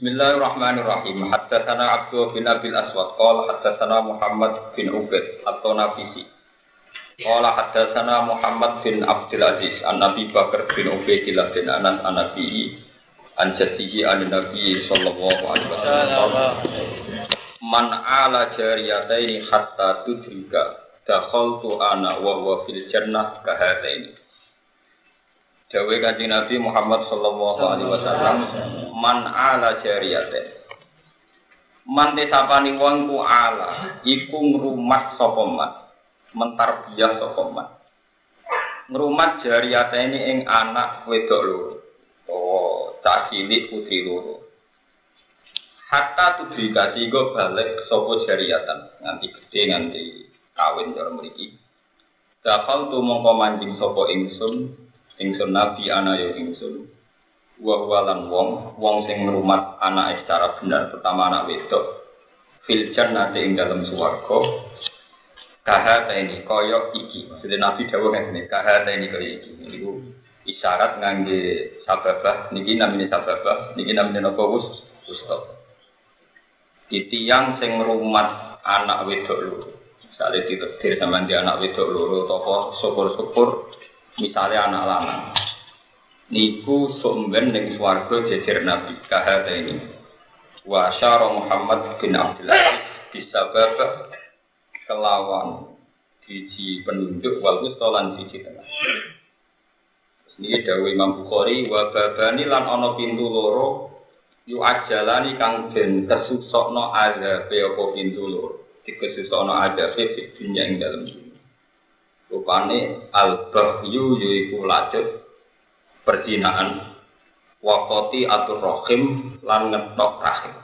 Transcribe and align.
Bismillahirrahmanirrahim. 0.00 1.28
Haddatsana 1.28 1.84
Abdul 1.92 2.32
bin 2.32 2.48
Abil 2.48 2.72
Aswad 2.72 3.20
qala 3.20 3.52
haddatsana 3.52 4.00
Muhammad 4.00 4.72
bin 4.72 4.88
Ubaid 4.96 5.44
atau 5.44 5.76
Nafisi. 5.76 6.24
Qala 7.20 7.52
haddatsana 7.52 8.24
Muhammad 8.24 8.80
bin 8.80 9.04
Abdul 9.04 9.44
Aziz 9.44 9.76
an 9.84 10.00
Nabi 10.00 10.32
Bakar 10.32 10.72
bin 10.72 10.88
Ubaidillah 10.88 11.52
bin 11.52 11.68
Anas 11.68 12.00
an 12.00 12.16
Nabi 12.16 12.80
an 13.36 13.60
jaddihi 13.60 14.08
an 14.08 14.24
Nabi 14.24 14.88
sallallahu 14.88 15.44
alaihi 15.52 15.68
wasallam. 15.68 16.32
Man 17.60 17.92
ala 17.92 18.56
jariyataini 18.56 19.52
hatta 19.52 20.08
tudrika 20.08 20.96
dakhaltu 21.04 21.76
ana 21.76 22.24
wa 22.24 22.40
huwa 22.40 22.64
fil 22.64 22.88
jannah 22.88 23.44
kahataini. 23.44 24.16
Dawe 25.70 25.94
kanjeng 26.02 26.34
Nabi 26.34 26.58
Muhammad 26.58 27.06
sallallahu 27.06 27.62
alaihi 27.62 27.90
wasallam 27.94 28.36
man 28.98 29.22
ala 29.22 29.78
jariyatin. 29.78 30.58
Man 31.86 32.18
desapani 32.18 32.74
wong 32.74 33.06
ku 33.06 33.22
ala 33.22 34.02
iku 34.02 34.38
ngrumat 34.50 35.14
sapa 35.14 35.42
man. 35.46 35.70
Mentarbiyah 36.34 37.22
sapa 37.22 37.42
man. 37.54 37.68
Ngrumat 38.90 39.46
jariyatene 39.46 40.18
ing 40.34 40.38
anak 40.50 41.06
wedok 41.06 41.42
loro. 41.46 41.74
Oh, 42.26 42.98
cah 43.06 43.30
cilik 43.30 43.70
putri 43.70 44.02
loro. 44.02 44.42
Hatta 45.86 46.42
tudrika 46.42 46.98
tiga 46.98 47.30
balik 47.30 47.86
sapa 47.86 48.26
jariyatan 48.26 48.78
nganti 49.06 49.26
gede 49.30 49.60
nganti 49.70 50.02
kawin 50.58 50.98
cara 50.98 51.14
mriki. 51.14 51.54
Dakal 52.42 52.90
tu 52.90 52.98
mongko 52.98 53.38
manjing 53.38 53.78
sapa 53.78 54.10
ingsun, 54.10 54.89
ingsun 55.20 55.52
nabi 55.52 55.92
ana 55.92 56.16
ya 56.16 56.32
ingsun. 56.34 56.88
Wa 57.60 57.76
walan 57.84 58.32
wong, 58.32 58.80
wong 58.80 59.04
sing 59.04 59.28
ngrumat 59.28 59.76
anak 59.84 60.24
secara 60.24 60.56
benar, 60.56 60.88
pertama 60.88 61.28
anak 61.28 61.44
wedok. 61.52 62.08
Fil 62.64 62.96
jannati 62.96 63.44
ing 63.44 63.52
dalam 63.52 63.84
swarga. 63.84 64.38
Kahata 65.60 66.16
ini 66.16 66.40
kaya 66.48 66.88
iki. 66.96 67.28
Maksudnya 67.28 67.60
Nabi 67.60 67.84
dawuh 67.92 68.16
ngene, 68.16 68.48
kahata 68.48 68.88
ini 68.96 69.12
kaya 69.12 69.28
iki. 69.36 69.60
Niku 69.60 69.92
isyarat 70.48 71.04
ngangge 71.04 71.84
sababah, 71.84 72.48
niki 72.56 72.80
namine 72.80 73.12
sababah, 73.12 73.76
niki 73.76 73.92
namine 73.92 74.24
napa 74.24 74.40
wus 74.40 74.64
ustaz. 75.04 75.60
Di 76.88 77.12
tiang 77.12 77.60
sing 77.60 77.76
ngrumat 77.76 78.60
anak 78.64 79.04
wedok 79.04 79.38
lho. 79.44 79.58
Misalnya 80.00 80.48
ditetir 80.48 80.96
sama 80.96 81.28
dia 81.28 81.44
anak 81.44 81.60
wedok 81.60 81.86
loro, 81.92 82.24
toko 82.24 82.56
syukur-syukur, 82.80 83.69
misalnya 84.20 84.68
anak 84.68 84.84
lanang. 84.86 85.22
Niku 86.30 87.00
sumben 87.02 87.50
ning 87.50 87.74
swarga 87.74 88.22
jejer 88.30 88.62
Nabi 88.62 88.94
kahata 89.10 89.50
ini. 89.50 89.82
Wa 90.62 90.94
syara 91.00 91.26
Muhammad 91.32 91.98
bin 91.98 92.14
Abdullah 92.14 92.62
disabab 93.10 94.12
kelawan 94.86 95.74
siji 96.28 96.86
penunjuk 96.86 97.42
wal 97.42 97.64
lan 97.64 98.14
siji 98.20 98.46
tengah. 98.46 98.68
Ini 100.40 100.64
dawe 100.64 100.88
Imam 100.88 101.20
Bukhari 101.20 101.68
wa 101.68 101.92
babani 101.92 102.48
lan 102.48 102.64
ana 102.64 102.96
pintu 102.96 103.28
loro 103.28 103.92
yu 104.48 104.64
ajalani 104.64 105.36
kang 105.36 105.68
den 105.76 106.08
kesusokno 106.08 106.96
azabe 106.96 107.60
apa 107.60 107.82
pintu 107.92 108.24
loro. 108.24 108.56
Dikesusokno 108.88 109.52
azabe 109.52 110.32
dunya 110.40 110.62
ing 110.64 110.80
dalem 110.80 111.02
dunya. 111.12 111.29
Rupane 112.30 113.10
al-bahyu 113.10 114.14
yaiku 114.22 114.62
lajut 114.62 115.26
perzinaan 116.06 116.94
wakoti 117.58 118.22
atur 118.22 118.62
rahim 118.62 119.34
lan 119.42 119.74
ngetok 119.74 120.22
rahim. 120.22 120.54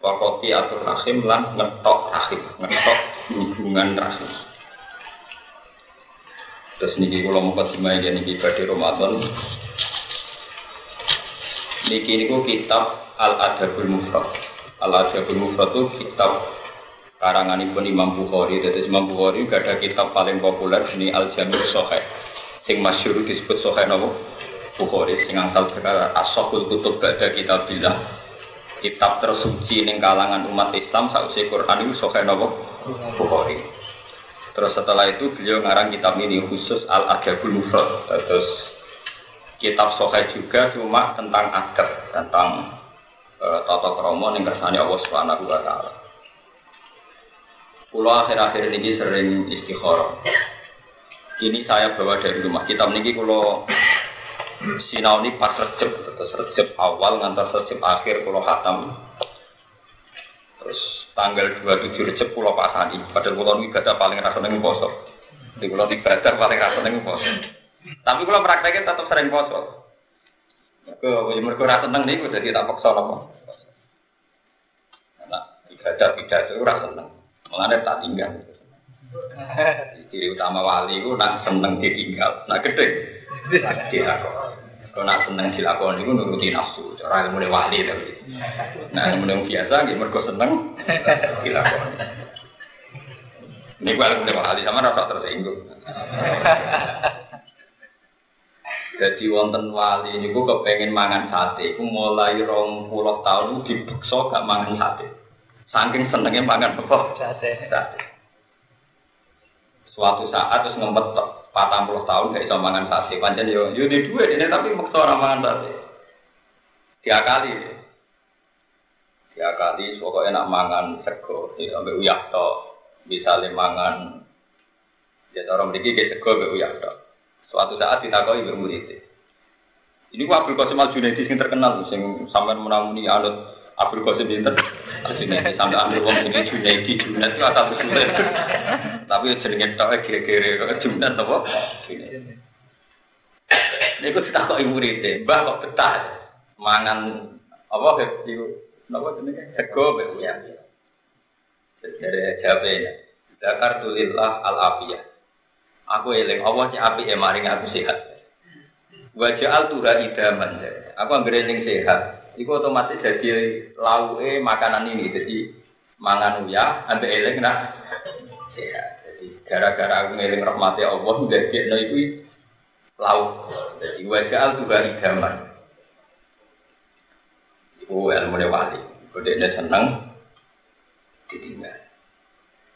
Wakoti 0.00 0.48
atur 0.56 0.80
rahim 0.80 1.20
lan 1.28 1.52
ngetok 1.60 2.00
rahim 2.16 2.40
ngetok 2.64 2.98
hubungan 3.28 3.92
rahim. 3.92 4.30
Terus 6.80 6.96
niki 6.96 7.22
kula 7.22 7.44
mau 7.44 7.60
dimai 7.70 8.00
ya 8.00 8.10
niki 8.16 8.40
badhe 8.40 8.64
Ramadan. 8.64 9.22
Niki 11.92 12.12
niku 12.24 12.42
kitab 12.48 13.12
Al 13.20 13.36
Adabul 13.38 13.86
Mufrad. 13.86 14.32
Al 14.80 14.92
Adabul 14.96 15.38
Mufrad 15.38 15.76
itu 15.76 15.82
kitab 16.00 16.61
karanganipun 17.22 17.86
Imam 17.86 18.18
Bukhari. 18.18 18.58
Jadi 18.58 18.90
Imam 18.90 19.06
Bukhari 19.06 19.46
gak 19.46 19.62
ada 19.62 19.78
kitab 19.78 20.10
paling 20.10 20.42
populer 20.42 20.82
ini 20.98 21.14
Al 21.14 21.30
Jami' 21.38 21.70
Sahih. 21.70 22.02
Sing 22.66 22.82
masyhur 22.82 23.22
disebut 23.22 23.62
Sahih 23.62 23.86
napa? 23.86 24.10
Bukhari. 24.74 25.14
Sing 25.30 25.38
angsal 25.38 25.70
perkara 25.70 26.10
asokul 26.18 26.66
kutub 26.66 26.98
gada 26.98 27.30
kitab 27.30 27.70
bilang 27.70 28.02
kitab 28.82 29.22
tersuci 29.22 29.86
ning 29.86 30.02
kalangan 30.02 30.50
umat 30.50 30.74
Islam 30.74 31.14
sausi 31.14 31.46
Quran 31.46 31.86
itu 31.86 32.02
Sahih 32.02 32.26
napa? 32.26 32.46
Bukhari. 33.14 33.62
Terus 34.52 34.74
setelah 34.74 35.06
itu 35.08 35.30
beliau 35.38 35.62
ngarang 35.62 35.94
kitab 35.94 36.18
ini 36.18 36.42
khusus 36.50 36.82
Al 36.90 37.06
Adabul 37.06 37.62
Mufrad. 37.62 38.10
Terus 38.10 38.48
kitab 39.62 39.94
Sahih 39.94 40.34
juga 40.34 40.74
cuma 40.74 41.14
tentang 41.14 41.54
adab 41.54 41.88
tentang 42.10 42.48
uh, 43.38 43.62
tata 43.62 43.90
krama 43.94 44.34
ning 44.34 44.42
kersane 44.42 44.82
Allah 44.82 44.98
Subhanahu 45.06 45.46
wa 45.46 45.62
taala 45.62 46.01
Pulau 47.92 48.24
akhir-akhir 48.24 48.72
ini 48.72 48.96
sering 48.96 49.52
istikharah. 49.52 50.16
Ini 51.44 51.60
saya 51.68 51.92
bawa 51.92 52.24
dari 52.24 52.40
rumah. 52.40 52.64
Kitab 52.64 52.88
ini 52.96 53.12
kalau 53.12 53.68
sinau 54.88 55.20
ini 55.20 55.36
pas 55.36 55.52
recep, 55.60 55.92
terus 56.16 56.32
recep 56.32 56.72
awal 56.80 57.20
ngantar 57.20 57.52
recep 57.52 57.76
akhir 57.84 58.24
kalau 58.24 58.40
hatam. 58.40 58.96
Terus 60.56 60.80
tanggal 61.12 61.52
27 61.60 62.08
recep 62.16 62.32
pulau 62.32 62.56
pasani. 62.56 62.96
Padahal 63.12 63.36
pulau 63.36 63.60
ini 63.60 63.68
ibadah 63.68 63.94
paling 64.00 64.24
rasa 64.24 64.40
neng 64.40 64.64
poso. 64.64 64.88
Di 65.60 65.68
pulau 65.68 65.84
ibadah 65.84 66.32
paling 66.40 66.58
rasa 66.64 66.80
neng 66.80 67.04
poso. 67.04 67.28
Tapi 68.08 68.20
kalau 68.24 68.40
prakteknya 68.40 68.88
tetap 68.88 69.04
sering 69.04 69.28
poso. 69.28 69.84
Ke 70.96 71.12
mereka 71.44 71.68
rasa 71.68 71.92
neng 71.92 72.08
nih, 72.08 72.24
jadi 72.24 72.56
tak 72.56 72.72
paksa 72.72 72.88
apa. 72.88 73.14
Nah, 75.28 75.44
ibadah 75.68 76.08
ibadah 76.16 76.40
itu 76.56 76.64
rasa 76.64 76.88
neng. 76.96 77.21
Mengenai 77.52 77.84
tak 77.84 78.00
tinggal. 78.00 78.32
Ciri 80.08 80.32
utama 80.32 80.64
wali 80.64 81.04
itu 81.04 81.12
nak 81.20 81.44
seneng 81.44 81.76
ditinggal, 81.76 82.48
nak 82.48 82.64
gede 82.64 83.12
dilakon. 83.92 84.56
Kalau 84.92 85.04
nak 85.04 85.28
seneng 85.28 85.52
dilakon 85.52 86.00
itu 86.00 86.16
nuruti 86.16 86.48
nafsu, 86.48 86.96
cara 86.96 87.28
ilmu 87.28 87.44
wali 87.52 87.84
tapi. 87.84 88.12
Nah 88.96 89.12
ilmu 89.12 89.44
biasa, 89.44 89.84
dia 89.84 89.96
mergo 90.00 90.20
seneng 90.24 90.76
dilakon. 91.44 91.92
Ini 93.84 93.96
gua 94.00 94.16
ilmu 94.16 94.32
wali 94.32 94.60
sama 94.64 94.80
rasa 94.80 95.12
tersinggung. 95.12 95.60
Jadi 98.96 99.24
wonten 99.28 99.76
wali 99.76 100.16
ini 100.16 100.32
gua 100.32 100.56
kepengen 100.56 100.96
mangan 100.96 101.28
sate, 101.28 101.76
aku 101.76 101.84
mulai 101.84 102.40
rong 102.48 102.88
puluh 102.88 103.20
tahun 103.20 103.60
dibekso 103.68 104.32
gak 104.32 104.44
mangan 104.48 104.76
sate. 104.80 105.21
Saking 105.72 106.12
senengnya 106.12 106.44
mangan 106.44 106.76
apa? 106.84 107.16
Sate. 107.16 107.64
Suatu 109.96 110.28
saat 110.28 110.68
terus 110.68 110.76
ngempet 110.76 111.16
patang 111.52 111.88
puluh 111.88 112.04
tahun 112.04 112.36
gak 112.36 112.44
bisa 112.44 112.60
mangan 112.60 112.92
sate. 112.92 113.16
Pancen 113.16 113.48
yo 113.48 113.72
yo 113.72 113.88
di 113.88 114.04
dua 114.12 114.28
ini 114.28 114.52
tapi 114.52 114.76
maksa 114.76 115.00
orang 115.00 115.20
mangan 115.20 115.40
sate. 115.40 115.70
Tiga 117.00 117.24
kali. 117.24 117.52
Tiga 119.32 119.50
kali 119.56 119.96
pokoknya 119.96 120.44
nak 120.44 120.50
mangan 120.52 120.86
sego, 121.08 121.56
ya 121.56 121.72
sampai 121.80 121.96
uyah 121.96 122.20
tok. 122.28 122.56
Misalnya 123.08 123.48
mangan 123.56 124.20
ya 125.32 125.48
orang 125.48 125.72
memiliki 125.72 125.96
ke 125.96 126.12
sego 126.12 126.36
sampai 126.36 126.52
uyah 126.52 126.72
tok. 126.84 126.96
Suatu 127.48 127.80
saat 127.80 128.04
ditakoi 128.04 128.44
bermurid. 128.44 129.08
Ini 130.12 130.28
gua 130.28 130.44
Abdul 130.44 130.60
Qasim 130.60 130.76
Al 130.76 130.92
Junaidi 130.92 131.24
sing 131.24 131.40
terkenal 131.40 131.88
sing 131.88 132.28
sampean 132.28 132.60
menamuni 132.60 133.08
anut 133.08 133.56
Abdul 133.80 134.04
Qasim 134.04 134.28
pinter. 134.28 134.52
Junaidi 135.02 135.58
sampai 135.58 135.78
ambil 135.78 136.00
wong 136.06 136.16
ini 136.26 136.46
Junaidi 136.46 136.92
Junaidi 137.00 137.34
itu 137.34 137.42
asal 137.42 137.74
usulnya. 137.74 138.06
Tapi 139.10 139.26
jenenge 139.42 139.74
tok 139.74 139.92
kira-kira 140.06 140.60
kok 140.62 140.80
Junaidi 140.86 141.18
apa? 141.18 141.36
Niku 144.02 144.18
ditakoki 144.26 144.64
murid 144.66 145.02
Mbah 145.26 145.38
kok 145.42 145.60
betah 145.66 145.94
mangan 146.58 146.98
apa 147.72 147.88
iku 148.26 148.46
napa 148.92 149.18
jenenge 149.18 149.42
sego 149.58 149.98
mbek 149.98 150.14
uyah. 150.18 150.36
Jadi 151.82 152.38
jawabnya, 152.38 152.94
Zakar 153.42 153.82
tulillah 153.82 154.32
al 154.46 154.56
afiyah. 154.70 155.02
Aku 155.98 156.14
eling 156.14 156.46
Allah 156.46 156.70
sing 156.70 156.78
apik 156.78 157.10
e 157.10 157.18
maring 157.18 157.42
aku 157.50 157.74
sehat. 157.74 157.98
Wa 159.18 159.34
ja'al 159.34 159.74
tuha 159.74 159.92
idaman. 159.98 160.62
Aku 160.94 161.10
anggere 161.10 161.42
sing 161.50 161.66
sehat. 161.66 162.21
Iku 162.36 162.50
otomatis 162.58 163.00
jadi 163.00 163.30
lauke 163.76 164.40
makanan 164.40 164.88
ini. 164.96 165.12
Jadi 165.12 165.36
mangan 166.00 166.48
uyah 166.48 166.88
ambek 166.88 167.12
eling 167.12 167.36
nak 167.44 167.76
sehat. 168.56 169.04
Jadi 169.04 169.26
gara-gara 169.44 170.08
aku 170.08 170.16
ngeling 170.16 170.42
rahmati 170.42 170.82
Allah 170.82 171.14
ndadekno 171.28 171.76
iku 171.76 171.96
lauk. 172.96 173.30
Jadi 173.80 174.00
wa 174.08 174.20
ja'al 174.26 174.50
tuha 174.62 174.78
idaman. 174.80 175.34
Iku 177.84 178.08
Ku 178.08 178.12
ilmu 178.12 178.36
wali. 178.48 178.80
Kodene 179.12 179.48
seneng 179.52 179.84
ditinggal. 181.28 181.82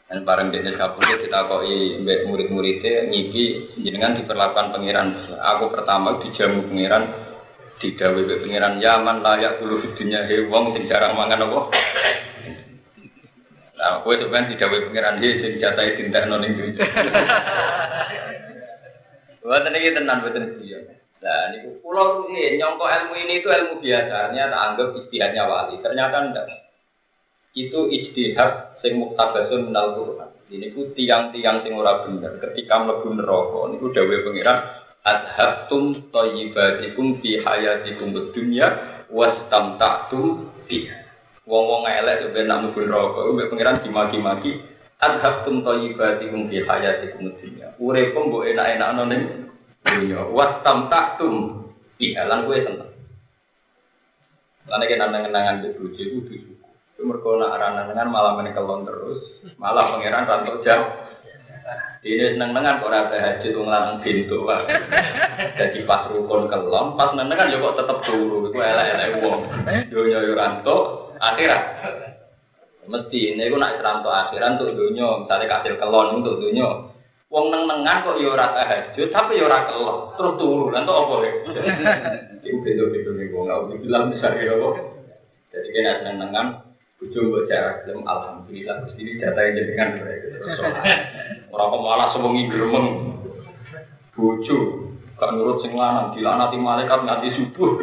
Dan 0.07 0.23
bareng 0.23 0.55
kabur 0.55 1.03
dia 1.03 1.19
ditakoi 1.19 1.99
mbak 1.99 2.31
murid-muridnya 2.31 3.11
ngipi 3.11 3.75
jenengan 3.83 4.15
diperlakukan 4.15 4.71
pangeran. 4.71 5.35
Aku 5.35 5.67
pertama 5.75 6.23
dijamu 6.23 6.63
pangeran 6.71 7.26
didawe 7.77 8.17
mbak 8.17 8.41
pangeran 8.41 8.81
Yaman 8.81 9.21
layak 9.21 9.61
dulu 9.61 9.81
dunia 9.93 10.25
hewong 10.25 10.73
sing 10.73 10.89
jarang 10.89 11.13
mangan 11.13 11.45
apa. 11.45 11.59
Nah, 13.77 14.01
aku 14.01 14.17
itu 14.17 14.25
kan 14.33 14.49
didawe 14.49 14.77
pangeran 14.89 15.21
dia 15.21 15.37
sing 15.41 15.61
jatai 15.61 15.97
tindak 15.97 16.25
noning 16.25 16.57
duit. 16.57 16.77
Buat 19.45 19.69
ini 19.69 19.95
tenan 19.95 20.25
betul 20.25 20.59
dia. 20.59 20.81
Nah, 21.17 21.55
ini 21.55 21.81
pulau 21.81 22.27
ini 22.29 22.59
nyongko 22.59 22.85
ilmu 22.85 23.13
ini 23.15 23.41
itu 23.41 23.49
ilmu 23.49 23.81
biasa, 23.81 24.29
ternyata 24.29 24.55
anggap 24.57 24.93
istihadnya 25.01 25.49
wali. 25.49 25.81
Ternyata 25.81 26.17
enggak 26.19 26.45
itu 27.57 27.89
ijtihad 27.89 28.81
sing 28.85 29.01
muktabasun 29.01 29.69
minal. 29.69 29.97
Ini 30.47 30.71
ku 30.71 30.95
tiang-tiang 30.95 31.67
sing 31.67 31.75
ora 31.75 32.07
bener 32.07 32.39
ketika 32.39 32.79
mlebu 32.79 33.19
neraka 33.19 33.67
niku 33.67 33.91
dawuh 33.91 34.23
pangeran 34.23 34.57
adhabtum 35.07 36.11
thayyibatikum 36.11 37.23
fi 37.23 37.39
hayatikum 37.39 38.11
dunya 38.35 38.67
wastamta'tum 39.07 40.51
biha. 40.67 40.99
Wong-wong 41.47 41.87
elek 41.87 42.35
ben 42.35 42.51
nak 42.51 42.67
mlebu 42.67 42.91
neraka 42.91 43.19
mbek 43.31 43.47
pangeran 43.47 43.79
dimaki-maki 43.87 44.51
adhabtum 44.99 45.63
thayyibatikum 45.63 46.51
fi 46.51 46.67
hayatikum 46.67 47.31
dunya. 47.39 47.71
Uripmu 47.79 48.19
mbok 48.27 48.43
enak-enakno 48.51 49.03
ning 49.07 49.21
dunya 49.87 50.27
wastamta'tum 50.27 51.63
biha 51.95 52.27
lan 52.27 52.43
kowe 52.43 52.57
seneng. 52.59 52.91
Lan 54.67 54.77
nek 54.83 54.91
nang-nangan 54.99 55.63
di 55.63 55.71
bojo 55.79 56.03
iku 56.03 56.19
mereka 56.97 57.29
nak 57.37 57.53
aran 57.61 58.09
malah 58.09 58.33
menekelon 58.35 58.83
terus, 58.83 59.21
malah 59.61 59.95
pangeran 59.95 60.25
rantau 60.27 60.59
jam. 60.65 60.81
Ini 62.05 62.37
seneng 62.37 62.53
nengan 62.53 62.77
kok 62.77 62.93
rata 62.93 63.17
haji 63.17 63.47
tuh 63.49 63.61
ngelarang 63.65 63.97
pintu. 64.05 64.45
Jadi 65.59 65.79
pas 65.89 66.05
rukun 66.13 66.45
kelon, 66.45 66.93
pas 66.93 67.09
nengan 67.17 67.49
ya 67.49 67.57
kok 67.57 67.77
tetep 67.81 67.97
turu. 68.05 68.47
Itu 68.47 68.57
elek 68.61 68.87
elek 68.93 69.09
uang. 69.25 69.41
Dunia 69.89 70.19
yo 70.21 70.33
ranto 70.37 70.77
akhirat. 71.17 71.63
Mesti 72.87 73.35
ini 73.35 73.49
gue 73.49 73.59
nak 73.59 73.81
ranto 73.81 74.13
akhirat 74.13 74.61
untuk 74.61 74.77
dunia. 74.77 75.25
Misalnya 75.25 75.51
kasih 75.57 75.75
kelon 75.81 76.21
untuk 76.21 76.37
dunia. 76.37 76.69
Wong 77.27 77.51
neng 77.51 77.65
nengan 77.65 78.05
kok 78.05 78.21
yo 78.21 78.37
rata 78.37 78.61
haji, 78.63 79.01
tapi 79.09 79.41
yo 79.41 79.49
rata 79.49 79.73
kelon. 79.73 79.97
Terus 80.15 80.33
turu, 80.37 80.63
ranto 80.69 80.93
apa 80.93 81.13
ya? 81.25 81.31
Itu 82.45 82.61
pintu 82.61 82.93
pintu 82.93 83.09
nih 83.17 83.25
gue 83.33 83.41
nggak 83.41 83.61
bilang 83.83 84.13
misalnya 84.13 84.53
apa. 84.53 84.69
Jadi 85.47 85.67
kena 85.73 85.93
seneng 86.03 86.17
nengan, 86.21 86.47
Bujo 86.97 87.29
buat 87.29 87.45
cara 87.45 87.85
film 87.85 88.01
alhamdulillah 88.09 88.89
terus 88.89 88.97
ini 88.97 89.21
data 89.21 89.37
yang 89.37 89.53
jenengan 89.53 90.01
terus 90.01 90.57
orang 91.53 91.69
pemalas 91.69 92.09
sewengi 92.17 92.49
geremeng 92.49 92.87
bujo 94.17 94.57
gak 95.21 95.29
nurut 95.37 95.61
sing 95.61 95.77
lanang 95.77 96.17
dilanati 96.17 96.57
malaikat 96.57 96.97
nganti 97.05 97.37
subuh 97.37 97.73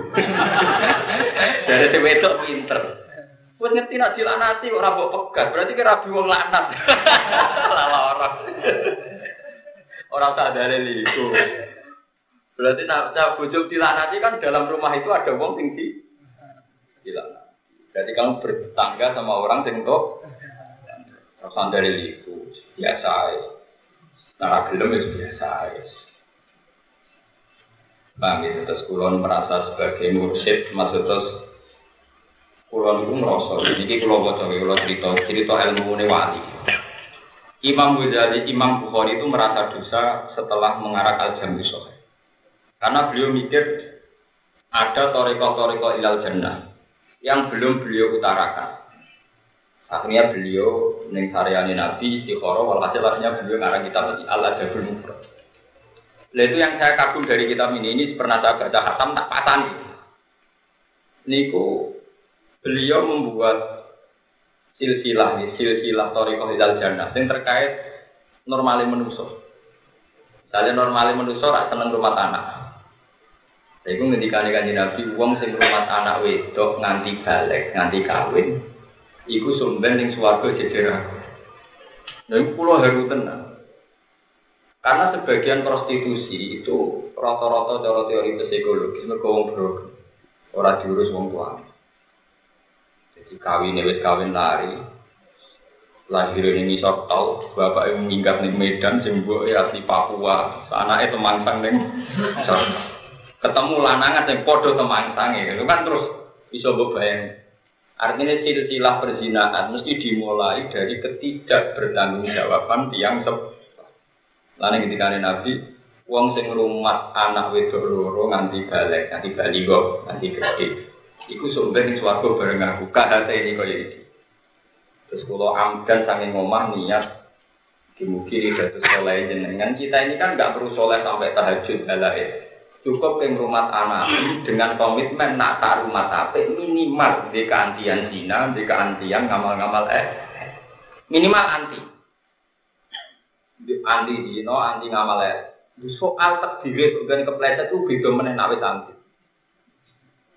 dari 1.71 1.87
itu 1.95 2.31
pinter 2.43 2.81
Wes 3.63 3.71
ngerti 3.71 3.95
nak 3.97 4.19
dilanati 4.19 4.67
kok 4.67 4.77
ora 4.83 4.93
mbok 4.93 5.31
pegat, 5.31 5.55
berarti 5.55 5.73
kira 5.79 5.97
rabi 5.97 6.11
wong 6.11 6.27
lanat. 6.27 6.65
Lala 7.71 7.99
orang. 8.13 8.35
Orang 10.11 10.33
sadar 10.35 10.75
itu. 10.75 11.25
Berarti 12.59 12.83
nak 12.85 13.15
bojo 13.39 13.71
dilanati 13.71 14.19
kan 14.19 14.43
dalam 14.43 14.69
rumah 14.69 14.93
itu 14.99 15.07
ada 15.09 15.33
wong 15.39 15.55
sing 15.55 15.79
di 15.79 15.87
dilanati. 17.07 17.44
Jadi 17.95 18.11
kamu 18.11 18.43
bertangga 18.43 19.15
sama 19.15 19.39
orang 19.39 19.63
yang 19.71 19.87
kok 19.87 20.27
Rasan 21.45 21.71
dari 21.71 22.19
itu 22.19 22.51
biasa 22.75 23.11
Nah, 24.43 24.67
gelem 24.67 24.99
itu 24.99 25.09
biasa 25.15 25.49
Bang, 28.15 28.47
itu 28.47 28.63
terus 28.63 28.87
kulon 28.87 29.19
merasa 29.19 29.75
sebagai 29.75 30.15
mursyid, 30.15 30.71
maksud 30.71 31.03
terus 31.03 31.27
kulon 32.71 33.07
itu 33.07 33.15
merasa. 33.19 33.55
Jadi 33.75 33.95
kulon 34.03 34.23
bocor, 34.23 34.47
kulon 34.55 34.79
cerita, 34.87 35.09
cerita 35.27 35.55
ilmu 35.71 35.99
ini 35.99 36.07
wali. 36.07 36.41
Imam 37.67 37.99
Ghazali, 37.99 38.47
Imam 38.47 38.87
Bukhari 38.87 39.19
itu 39.19 39.27
merasa 39.27 39.73
dosa 39.73 40.31
setelah 40.37 40.79
mengarah 40.79 41.17
al-jami 41.17 41.65
Karena 42.79 43.09
beliau 43.09 43.33
mikir 43.33 43.65
ada 44.69 45.11
toriko-toriko 45.11 45.97
ilal 45.97 46.21
jannah 46.23 46.74
yang 47.25 47.49
belum 47.49 47.81
beliau 47.81 48.21
utarakan. 48.21 48.85
Akhirnya 49.89 50.29
beliau 50.37 51.03
neng 51.09 51.33
saryani 51.33 51.73
Nabi 51.73 52.21
istiqoroh, 52.21 52.69
walhasil 52.69 53.01
akhirnya 53.01 53.41
beliau 53.41 53.57
ngarang 53.65 53.83
kitab 53.89 54.05
ini 54.13 54.25
Allah 54.29 54.61
Jabul 54.61 54.85
Mufrad. 54.93 55.21
itu 56.35 56.57
yang 56.59 56.77
saya 56.77 56.99
kagum 57.01 57.25
dari 57.25 57.49
kitab 57.49 57.73
ini, 57.73 57.89
ini 57.97 58.05
pernah 58.19 58.45
saya 58.45 58.61
baca 58.61 58.81
hatam 58.85 59.17
tak 59.17 59.29
patani. 59.33 59.73
Niku 61.25 61.97
beliau 62.61 63.09
membuat 63.09 63.89
silsilah 64.77 65.41
nih, 65.41 65.49
silsilah 65.57 66.13
Torikoh 66.13 66.53
Hidal 66.53 66.77
Jannah 66.77 67.09
yang 67.17 67.25
terkait 67.25 67.73
normalnya 68.45 68.91
menuso. 68.91 69.41
Misalnya 70.45 70.77
normalnya 70.77 71.17
menuso 71.17 71.47
rak 71.49 71.73
rumah 71.73 72.13
tanah. 72.19 72.45
Iku 73.85 74.01
ngendikane 74.01 74.49
kanjeng 74.49 74.81
Nabi 74.81 75.13
wong 75.13 75.37
sing 75.45 75.53
rumah 75.61 75.85
anak 75.85 76.25
wedok 76.25 76.81
nganti 76.81 77.21
balik, 77.21 77.77
nganti 77.77 78.01
kawin, 78.09 78.57
iku 79.29 79.49
sumben 79.61 80.01
ning 80.01 80.17
swarga 80.17 80.57
jejer 80.57 80.89
aku. 80.89 81.17
Nah, 82.33 82.37
iku 82.41 82.51
kula 82.57 82.81
haru 82.81 83.05
tenan. 83.13 83.41
Karena 84.81 85.13
sebagian 85.13 85.65
prostitusi 85.69 86.61
itu 86.61 86.77
rata-rata 87.13 87.85
cara 87.85 88.03
teori 88.09 88.41
psikologi 88.41 89.05
mergo 89.05 89.29
wong 89.29 89.47
bro. 89.53 89.69
Ora 90.57 90.81
diurus 90.81 91.13
wong 91.13 91.29
tua. 91.29 91.61
Jadi 93.21 93.37
kawin 93.37 93.81
wis 93.85 94.01
kawin 94.01 94.33
lari. 94.33 94.81
Lahir 96.09 96.45
ini 96.45 96.81
sok 96.85 97.09
tau 97.09 97.49
yang 97.57 98.05
minggat 98.05 98.45
ning 98.45 98.61
Medan 98.61 99.01
sing 99.01 99.25
mbok 99.25 99.49
asli 99.49 99.81
Papua, 99.89 100.69
anake 100.69 101.17
temangsang 101.17 101.65
ning 101.65 101.77
ketemu 103.45 103.75
lanangan 103.77 104.25
yang 104.33 104.41
podo 104.49 104.73
temangsangnya 104.73 105.53
itu 105.53 105.65
kan 105.69 105.85
terus 105.85 106.05
bisa 106.49 106.73
bayang 106.73 107.37
artinya 108.01 108.35
silsilah 108.41 108.95
perzinahan 109.05 109.65
mesti 109.71 109.93
dimulai 110.01 110.67
dari 110.73 110.99
ketidak 110.99 111.77
bertanggung 111.77 112.25
jawaban 112.25 112.89
tiang 112.89 113.21
sep 113.23 113.37
lain 114.57 114.89
ketika 114.89 115.21
nabi 115.21 115.53
uang 116.09 116.33
sing 116.33 116.49
rumah 116.49 117.13
anak 117.13 117.53
wedok 117.53 117.85
loro 117.85 118.33
nganti 118.33 118.65
balik 118.67 119.13
nganti 119.13 119.61
kok 119.69 119.85
nganti 120.09 120.27
gede 120.33 120.67
iku 121.29 121.49
sumber 121.53 121.89
ning 121.89 121.97
swarga 122.01 122.29
bareng 122.37 122.61
aku. 122.61 122.85
Kahate 122.93 123.33
ini 123.33 123.57
kaya 123.57 123.75
iki. 123.89 124.01
Terus 125.09 125.23
kalau 125.29 125.57
amdan 125.57 126.05
sange 126.05 126.27
ngomah 126.33 126.75
niat 126.77 127.05
dimugi 127.97 128.53
dados 128.53 128.83
soleh 128.83 129.31
jenengan. 129.31 129.79
Kita 129.79 129.97
ini 130.05 130.15
kan 130.21 130.35
nggak 130.37 130.53
perlu 130.59 130.75
soleh 130.77 131.01
sampai 131.01 131.33
tahajud 131.33 131.81
halae 131.89 132.44
cukup 132.85 133.25
yang 133.25 133.41
rumah 133.41 133.73
anak 133.73 134.07
dengan 134.45 134.77
komitmen 134.77 135.41
nak 135.41 135.59
tak 135.59 135.83
rumah 135.83 136.13
tapi 136.13 136.53
minimal 136.53 137.33
di 137.33 137.49
keantian 137.49 138.13
zina, 138.13 138.53
di 138.53 138.63
keantian 138.69 139.25
ngamal-ngamal 139.27 139.89
eh 139.89 140.05
minimal 141.09 141.45
anti. 141.49 141.81
Di 143.65 143.75
anti 143.81 144.15
zina, 144.29 144.77
anti 144.77 144.87
ngamal 144.93 145.21
eh. 145.25 145.37
Soal 145.99 146.39
takdir 146.39 147.03
bukan 147.03 147.27
kepleset 147.27 147.73
itu 147.73 147.83
beda 147.89 148.09
meneh 148.13 148.33
nak 148.37 148.55
anti. 148.61 148.93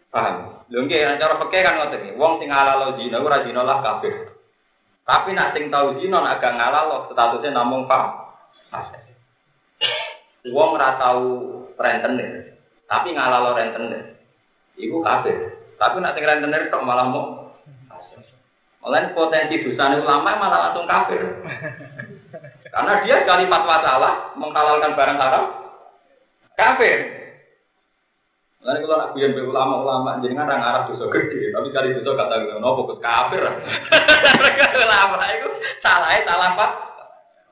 Paham? 0.07 0.63
Lho 0.71 0.79
nggih 0.87 1.19
cara 1.19 1.35
peke 1.35 1.59
kan 1.61 1.77
ngoten 1.83 1.99
iki. 2.07 2.17
Wong 2.17 2.39
sing 2.39 2.49
halal 2.49 2.95
zina 2.95 3.19
ora 3.19 3.43
zina 3.43 3.61
lah 3.61 3.83
kafir 3.83 4.37
tapi 5.07 5.31
nak 5.31 5.55
sing 5.55 5.71
tau 5.71 5.95
zina 6.03 6.19
nak 6.19 6.43
gak 6.43 6.59
ngalal 6.59 7.07
statusnya 7.07 7.55
namung 7.55 7.87
pak 7.87 8.27
Wong 10.51 10.69
ora 10.75 10.99
tau 10.99 11.23
rentenir. 11.77 12.57
Tapi 12.89 13.13
ngalalo 13.13 13.53
rentenir. 13.55 14.17
Iku 14.77 15.01
kafir. 15.01 15.57
Tapi 15.77 16.01
nak 16.01 16.17
rentenir 16.17 16.69
tok 16.73 16.85
malah 16.85 17.07
mau 17.09 17.47
Malah 18.87 19.11
potensi 19.11 19.67
dosa 19.67 19.99
ulama 19.99 20.39
malah 20.39 20.59
langsung 20.71 20.87
kafir. 20.87 21.19
Karena 22.71 23.03
dia 23.03 23.19
sekali 23.19 23.43
fatwa 23.51 23.83
salah 23.83 24.13
menghalalkan 24.39 24.95
barang 24.95 25.19
haram 25.19 25.45
kafir. 26.55 26.97
Lalu 28.63 28.83
kalau 28.83 28.99
nak 28.99 29.11
biar 29.15 29.31
ulama-ulama 29.43 30.19
jadi 30.23 30.33
ngarang 30.35 30.59
arah 30.59 30.83
dosa 30.87 31.07
gede, 31.07 31.55
tapi 31.55 31.71
kali 31.71 31.99
dosa 31.99 32.19
kata 32.19 32.35
gue 32.47 32.59
nopo 32.59 32.87
fokus 32.87 32.99
kafir. 33.03 33.43
ulama 34.87 35.23
itu 35.35 35.49
salah 35.83 36.15
salah 36.23 36.51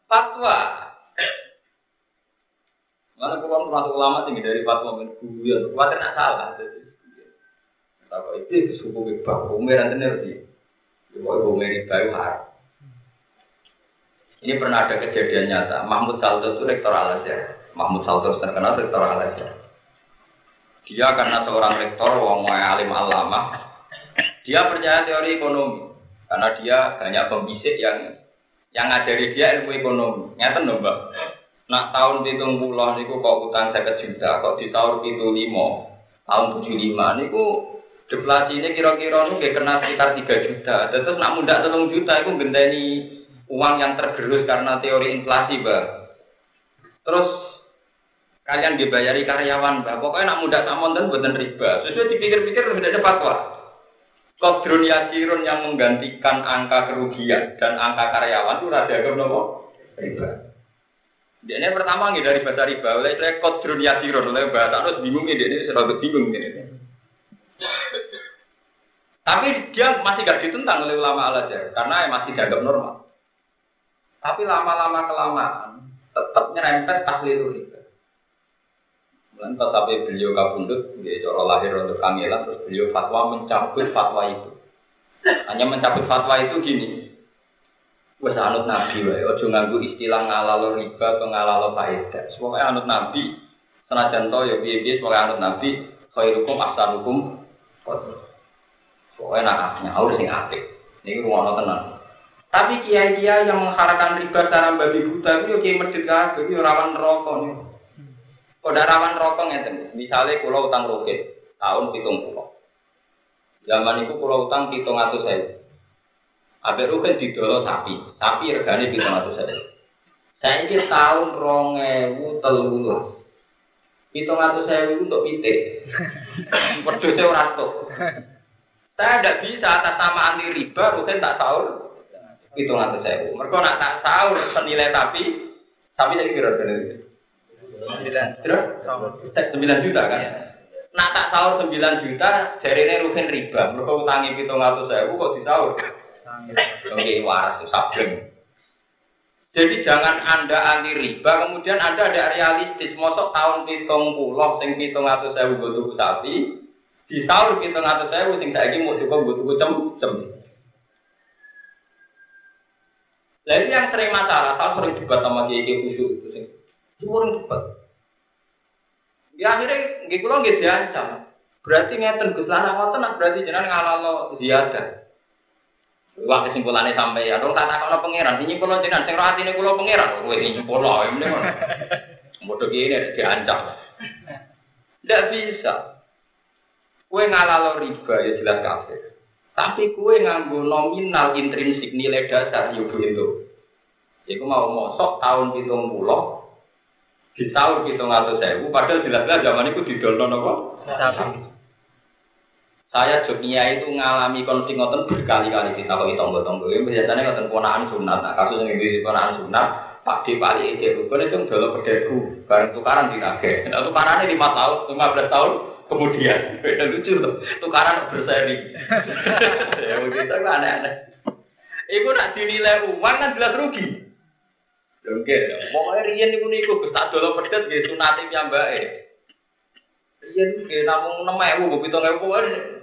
fatwa. 0.08 0.85
Mana 3.26 3.42
kalau 3.42 3.66
termasuk 3.66 3.98
ulama 3.98 4.30
tinggi 4.30 4.46
dari 4.46 4.62
fatwa 4.62 5.02
men 5.02 5.18
guyon, 5.18 5.74
khawatir 5.74 5.98
nak 5.98 6.14
salah. 6.14 6.54
Tahu 8.06 8.38
itu 8.46 8.78
suku 8.78 9.00
riba, 9.02 9.50
hukumnya 9.50 9.82
nanti 9.82 9.96
ngerti. 9.98 10.32
Hukumnya 11.18 11.74
riba 11.74 11.96
itu 12.06 12.12
haram. 12.14 12.54
Ini 14.46 14.62
pernah 14.62 14.86
ada 14.86 15.02
kejadian 15.02 15.50
nyata. 15.50 15.90
Mahmud 15.90 16.22
Salto 16.22 16.54
itu 16.54 16.70
rektor 16.70 16.94
Al 16.94 17.18
Azhar. 17.18 17.66
Mahmud 17.74 18.06
Salto 18.06 18.38
terkenal 18.38 18.78
rektor 18.78 19.02
Al 19.02 19.34
Azhar. 19.34 19.58
Dia 20.86 21.10
karena 21.18 21.42
seorang 21.50 21.82
rektor, 21.82 22.22
wong 22.22 22.46
alim 22.46 22.94
alama, 22.94 23.58
dia 24.46 24.70
percaya 24.70 25.02
teori 25.02 25.42
ekonomi 25.42 25.98
karena 26.30 26.48
dia 26.62 26.78
banyak 27.02 27.26
pembisik 27.26 27.74
yang 27.82 28.22
yang 28.70 28.86
ngajari 28.94 29.34
dia 29.34 29.58
ilmu 29.58 29.74
ekonomi. 29.82 30.38
Nyata 30.38 30.62
dong, 30.62 30.86
Mbak. 30.86 30.98
Nak 31.66 31.90
tahun 31.98 32.30
hitung 32.30 32.62
pulau 32.62 32.94
niku 32.94 33.26
kok 33.26 33.50
utang 33.50 33.74
saya 33.74 33.98
juta, 33.98 34.38
kok 34.38 34.62
di 34.62 34.70
tahun 34.70 35.02
itu 35.02 35.26
lima, 35.34 35.90
tahun 36.30 36.62
tujuh 36.62 36.78
lima 36.78 37.18
niku 37.18 37.76
deflasi 38.06 38.62
ini 38.62 38.78
kira-kira 38.78 39.34
nih 39.34 39.50
kena 39.50 39.82
sekitar 39.82 40.14
tiga 40.14 40.36
juta. 40.46 40.78
Terus 40.94 41.18
nak 41.18 41.34
muda 41.42 41.66
telung 41.66 41.90
juta 41.90 42.22
itu 42.22 42.38
genteni 42.38 42.86
uang 43.50 43.82
yang 43.82 43.98
tergerus 43.98 44.46
karena 44.46 44.78
teori 44.78 45.22
inflasi, 45.22 45.62
Mbak. 45.62 45.84
Terus 47.06 47.30
kalian 48.46 48.78
dibayari 48.78 49.26
karyawan, 49.26 49.82
Mbak. 49.82 49.98
Pokoknya 50.02 50.38
nak 50.38 50.42
muda 50.46 50.58
tak 50.66 50.78
monten 50.78 51.10
buatan 51.10 51.34
riba. 51.34 51.70
Sesuai 51.86 52.10
dipikir-pikir 52.14 52.62
sudah 52.62 52.90
ada 52.94 53.02
fatwa. 53.02 53.36
Kodrun 54.36 54.84
yasirun 54.84 55.48
yang 55.48 55.64
menggantikan 55.64 56.44
angka 56.44 56.92
kerugian 56.92 57.56
dan 57.58 57.74
angka 57.80 58.06
karyawan 58.14 58.62
itu 58.62 58.68
rada 58.70 58.98
nopo 59.16 59.42
riba. 59.98 60.55
Dia 61.46 61.62
ini 61.62 61.78
pertama 61.78 62.10
nggak 62.10 62.26
dari 62.26 62.42
bahasa 62.42 62.66
riba, 62.66 62.90
oleh 62.98 63.14
saya 63.22 63.38
kodrun 63.38 63.78
yasirun, 63.78 64.34
oleh 64.34 64.50
bahasa 64.50 64.82
harus 64.82 64.98
bingung 65.06 65.30
ini, 65.30 65.46
ini 65.46 65.70
selalu 65.70 66.02
bingung 66.02 66.34
ini. 66.34 66.74
Tapi 69.26 69.74
dia 69.74 70.06
masih 70.06 70.22
gak 70.22 70.42
ditentang 70.46 70.86
oleh 70.86 71.02
ulama 71.02 71.34
al 71.34 71.50
azhar 71.50 71.74
karena 71.74 72.14
masih 72.14 72.38
dianggap 72.38 72.62
normal. 72.62 73.10
Tapi 74.22 74.42
lama-lama 74.46 75.00
kelamaan 75.10 75.70
tetap 76.14 76.46
nyerempet 76.54 76.98
tahlil 77.06 77.54
riba. 77.54 77.80
Dan 79.36 79.58
pas 79.60 79.70
sampai 79.70 80.06
beliau 80.08 80.32
kabundut, 80.32 80.98
dia 81.04 81.20
cara 81.26 81.42
lahir 81.46 81.74
untuk 81.76 82.00
kangelan, 82.00 82.48
terus 82.48 82.64
beliau 82.66 82.88
fatwa 82.90 83.36
mencabut 83.36 83.86
fatwa 83.92 84.22
itu. 84.32 84.50
Hanya 85.26 85.66
mencabut 85.68 86.06
fatwa 86.08 86.40
itu 86.40 86.56
gini, 86.64 87.05
Wes 88.24 88.40
anut 88.40 88.64
nabi 88.64 89.04
wae, 89.04 89.28
ojo 89.28 89.52
nganggu 89.52 89.76
istilah 89.84 90.24
ngalalo 90.24 90.80
riba 90.80 91.20
atau 91.20 91.28
ngalalo 91.28 91.76
faedah. 91.76 92.24
Semoga 92.32 92.64
anut 92.72 92.88
nabi, 92.88 93.36
senajan 93.92 94.32
to 94.32 94.40
ya 94.48 94.56
piye-piye 94.64 95.04
semoga 95.04 95.28
anut 95.28 95.40
nabi, 95.44 95.84
khairukum 96.16 96.56
ahsanukum. 96.56 97.44
Pokoknya 99.16 99.48
nak 99.48 99.84
nyaur 99.84 100.16
sing 100.16 100.32
apik. 100.32 100.64
Ini 101.04 101.24
rumono 101.24 101.60
tenang. 101.60 101.96
Tapi 102.56 102.88
kiai-kiai 102.88 103.52
yang 103.52 103.60
mengharapkan 103.60 104.24
riba 104.24 104.48
secara 104.48 104.80
babi 104.80 105.04
buta 105.04 105.32
itu 105.44 105.48
ya 105.52 105.58
kiai 105.60 105.80
masjid 105.80 106.04
kabeh, 106.08 106.48
itu 106.48 106.56
rawan 106.56 106.96
rokok 106.96 107.36
nih. 107.44 107.56
Kode 108.64 108.80
rawan 108.80 109.20
rokok 109.20 109.48
ngeten. 109.52 109.76
Misalnya 109.92 110.40
pulau 110.40 110.72
utang 110.72 110.88
roket 110.88 111.52
tahun 111.60 111.92
pitung 111.92 112.32
pulau. 112.32 112.56
Zaman 113.68 114.08
itu 114.08 114.16
pulau 114.16 114.48
utang 114.48 114.72
pitung 114.72 114.96
atau 114.96 115.20
saya. 115.28 115.65
Abe 116.66 116.90
roket 116.90 117.22
didolo 117.22 117.62
sapi. 117.62 117.94
Sapi 118.18 118.50
regane 118.50 118.90
pitung 118.90 119.14
atau 119.14 119.38
saya. 119.38 119.54
Saya 120.42 120.66
ini 120.66 120.90
tahun 120.90 121.38
rongewu 121.38 122.42
telur. 122.42 123.22
Pitung 124.10 124.42
atau 124.42 124.66
saya 124.66 124.98
untuk 124.98 125.22
pitik. 125.30 125.86
Berdua 126.86 127.22
orang 127.30 127.50
tuh. 127.54 127.72
Saya 128.96 129.20
tidak 129.22 129.44
bisa 129.46 129.68
atas 129.68 129.96
nama 130.00 130.34
anti 130.34 130.56
riba, 130.56 130.98
rutin 130.98 131.22
tak 131.22 131.38
sahur. 131.38 131.94
Pitung 132.58 132.82
atau 132.82 132.98
saya. 133.06 133.30
Mereka 133.30 133.58
nak 133.62 133.78
tak 133.78 133.94
sahur 134.02 134.40
senilai 134.58 134.90
tapi, 134.90 135.22
tapi 135.94 136.18
saya 136.18 136.34
kira 136.34 136.50
benar. 136.58 136.82
Sembilan 139.54 139.84
juta 139.86 140.02
kan? 140.10 140.22
Nah 140.96 141.08
tak 141.12 141.28
sahur 141.30 141.54
sembilan 141.62 141.94
juta, 142.08 142.58
jari 142.64 142.82
ini 142.88 143.04
rugen 143.06 143.28
riba. 143.30 143.62
Mereka 143.76 143.92
utangi 144.02 144.34
pitung 144.40 144.64
atau 144.64 144.88
saya, 144.90 145.12
kok 145.12 145.34
disahur? 145.38 145.78
Jadi 149.56 149.88
jangan 149.88 150.20
anda 150.20 150.58
anti 150.60 150.92
riba, 150.92 151.48
kemudian 151.48 151.80
anda 151.80 152.12
ada 152.12 152.36
realistis. 152.36 152.92
Mosok 153.00 153.32
tahun 153.32 153.64
pitung 153.64 154.20
pulau, 154.20 154.60
sing 154.60 154.76
pitung 154.76 155.08
atau 155.08 155.32
saya 155.32 155.56
butuh 155.56 155.96
sapi, 155.96 156.60
di 157.08 157.24
sahur 157.24 157.64
pitung 157.64 157.88
atau 157.88 158.12
saya 158.12 158.36
sing 158.36 158.52
saya 158.52 158.76
mau 158.84 159.00
cukup 159.00 159.24
butuh 159.24 159.56
cem 159.56 159.72
cem. 160.04 160.12
Lalu 163.48 163.72
yang 163.72 163.94
sering 163.96 164.12
masalah, 164.12 164.60
saya 164.60 164.76
sering 164.76 165.00
juga 165.00 165.24
sama 165.24 165.48
kiai 165.48 165.88
khusyuk 165.88 166.10
itu 166.20 166.28
sing 166.36 166.46
Semua 167.00 167.24
cepat. 167.32 167.62
Ya 169.40 169.56
akhirnya 169.56 170.10
nggih 170.12 170.20
kula 170.20 170.44
nggih 170.44 170.60
diancam. 170.60 171.32
Berarti 171.64 171.94
ngeten 171.96 172.36
lan 172.44 172.76
ngoten 172.76 173.08
berarti 173.16 173.48
jenengan 173.48 173.72
ngalalo 173.72 174.36
ziyadah. 174.36 175.05
Wah 176.16 176.48
kesimpulannya 176.48 176.96
sampai 176.96 177.28
ya, 177.28 177.44
dong 177.44 177.52
tak 177.52 177.68
takono 177.68 178.00
pangeran, 178.00 178.40
ini 178.40 178.56
pulau 178.56 178.80
jenengan, 178.80 179.04
sing 179.04 179.20
roh 179.20 179.28
atine 179.28 179.52
kula 179.52 179.76
pangeran, 179.76 180.24
kowe 180.24 180.36
ini 180.40 180.64
pulau, 180.64 181.04
ini 181.12 181.28
ngono. 181.28 181.52
Bodoh 182.48 182.72
gini 182.72 183.20
diancam. 183.20 183.76
Tidak 185.04 185.24
bisa. 185.28 185.74
Kue 187.12 187.28
ngalalo 187.28 187.84
riba 187.84 188.16
ya 188.24 188.32
jelas 188.40 188.64
kafir. 188.64 189.02
Tapi 189.60 189.92
kue 189.92 190.24
nganggo 190.24 190.64
nominal 190.64 191.36
intrinsik 191.36 191.92
nilai 191.92 192.32
dasar 192.32 192.72
yo 192.80 192.88
itu. 192.96 193.28
Iku 194.26 194.44
mau 194.48 194.72
mosok 194.72 195.20
tahun 195.22 195.54
pitung 195.54 195.92
pulau, 195.92 196.50
di 197.38 197.54
tahun 197.54 197.86
pitung 197.86 198.10
atau 198.10 198.42
sewu, 198.42 198.74
padahal 198.74 199.06
jelas-jelas 199.06 199.46
zaman 199.46 199.70
itu 199.70 199.86
didol 199.86 200.18
apa? 200.18 200.54
Saya 202.96 203.28
Jogja 203.28 203.76
itu 203.76 203.92
ngalami 203.92 204.48
konflik 204.48 204.80
ngoten 204.80 205.04
berkali-kali 205.04 205.76
kita 205.76 206.00
kok 206.00 206.16
tonggo-tonggo. 206.16 206.72
Biasanya 206.72 207.28
ngoten 207.28 207.52
ponaan 207.52 207.92
sunat. 207.92 208.24
Nah, 208.24 208.32
kasus 208.40 208.64
yang 208.64 208.80
di 208.80 209.04
ponaan 209.04 209.44
sunat, 209.44 210.00
Pak 210.08 210.24
Di 210.24 210.40
Pali 210.40 210.80
itu 210.80 211.04
bukan 211.04 211.28
itu 211.28 211.44
dulu 211.44 211.76
pedesku, 211.76 212.48
bareng 212.48 212.72
tukaran 212.72 213.12
di 213.12 213.20
nage. 213.20 213.68
Nah, 213.68 213.84
tukarannya 213.84 214.32
lima 214.32 214.48
tahun, 214.56 214.96
lima 214.96 215.12
belas 215.12 215.28
tahun 215.28 215.52
kemudian. 215.92 216.40
Beda 216.64 216.88
lucu 216.88 217.12
tuh, 217.20 217.36
tukaran 217.60 218.16
berseri. 218.16 218.64
ya 219.92 219.96
begitu 220.00 220.32
kan 220.32 220.56
aneh-aneh. 220.56 220.94
Iku 221.92 222.10
nak 222.16 222.32
dinilai 222.32 222.96
uang 222.96 223.16
kan 223.20 223.36
jelas 223.36 223.60
rugi. 223.60 224.08
Oke, 225.04 225.38
pokoknya 225.76 226.02
riyen 226.08 226.32
niku 226.32 226.48
niku 226.48 226.80
tak 226.96 227.12
dolo 227.12 227.36
pedet 227.44 227.68
nggih 227.68 227.92
sunate 227.92 228.32
piyambake. 228.32 228.82
Riyen 230.24 230.64
nggih 230.64 230.88
namung 230.88 231.28
6000 231.28 231.76
7000 231.76 232.32
wae. 232.32 232.76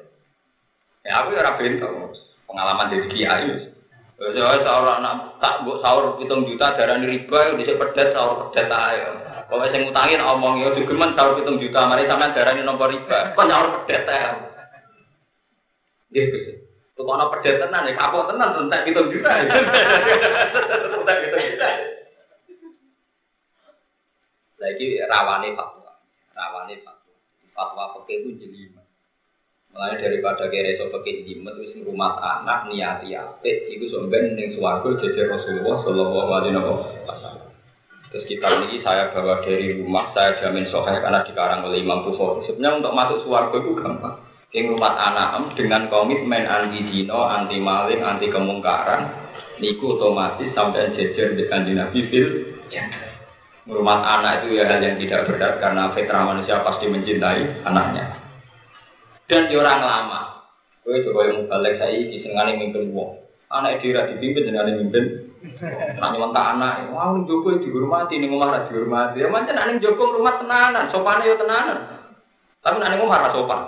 Ya 1.03 1.23
aku 1.23 1.35
ora 1.35 1.59
bento. 1.59 2.15
Pengalaman 2.47 2.91
dari 2.95 3.07
kiai. 3.11 3.51
Ya 4.23 4.55
sahur 4.63 4.87
anak 4.87 5.43
tak 5.43 5.67
mbok 5.67 5.83
sahur 5.83 6.15
7 6.15 6.47
juta 6.47 6.79
darani 6.79 7.11
riba 7.11 7.59
dhisik 7.59 7.75
pedet 7.75 8.15
sahur 8.15 8.55
pedet 8.55 8.71
ae. 8.71 9.03
Pokoke 9.51 9.75
sing 9.75 9.83
ngutangin 9.83 10.23
omong 10.23 10.63
ya 10.63 10.71
digemen 10.79 11.19
sahur 11.19 11.43
7 11.43 11.59
juta 11.59 11.91
mari 11.91 12.07
sampean 12.07 12.31
darani 12.31 12.63
nomor 12.63 12.87
riba. 12.87 13.35
Kok 13.35 13.49
sahur 13.51 13.83
ae. 13.91 14.31
Nggih 16.15 16.25
Gus. 16.31 16.47
Tuh 16.95 17.03
kono 17.03 17.35
pedet 17.35 17.59
tenan 17.59 17.89
ya 17.91 17.99
kapok 17.99 18.31
tenan 18.31 18.63
entek 18.63 18.87
7 18.95 19.11
juta. 19.11 19.31
Entek 21.03 21.19
7 21.35 21.51
juta. 21.51 21.71
Lagi 24.63 25.03
rawane 25.11 25.59
fatwa, 25.59 25.99
rawane 26.39 26.79
fatwa. 26.87 27.15
Fatwa 27.51 27.99
pakai 27.99 28.23
itu 28.23 28.39
jeli. 28.39 28.82
Mulai 29.73 29.97
daripada 30.05 30.53
kira 30.53 30.77
itu 30.77 30.85
pakai 30.93 31.25
jimat 31.25 31.57
itu 31.57 31.81
rumah 31.89 32.21
anak 32.21 32.69
niat 32.69 33.09
apik 33.09 33.73
itu 33.73 33.89
sebenarnya 33.89 34.37
yang 34.37 34.53
suwargo 34.53 35.01
jadi 35.01 35.33
Rasulullah 35.33 35.81
Shallallahu 35.81 36.29
Alaihi 36.29 36.61
Wasallam. 37.09 37.49
Terus 38.13 38.29
kita 38.29 38.45
ini 38.69 38.85
saya 38.85 39.09
bawa 39.17 39.41
dari 39.41 39.81
rumah, 39.81 40.13
saya 40.13 40.37
jamin 40.45 40.69
sohaya 40.69 41.01
karena 41.01 41.25
dikarang 41.25 41.65
oleh 41.65 41.81
Imam 41.81 42.05
Bukhari. 42.05 42.45
Sebenarnya 42.45 42.85
untuk 42.85 42.93
masuk 42.93 43.19
suwargo 43.25 43.57
itu 43.65 43.73
gampang. 43.81 44.21
Yang 44.53 44.77
rumah 44.77 44.93
anak 44.93 45.57
dengan 45.57 45.89
komitmen 45.89 46.45
anti 46.45 46.85
dino, 46.93 47.25
anti 47.25 47.57
maling, 47.57 48.05
anti 48.05 48.29
kemungkaran, 48.29 49.09
niku 49.57 49.97
otomatis 49.97 50.53
sampai 50.53 50.93
jejer 50.93 51.33
Nabi 51.49 52.01
fil. 52.13 52.29
Ya. 52.69 52.85
Rumah 53.65 53.99
anak 54.21 54.45
itu 54.45 54.61
ya 54.61 54.69
hal 54.69 54.85
yang 54.85 55.01
tidak 55.01 55.33
berat 55.33 55.57
karena 55.65 55.97
fitrah 55.97 56.29
manusia 56.29 56.61
pasti 56.61 56.93
mencintai 56.93 57.65
anaknya. 57.65 58.22
Dan 59.33 59.49
di 59.49 59.57
orang 59.57 59.81
lama, 59.81 60.45
gue 60.85 61.09
coba 61.09 61.25
yang 61.25 61.49
balik 61.49 61.81
saya 61.81 62.05
di 62.05 62.21
senengane 62.21 62.61
mimpin 62.61 62.93
wong. 62.93 63.17
Anak 63.49 63.81
dia 63.81 64.05
dipimpin 64.13 64.45
dengan 64.45 64.69
mimpin. 64.69 65.33
Nanti 65.97 66.21
mentah 66.21 66.53
anak, 66.53 66.93
wah 66.93 67.17
Joko 67.25 67.57
dihormati, 67.65 68.21
ini 68.21 68.29
ngomong 68.29 68.69
dihormati. 68.69 69.25
Ya 69.25 69.33
macam 69.33 69.57
nanti 69.57 69.81
Joko 69.81 70.21
rumah 70.21 70.37
tenanan, 70.37 70.93
sopannya 70.93 71.33
ya 71.33 71.41
tenanan. 71.41 71.79
Tapi 72.61 72.77
nanti 72.77 73.01
ngomong 73.01 73.09
marah 73.09 73.33
sopan. 73.33 73.61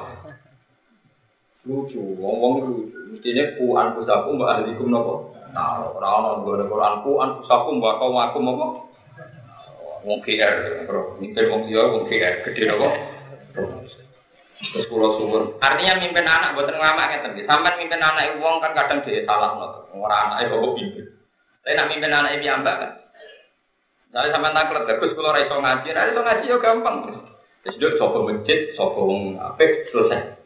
lucu, 1.64 1.96
wong 2.20 2.36
wong 2.44 2.54
lucu. 2.60 3.00
Mestinya 3.16 3.56
ku 3.56 3.72
anfusakum 3.72 4.36
mbak 4.36 4.68
ahlikum 4.68 4.92
nopo. 4.92 5.32
Nah, 5.56 5.80
orang 5.80 6.44
orang 6.44 6.44
gue 6.44 6.68
Quran 6.68 6.94
ku 7.00 7.10
anfusakum 7.24 7.80
mbak 7.80 8.04
kau 8.04 8.12
aku 8.12 8.38
nopo. 8.44 8.66
Wong 10.04 10.20
KR, 10.20 10.84
bro. 10.84 11.16
Mimpin 11.24 11.48
wong 11.48 11.64
dia 11.64 11.88
wong 11.88 12.04
KR 12.04 12.44
gede 12.44 12.68
nopo. 12.68 12.88
Terus 14.74 14.90
pulau 14.90 15.14
suwun. 15.22 15.54
Artinya 15.62 16.02
mimpin 16.02 16.26
anak 16.26 16.58
buat 16.58 16.66
ngelamak 16.66 17.22
ngeten. 17.22 17.46
Sampai 17.46 17.78
mimpin 17.78 18.02
anak 18.02 18.42
wong 18.42 18.58
kan 18.58 18.74
kadang 18.74 19.06
dia 19.06 19.22
salah 19.22 19.54
nopo. 19.54 19.86
Orang 19.94 20.34
anak 20.34 20.50
itu 20.50 20.58
pimpin. 20.74 21.06
Tapi 21.62 21.78
nak 21.78 21.88
mimpin 21.94 22.10
anak 22.10 22.34
itu 22.34 22.50
ambak 22.50 22.76
kan. 22.82 22.90
Misalnya 24.10 24.34
sampai 24.34 24.54
taklet, 24.54 24.86
bagus 24.86 25.10
kalau 25.18 25.34
raiso 25.34 25.56
ngaji, 25.58 25.88
nah 25.90 26.06
itu 26.06 26.20
ngaji 26.22 26.46
ya 26.46 26.56
gampang. 26.62 26.96
Terus 27.66 27.78
dia 27.82 27.90
sopo 27.98 28.18
masjid, 28.22 28.58
sopo 28.78 29.10
apik, 29.42 29.90
selesai. 29.90 30.38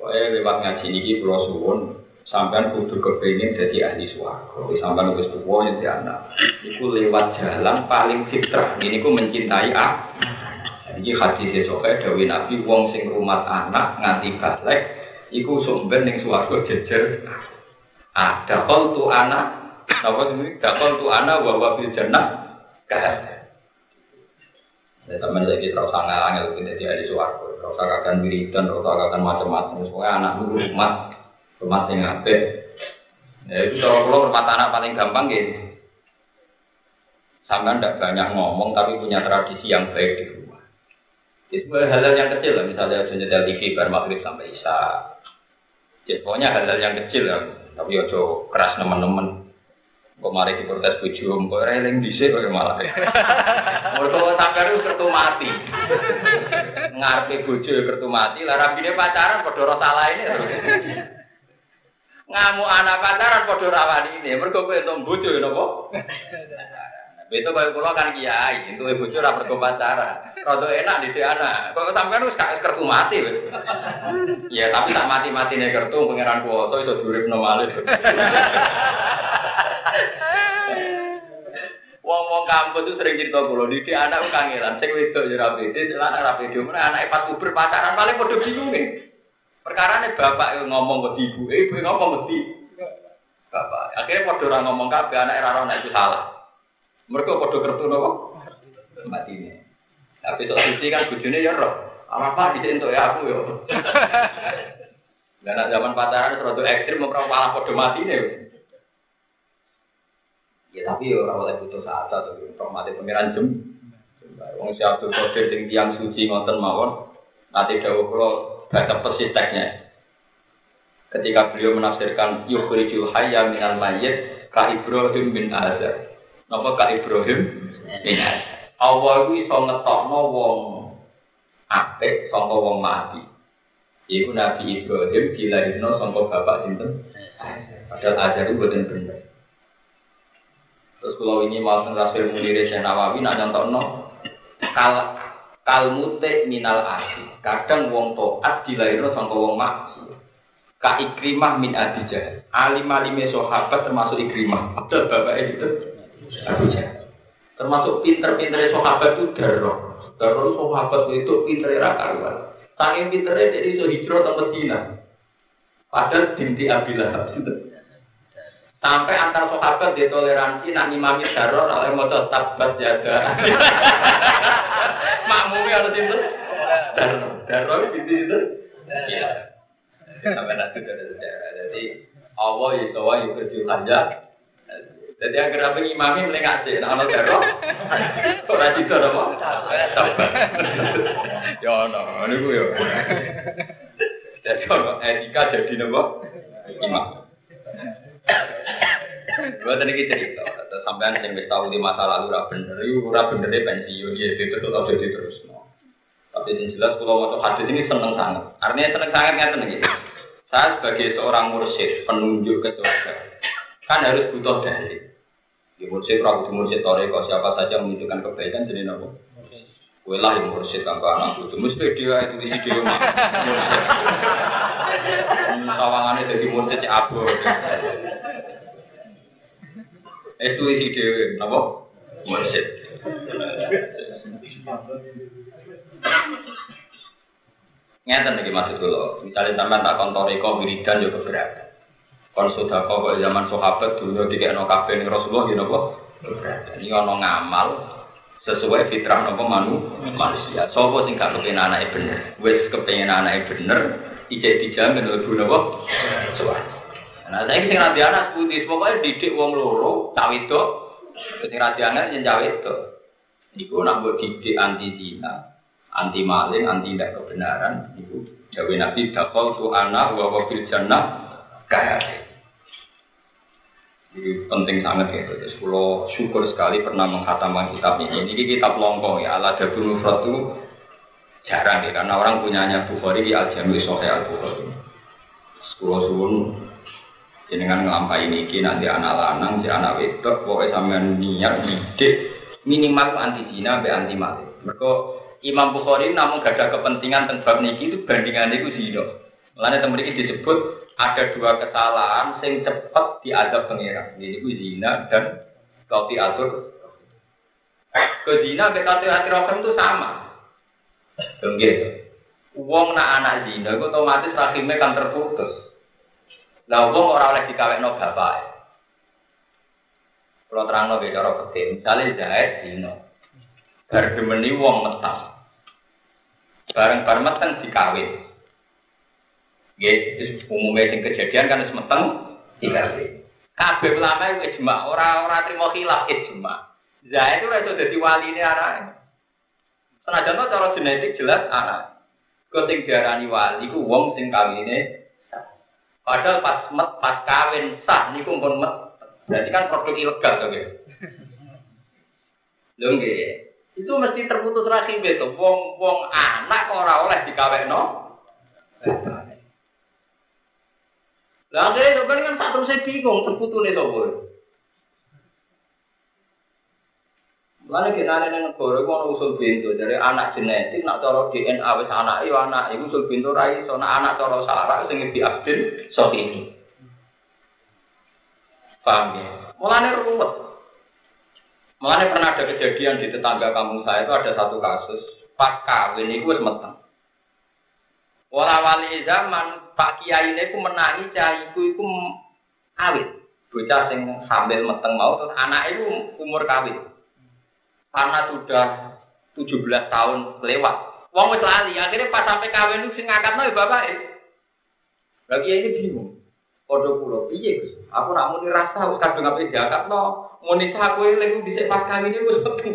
Pokoknya 0.00 0.32
lewat 0.40 0.56
ngaji 0.64 0.86
ini 0.88 1.20
pulau 1.20 1.44
suwun, 1.44 1.78
sampean 2.24 2.72
kudu 2.72 2.96
kepingin 3.04 3.52
jadi 3.52 3.92
ahli 3.92 4.08
suarga. 4.16 4.64
Sampean 4.80 5.12
wis 5.12 5.28
tuwa 5.28 5.68
jadi 5.68 6.00
anak. 6.00 6.32
Iku 6.64 6.88
lewat 6.88 7.36
jalan 7.36 7.84
paling 7.84 8.24
fitrah. 8.32 8.80
Ini 8.80 9.04
ku 9.04 9.12
mencintai 9.12 9.76
ah. 9.76 9.92
Iki 11.00 11.16
hadis 11.16 11.64
esoke 11.64 12.04
dewi 12.04 12.28
Nabi 12.28 12.60
wong 12.68 12.92
sing 12.92 13.08
rumah 13.08 13.40
anak 13.48 13.96
nganti 14.04 14.36
baslek 14.36 14.80
iku 15.32 15.64
sumber 15.64 16.04
ning 16.04 16.20
swarga 16.20 16.60
jejer. 16.68 17.24
Ada 18.12 18.68
kol 18.68 18.92
tu 18.92 19.08
anak, 19.08 19.46
apa 19.88 20.34
ini? 20.36 20.60
Dakol 20.60 21.00
tu 21.00 21.06
anak 21.08 21.40
wa 21.40 21.78
fil 21.78 21.94
jannah 21.96 22.52
Kan? 22.90 23.16
Ya 25.06 25.16
teman 25.18 25.46
saya 25.46 25.62
kita 25.62 25.78
rasa 25.78 26.06
angel 26.06 26.58
kita 26.58 26.74
jadi 26.74 26.84
ahli 26.90 27.04
suaraku, 27.06 27.58
rasa 27.62 27.82
akan 27.82 28.22
wiridan, 28.22 28.66
rasa 28.66 28.90
akan 28.94 29.22
macam-macam. 29.22 29.82
Semuanya 29.86 30.10
anak 30.18 30.32
rumah, 30.46 30.92
rumah 31.62 31.82
yang 31.86 31.98
ngabe. 32.02 32.34
Ya 33.46 33.58
itu 33.70 33.78
kalau 33.78 34.26
rumah 34.30 34.42
anak 34.42 34.70
paling 34.74 34.92
gampang 34.98 35.26
gitu. 35.30 35.54
Sampai 37.46 37.78
tidak 37.78 37.98
banyak 37.98 38.38
ngomong 38.38 38.70
tapi 38.78 39.02
punya 39.02 39.26
tradisi 39.26 39.66
yang 39.66 39.90
baik 39.90 40.10
di 40.18 40.24
hal-hal 41.50 42.14
yang 42.14 42.30
kecil 42.38 42.52
lah, 42.54 42.64
misalnya 42.66 43.10
nyetel 43.10 43.42
TV 43.50 43.74
bar 43.74 43.90
maghrib 43.90 44.22
sampai 44.22 44.54
isya. 44.54 44.78
Ya, 46.06 46.22
pokoknya 46.22 46.54
hal-hal 46.54 46.78
yang 46.78 46.94
kecil 47.06 47.26
ya, 47.26 47.38
tapi 47.74 47.98
ojo 47.98 48.46
keras 48.54 48.78
teman-teman. 48.78 49.50
Kok 50.20 50.36
mari 50.36 50.52
diprotes 50.52 51.00
bojo, 51.00 51.48
kok 51.48 51.64
reling 51.64 52.04
dhisik 52.04 52.28
kok 52.28 52.44
malah. 52.52 52.76
Mergo 53.96 54.36
sampeyan 54.36 54.76
itu 54.76 54.84
kertu 54.84 55.06
mati. 55.08 55.48
Ngarepe 56.92 57.48
bojo 57.48 57.72
kertu 57.88 58.06
mati, 58.06 58.44
lah 58.44 58.60
rabine 58.60 58.92
pacaran 58.92 59.40
padha 59.42 59.60
ora 59.64 59.76
salah 59.80 60.06
ini. 60.12 60.24
Ngamuk 62.28 62.68
anak 62.68 63.00
pacaran 63.00 63.48
padha 63.48 63.64
ora 63.64 63.82
wani 63.96 64.10
ini. 64.20 64.36
Mergo 64.36 64.68
kowe 64.68 64.76
entuk 64.76 65.08
bojo 65.08 65.28
napa? 65.40 65.64
Itu 67.30 67.54
kalau 67.54 67.70
pulau 67.70 67.94
kan 67.94 68.10
kiai, 68.10 68.74
itu 68.74 68.82
ibu 68.82 69.06
curah 69.06 69.38
pergi 69.38 69.54
pacaran. 69.54 70.34
Rodo 70.42 70.66
enak 70.66 71.14
di 71.14 71.22
anak. 71.22 71.70
Kok 71.78 71.94
sampean 71.94 72.26
wis 72.26 72.34
kertu 72.34 72.82
mati 72.82 73.22
wis. 73.22 73.46
Ya 74.50 74.66
tapi 74.74 74.90
tak 74.90 75.06
mati-mati 75.06 75.54
nih 75.54 75.70
kertu 75.70 76.10
pangeran 76.10 76.42
kuoto 76.42 76.82
itu 76.82 77.06
durip 77.06 77.30
normalis. 77.30 77.70
Wong-wong 82.02 82.42
kampus 82.50 82.90
itu 82.90 82.98
sering 82.98 83.14
cerita 83.14 83.46
kulo, 83.46 83.70
di 83.70 83.86
anak 83.94 84.34
kangelan, 84.34 84.82
sing 84.82 84.90
wedok 84.90 85.30
ya 85.30 85.38
rapi, 85.38 85.70
di 85.70 85.94
celana 85.94 86.18
rapi, 86.18 86.50
di 86.50 86.58
mana 86.58 86.90
anak 86.90 87.06
pas 87.06 87.30
puber 87.30 87.54
pacaran 87.54 87.94
paling 87.94 88.18
bodoh 88.18 88.42
bingung 88.42 88.74
nih. 88.74 89.06
Perkara 89.62 90.02
nih 90.02 90.18
bapak 90.18 90.66
ngomong 90.66 91.14
ke 91.14 91.22
ibu, 91.22 91.46
ibu 91.46 91.78
yang 91.78 91.94
ngomong 91.94 92.26
ke 92.26 92.50
bapak. 93.54 93.94
Akhirnya 94.02 94.26
bodoh 94.26 94.50
orang 94.50 94.66
ngomong 94.66 94.90
kabe 94.90 95.14
anak 95.14 95.38
era 95.38 95.62
itu 95.78 95.94
salah. 95.94 96.39
Mereka 97.10 97.42
bodoh 97.42 97.58
kertu 97.58 97.84
nopo, 97.90 98.10
mati 99.10 99.34
ini. 99.34 99.50
Tapi 100.22 100.46
sok 100.46 100.62
suci 100.78 100.86
kan 100.94 101.10
bujune 101.10 101.42
ya 101.42 101.58
roh. 101.58 101.90
Apa 102.06 102.54
di 102.54 102.70
untuk 102.70 102.94
ya 102.94 103.14
aku 103.14 103.26
yo. 103.26 103.38
Dan 105.40 105.72
zaman 105.72 105.96
pacaran 105.96 106.38
terlalu 106.38 106.68
ekstrim, 106.68 107.02
memperang 107.02 107.26
malah 107.26 107.58
bodoh 107.58 107.74
mati 107.74 108.06
nih. 108.06 108.46
Ya 110.70 110.86
tapi 110.86 111.10
ya 111.10 111.26
orang 111.26 111.42
oleh 111.42 111.54
butuh 111.66 111.82
saat 111.82 112.14
atau 112.14 112.38
informasi 112.46 112.94
pengiran 112.94 113.34
jem. 113.34 113.46
Wong 114.62 114.70
si 114.78 114.82
Abdul 114.86 115.10
Qadir 115.10 115.50
sing 115.50 115.66
tiang 115.66 115.98
suci 115.98 116.30
ngonten 116.30 116.62
mawon. 116.62 117.10
Nanti 117.50 117.82
dawuh 117.82 118.06
kula 118.06 118.30
baca 118.70 119.02
persis 119.02 119.34
teksnya. 119.34 119.90
Ketika 121.10 121.50
beliau 121.50 121.74
menafsirkan 121.74 122.46
yukhrijul 122.46 123.10
hayya 123.10 123.50
minal 123.50 123.82
mayyit 123.82 124.46
ka 124.54 124.70
Ibrahim 124.70 125.34
bin 125.34 125.50
Azar. 125.50 126.19
Napa 126.50 126.74
ka 126.74 126.90
Ibrahim 126.90 127.40
bin 128.02 128.18
Azar. 128.18 128.74
Allah 128.82 129.12
iku 129.22 129.32
iso 129.38 129.56
ngetokno 129.70 130.18
wong 130.34 130.58
apik 131.70 132.26
saka 132.26 132.56
wong 132.58 132.82
mati. 132.82 133.22
Iku 134.10 134.34
Nabi 134.34 134.82
Ibrahim 134.82 135.24
dilahirno 135.38 136.02
saka 136.02 136.20
bapak 136.26 136.56
sinten? 136.66 137.06
Padahal 137.86 138.18
Azar 138.18 138.50
itu 138.50 138.58
boten 138.58 138.82
bener. 138.90 139.30
Terus 140.98 141.14
kalau 141.22 141.46
ini 141.46 141.62
mau 141.62 141.86
rasul 141.86 142.34
munir 142.34 142.66
saya 142.66 142.82
nawawi 142.82 143.22
nak 143.22 143.40
no 143.70 144.10
kal 144.74 144.94
kalmute 145.62 146.50
minal 146.50 146.82
asi. 146.82 147.30
Kadang 147.46 147.94
wong 147.94 148.18
toat 148.18 148.66
dilahirno 148.66 149.14
sangka 149.14 149.38
wong 149.38 149.54
maksi. 149.54 150.02
Ka 150.82 150.98
ikrimah 150.98 151.62
min 151.62 151.78
adijah. 151.78 152.42
Alim 152.50 152.90
alime 152.90 153.30
sahabat 153.30 153.86
termasuk 153.86 154.18
ikrimah. 154.18 154.74
Ada 154.82 154.98
bapak 155.06 155.36
itu 155.46 155.89
Abu 156.56 156.64
Termasuk 157.60 158.00
pinter-pinter 158.00 158.72
sahabat 158.72 159.20
itu 159.20 159.36
darah. 159.36 159.78
Darah 160.16 160.48
sahabat 160.56 161.02
itu 161.12 161.34
pinter 161.44 161.76
rakaruan. 161.76 162.56
Saking 162.80 163.12
pinternya 163.12 163.52
jadi 163.52 163.70
so 163.76 163.84
hijrah 163.84 164.24
ke 164.24 164.32
Medina. 164.40 164.78
Padahal 165.92 166.32
binti 166.40 166.64
Abilah. 166.72 167.28
Sampai 168.80 169.12
antar 169.12 169.52
sahabat 169.52 169.92
di 169.92 170.08
toleransi 170.08 170.72
nak 170.72 170.88
imami 170.88 171.28
daror 171.36 171.68
oleh 171.68 171.92
motor 171.92 172.32
tabat 172.32 172.80
jaga. 172.80 173.36
Makmumnya 175.28 175.84
harus 175.84 175.92
itu. 175.92 176.16
Daror, 176.96 177.32
daror 177.44 177.92
di 177.92 178.00
situ. 178.08 178.38
Iya. 178.88 179.52
Sampai 180.24 180.56
nanti 180.56 180.80
ada 180.80 181.04
sejarah. 181.04 181.50
Jadi 181.60 181.82
Allah 182.40 182.70
itu 182.80 183.00
wa 183.04 183.14
yukerjul 183.20 183.68
aja. 183.68 184.00
Jadi 185.20 185.36
yang 185.36 185.52
kenapa 185.52 185.84
imami 185.84 186.32
melengak 186.32 186.64
sih, 186.64 186.80
nah 186.80 186.96
ono 186.96 187.04
daror. 187.04 187.44
Ora 188.48 188.72
itu 188.72 188.88
apa? 188.88 189.22
Tabat. 189.36 189.90
Ya 191.60 191.68
ono, 191.68 192.24
ini 192.24 192.40
gue 192.40 192.56
ya. 192.56 192.64
Jadi 194.40 194.64
ono 194.64 194.96
etika 195.04 195.52
jadi 195.52 195.76
nopo 195.76 196.24
imam. 196.72 197.28
Gue 199.60 199.74
tadi 199.76 199.92
kita 199.92 200.16
cerita, 200.16 200.44
sampean 200.88 201.20
yang 201.20 201.36
wis 201.36 201.48
tahu 201.52 201.68
di 201.68 201.76
masa 201.76 202.08
lalu 202.08 202.32
ora 202.32 202.48
bener, 202.48 202.80
ora 203.04 203.28
bener 203.28 203.52
pensiun 203.52 204.16
ya 204.16 204.26
itu 204.40 204.56
tetap 204.56 204.88
jadi 204.88 205.06
terus. 205.12 205.36
Tapi 206.32 206.48
yang 206.56 206.80
jelas 206.80 206.96
kalau 206.96 207.28
mau 207.28 207.44
hadis 207.44 207.68
ini 207.68 207.84
seneng 207.84 208.16
sangat. 208.16 208.56
Artinya 208.64 208.88
seneng 208.96 209.10
sangat 209.12 209.32
nggak 209.36 209.52
seneng 209.52 209.68
gitu. 209.68 209.88
Saya 210.48 210.80
sebagai 210.80 211.12
seorang 211.12 211.52
mursyid 211.52 212.08
penunjuk 212.08 212.64
ke 212.64 212.72
surga 212.72 213.12
kan 213.84 214.06
harus 214.06 214.30
butuh 214.32 214.64
dalil. 214.64 215.09
Di 215.80 215.88
mursyid 215.88 216.20
kalau 216.20 216.44
di 216.44 216.52
mursyid 216.52 216.84
toreko 216.84 217.24
siapa 217.24 217.56
saja 217.56 217.80
menunjukkan 217.80 218.20
kebaikan 218.20 218.68
jadi 218.68 218.84
nopo. 218.84 219.16
Kue 220.04 220.20
lah 220.20 220.36
yang 220.36 220.52
mursyid 220.52 220.84
tanpa 220.84 221.16
anak 221.16 221.48
itu 221.48 221.56
mesti 221.56 221.96
dia 221.96 222.16
itu 222.28 222.36
di 222.36 222.52
dia 222.52 222.84
mah. 222.84 223.00
Tawangannya 225.72 226.28
jadi 226.36 226.46
mursyid 226.52 226.84
abu. 226.84 227.24
Itu 230.36 230.64
isi 230.68 230.88
dewi, 230.92 231.40
apa? 231.40 231.58
Mursyid. 232.28 232.66
Ngeten 238.04 238.36
lagi 238.36 238.52
maksud 238.52 238.76
dulu. 238.84 239.24
Misalnya 239.24 239.56
sampai 239.56 239.80
tak 239.80 239.96
kontoriko 239.96 240.60
wiridan 240.60 241.08
juga 241.08 241.24
berat. 241.24 241.69
Kon 242.30 242.54
sudah 242.54 242.86
kok 242.86 243.18
zaman 243.18 243.50
sahabat 243.50 243.98
dulu 243.98 244.30
di 244.30 244.38
kena 244.38 244.62
kafe 244.64 244.98
nih 244.98 245.10
Rasulullah 245.10 245.44
gitu 245.50 245.64
kok. 245.66 245.84
Ini 246.78 246.88
ono 246.94 247.14
ngamal 247.18 247.68
sesuai 248.46 248.88
fitrah 248.88 249.26
nopo 249.26 249.44
manu 249.44 249.74
manusia. 250.14 250.70
Sopo 250.70 251.04
sing 251.04 251.18
gak 251.18 251.36
kepengen 251.36 251.60
anaknya 251.60 251.92
bener. 251.92 252.18
Wes 252.38 252.70
kepengen 252.70 253.10
anaknya 253.10 253.48
bener. 253.50 253.78
Ijek 254.30 254.62
dijamin 254.62 255.10
lebu 255.10 255.30
nopo. 255.34 255.58
Soalnya. 256.38 256.80
Nah, 257.30 257.46
saya 257.46 257.62
sing 257.62 257.78
rabi 257.78 258.02
anak 258.02 258.34
putih, 258.34 258.66
pokoknya 258.66 259.06
didik 259.06 259.38
wong 259.38 259.54
loro, 259.54 260.10
cawe 260.18 260.34
itu, 260.34 260.62
sing 261.46 261.62
rabi 261.62 261.86
anak 261.86 262.10
yang 262.10 262.26
cawe 262.26 262.42
itu. 262.42 262.76
Iku 263.54 263.86
nak 263.86 264.02
buat 264.02 264.18
didik 264.18 264.58
anti 264.58 264.98
zina, 264.98 265.46
anti 265.94 266.26
maling, 266.26 266.66
anti 266.66 266.98
tidak 266.98 267.14
kebenaran, 267.22 267.94
ibu 268.02 268.26
Jawa 268.50 268.74
Nabi 268.74 269.14
dakol 269.14 269.62
tu 269.62 269.70
anak 269.70 270.18
wa 270.18 270.26
wa 270.26 270.50
fil 270.50 270.66
jannah 270.66 271.29
kaya. 271.70 271.96
Ini 274.10 274.50
penting 274.50 274.82
sangat 274.82 275.14
ya. 275.14 275.22
Terus 275.30 275.54
kalau 275.62 276.10
syukur 276.18 276.42
sekali 276.50 276.82
pernah 276.82 277.06
menghatamkan 277.06 277.78
kitab 277.78 278.02
ini. 278.02 278.26
Ini 278.26 278.42
kitab 278.58 278.74
longkong 278.74 279.22
ya. 279.22 279.38
Ala 279.38 279.54
Jabul 279.54 279.94
Mufrad 279.94 280.26
itu 280.26 280.34
jarang 281.46 281.86
ya. 281.86 281.94
Karena 281.94 282.18
orang 282.18 282.42
punyanya 282.42 282.90
Bukhari 282.90 283.22
di 283.22 283.30
Al-Jami 283.30 283.86
Sohe 283.86 284.10
Al-Bukhari. 284.10 284.66
Sepuluh 285.72 286.00
suun. 286.10 286.34
Jenengan 287.50 287.82
ngelampai 287.82 288.30
ini 288.30 288.62
nanti 288.62 288.86
anak 288.86 289.10
lanang, 289.10 289.58
si 289.58 289.66
anak 289.66 289.98
wedok, 289.98 290.46
pokoknya 290.46 290.70
sampean 290.70 291.18
niat, 291.18 291.66
didik, 291.66 292.30
minimal 292.62 293.18
anti 293.18 293.42
zina, 293.50 293.82
be 293.82 293.90
anti 293.90 294.14
mati. 294.14 294.46
Mereka 294.62 294.90
Imam 295.42 295.74
Bukhari 295.74 296.14
namun 296.14 296.46
gak 296.46 296.54
ada 296.54 296.78
kepentingan 296.78 297.26
tentang 297.26 297.66
niki 297.66 297.90
itu 297.90 298.06
bandingannya 298.06 298.54
itu 298.62 298.70
zina. 298.78 299.02
Mulanya 299.58 299.82
teman 299.82 299.98
ini 299.98 300.14
disebut 300.14 300.58
ada 301.00 301.32
dua 301.32 301.56
kesalahan 301.56 302.44
sing 302.44 302.60
cepet 302.60 303.06
diadab 303.24 303.72
pengiran. 303.72 304.20
Ini 304.20 304.44
ku 304.44 304.52
zina 304.52 305.08
dan 305.08 305.48
kauti 305.88 306.20
atur. 306.20 306.76
Ke 308.28 308.32
zina 308.44 308.68
ke 308.76 308.84
kauti 308.84 309.08
atur 309.08 309.64
itu 309.64 309.72
sama. 309.72 310.36
Enggak. 311.40 312.12
Uang 312.52 312.92
nak 312.92 313.08
anak 313.22 313.36
zina 313.48 313.80
itu 313.80 313.88
otomatis 313.88 314.36
rahimnya 314.36 314.76
kan 314.76 314.92
terputus. 314.92 315.72
Lah 316.68 316.92
uang 316.92 317.06
orang 317.16 317.30
oleh 317.32 317.44
dikawin 317.48 317.80
no 317.80 317.96
bapak. 317.96 318.52
Kalau 320.50 320.66
terang 320.66 320.98
beda 320.98 321.18
orang 321.22 321.38
kecil, 321.46 321.78
misalnya 321.78 322.18
jahit 322.18 322.50
zina. 322.66 322.92
Berdemeni 323.88 324.50
uang 324.52 324.76
metang. 324.84 325.46
Bareng-bareng 326.74 327.24
metang 327.24 327.50
dikawin. 327.62 328.29
Nggih, 329.80 330.44
umumnya 330.52 330.92
sing 330.92 331.00
kejadian 331.00 331.48
kan 331.48 331.64
wis 331.64 331.72
meteng 331.72 332.02
dikasih. 332.60 333.24
Kabeh 333.56 333.96
ulama 333.96 334.36
itu 334.36 334.60
ijma, 334.60 334.92
ora-ora 334.92 335.48
trimo 335.48 335.72
khilaf 335.72 336.04
ijma. 336.04 336.68
Zaid 337.08 337.40
itu 337.40 337.48
iso 337.48 337.72
dadi 337.80 337.96
waline 337.96 338.44
anake. 338.44 338.92
Senajan 340.04 340.36
to 340.36 340.44
cara 340.52 340.68
genetik 340.76 341.16
jelas 341.16 341.48
anak. 341.48 342.04
Kau 342.52 342.68
sing 342.68 342.84
diarani 342.84 343.24
wali 343.24 343.72
ku 343.72 343.80
wong 343.88 344.18
sing 344.18 344.28
kawine 344.28 345.06
Padahal 346.04 346.42
pas 346.42 346.66
met 346.74 346.90
pas 346.98 347.22
kawin 347.24 347.80
sah 347.88 348.12
niku 348.12 348.36
pun 348.36 348.60
met. 348.60 348.74
Berarti 349.32 349.48
kan 349.48 349.72
produk 349.72 349.96
ilegal 349.96 350.34
to 350.44 350.46
nggih. 350.52 350.66
Lho 352.84 352.88
nggih. 353.00 353.20
Itu 353.80 353.96
mesti 353.96 354.28
terputus 354.28 354.68
rahim 354.68 355.00
itu. 355.00 355.26
Wong 355.40 355.80
wong 355.80 355.98
anak 356.12 356.68
ora 356.68 357.08
oleh 357.08 357.24
dikawekno. 357.24 357.80
Lah 361.50 361.74
akhirnya 361.74 361.98
sampeyan 361.98 362.26
kan 362.30 362.38
tak 362.38 362.50
terus 362.54 362.72
bingung 362.86 363.26
terputune 363.26 363.70
sapa. 363.74 364.02
Mana 367.70 367.94
kita 367.94 368.10
ada 368.10 368.34
yang 368.34 368.50
negara 368.50 368.82
itu 368.82 369.10
usul 369.14 369.38
pintu 369.38 369.70
dari 369.78 369.94
anak 369.94 370.34
genetik 370.34 370.82
nak 370.82 370.98
cara 370.98 371.30
DNA 371.30 371.70
wis 371.78 371.86
anak 371.86 372.26
itu 372.26 372.34
anak 372.34 372.74
itu 372.74 372.90
usul 372.90 373.06
pintu 373.06 373.30
rai 373.30 373.62
so 373.62 373.78
nak 373.78 374.02
anak 374.02 374.18
cara 374.18 374.42
sarah 374.42 374.78
sing 374.90 375.06
diabdin 375.14 375.86
so 375.94 376.10
ini. 376.10 376.50
Paham 378.82 379.22
ya? 379.22 379.54
Mulanya 379.62 380.02
ruwet. 380.02 380.32
Mulanya 381.78 382.10
pernah 382.10 382.30
ada 382.34 382.42
kejadian 382.42 382.98
di 382.98 383.14
tetangga 383.14 383.54
kampung 383.54 383.86
saya 383.86 384.02
itu 384.02 384.12
ada 384.18 384.30
satu 384.34 384.58
kasus 384.58 385.02
pas 385.38 385.62
kawin 385.62 386.10
itu 386.10 386.26
meteng. 386.26 386.69
Wala 388.30 388.62
wali 388.62 389.02
zaman 389.02 389.74
Pak 389.74 390.02
Kiai 390.02 390.30
ini 390.30 390.54
ku 390.54 390.62
menangi 390.62 391.10
cah 391.10 391.50
iku 391.50 391.74
awit. 392.78 393.08
Bocah 393.50 393.90
sing 393.90 394.06
hamil 394.06 394.60
meteng 394.62 394.94
mau 394.94 395.18
terus 395.18 395.34
anak 395.34 395.74
itu 395.74 396.14
umur 396.22 396.46
kawin. 396.46 396.78
Karena 397.90 398.30
sudah 398.30 398.66
17 399.34 399.90
tahun 399.90 400.18
lewat. 400.46 400.76
Wong 401.10 401.34
wis 401.34 401.42
lali, 401.42 401.74
akhirnya 401.74 402.14
pas 402.14 402.22
sampai 402.22 402.54
kawin 402.54 402.86
itu 402.86 403.02
sing 403.02 403.10
ngakatno 403.10 403.50
ya 403.50 403.58
bapak. 403.58 403.82
Lagi 405.26 405.50
ini 405.50 405.68
bingung. 405.74 406.10
Podo 406.70 407.02
pulau 407.02 407.26
piye 407.26 407.58
Gus? 407.58 407.82
Aku 407.90 408.14
nak 408.14 408.30
muni 408.30 408.54
rasa 408.54 408.86
wis 408.94 409.02
kadung 409.02 409.26
ape 409.26 409.50
diangkatno. 409.50 410.30
Muni 410.46 410.70
aku 410.70 411.02
lagi 411.18 411.42
dhisik 411.42 411.66
pas 411.66 411.82
kawin 411.90 412.14
wis 412.14 412.46
penting. 412.46 412.74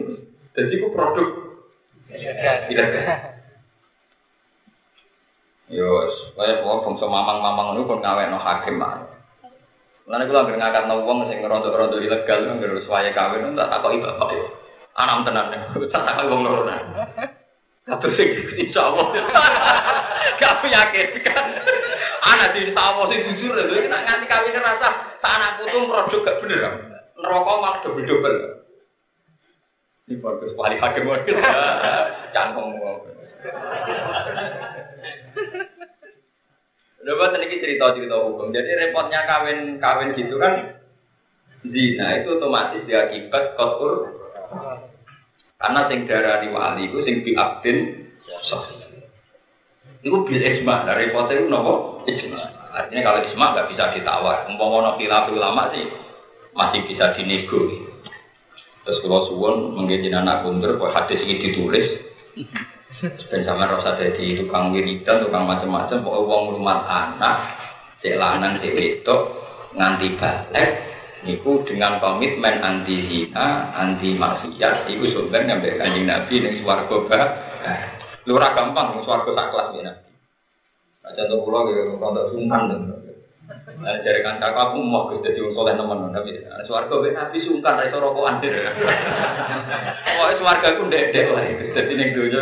Dadi 0.51 0.75
ku 0.83 0.91
produk. 0.91 1.27
Tidak. 2.11 3.34
Yo, 5.65 5.89
saya 6.37 6.61
pokok 6.61 6.85
fungsi 6.85 7.05
mamang 7.09 7.41
mamang 7.41 7.73
nu 7.73 7.89
pun 7.89 7.97
ngawe 7.97 8.29
no 8.29 8.37
hakim 8.37 8.77
mah. 8.77 9.01
Lalu 10.05 10.29
gue 10.29 10.37
ngambil 10.37 10.57
ngangkat 10.61 10.83
no 10.85 11.01
uang 11.01 11.25
sing 11.25 11.41
rontok 11.41 11.73
rontok 11.73 12.05
ilegal 12.05 12.45
nu 12.45 12.61
ngambil 12.61 12.85
suaya 12.85 13.09
kawin 13.09 13.49
nu 13.49 13.57
apa 13.57 13.87
itu 13.89 14.05
apa 14.05 14.25
ya. 14.29 14.45
Anam 14.95 15.25
tenan 15.25 15.49
nih, 15.49 15.59
kita 15.73 15.97
tak 16.05 16.21
ngomong 16.29 16.45
loh 16.45 16.63
nih. 16.69 16.77
Kata 17.89 18.07
sing 18.13 18.29
insya 18.61 18.93
Allah. 18.93 19.09
Kau 20.41 20.69
yakin 20.69 21.07
kan? 21.25 21.45
Anak 22.29 22.53
di 22.53 22.69
insya 22.69 22.81
Allah 22.85 23.05
sih 23.09 23.25
jujur 23.33 23.57
loh, 23.57 23.65
ini 23.65 23.89
nak 23.89 24.05
nganti 24.05 24.25
kawin 24.29 24.53
ngerasa 24.53 24.87
tanah 25.25 25.65
putus 25.65 25.89
produk 25.89 26.21
gak 26.29 26.39
bener. 26.45 26.61
Rokok 27.17 27.57
malah 27.57 27.81
double 27.81 28.05
double. 28.05 28.37
Ini 30.05 30.21
bagus, 30.21 30.53
wali 30.53 30.77
hakim 30.77 31.09
wakil. 31.09 31.41
Jangan 32.29 32.53
ngomong. 32.53 33.01
Buat 37.05 37.37
ini 37.37 37.61
cerita-cerita 37.61 38.17
hukum. 38.17 38.49
Jadi 38.49 38.65
repotnya 38.81 39.29
kawin 39.29 39.77
kawin 39.77 40.17
gitu 40.17 40.41
kan 40.41 40.81
zina 41.61 42.17
itu 42.17 42.41
otomatis 42.41 42.81
diakibat 42.89 43.53
kotor. 43.53 44.09
Karena 45.61 45.85
sing 45.85 46.09
darah 46.09 46.41
di 46.41 46.49
wali 46.49 46.89
itu 46.89 46.97
sing 47.05 47.21
diabdin 47.21 47.77
Itu 50.01 50.21
bil 50.25 50.41
isma 50.41 50.85
dari 50.89 51.09
repotnya 51.13 51.37
itu 51.37 51.45
nopo 51.45 52.01
isma. 52.09 52.41
Artinya 52.73 53.01
kalau 53.05 53.19
isma 53.29 53.45
nggak 53.53 53.69
bisa 53.69 53.83
ditawar. 53.93 54.49
Umpama 54.49 54.97
khilaf 54.97 55.29
ulama 55.29 55.69
sih 55.77 55.85
masih 56.57 56.89
bisa 56.89 57.13
dinego. 57.13 57.69
Terus 58.85 59.01
kalau 59.01 59.29
suwon 59.29 59.77
menggigit 59.77 60.13
anak 60.13 60.45
kundur, 60.45 60.77
hadis 60.93 61.17
ini 61.25 61.41
ditulis, 61.41 62.05
dan 63.13 63.41
sama 63.45 63.69
rasa 63.69 63.99
jadi 63.99 64.41
tukang 64.41 64.73
wiridan, 64.73 65.21
tukang 65.25 65.45
macam-macam, 65.45 66.01
pokoknya 66.01 66.25
uang 66.25 66.43
rumah 66.57 66.79
anak, 66.85 67.35
cek 68.01 68.17
lanang, 68.17 68.57
cek 68.61 68.73
wedok, 68.73 69.21
nganti 69.75 70.07
balik, 70.17 70.69
niku 71.25 71.65
dengan 71.65 71.97
komitmen 71.99 72.61
anti 72.61 72.95
zina, 73.09 73.75
anti 73.75 74.13
maksiat, 74.15 74.89
itu 74.89 75.05
sebenarnya 75.11 75.57
ngambil 75.57 75.73
kanjeng 75.81 76.05
Nabi 76.05 76.33
ning 76.39 76.53
swarga 76.61 76.97
ba. 77.09 77.21
Lurah 78.25 78.51
gampang 78.57 78.95
ning 78.95 79.01
swarga 79.05 79.29
tak 79.33 79.49
kelas 79.53 79.67
ya 79.75 79.81
Nabi. 79.89 80.11
Tuh 81.05 81.39
pulau 81.45 81.69
kalau 82.01 82.33
sungkan 82.33 82.69
dong. 82.69 82.83
Nah, 83.75 84.01
dari 84.01 84.25
kakak 84.25 84.57
aku 84.57 84.81
mau 84.81 85.13
jadi 85.21 85.37
wong 85.37 85.53
soleh 85.53 85.77
teman 85.77 86.09
tapi 86.09 86.41
swarga 86.65 86.95
be 86.97 87.13
nabi 87.13 87.45
sungkan 87.45 87.85
iso 87.85 88.01
rokokan 88.01 88.41
dhewe. 88.41 88.57
Pokoke 90.15 90.33
swarga 90.41 90.67
ku 90.79 90.89
ndek-ndek 90.89 91.29
wae. 91.29 91.51
Dadi 91.75 91.93
ning 91.93 92.09
donya 92.17 92.41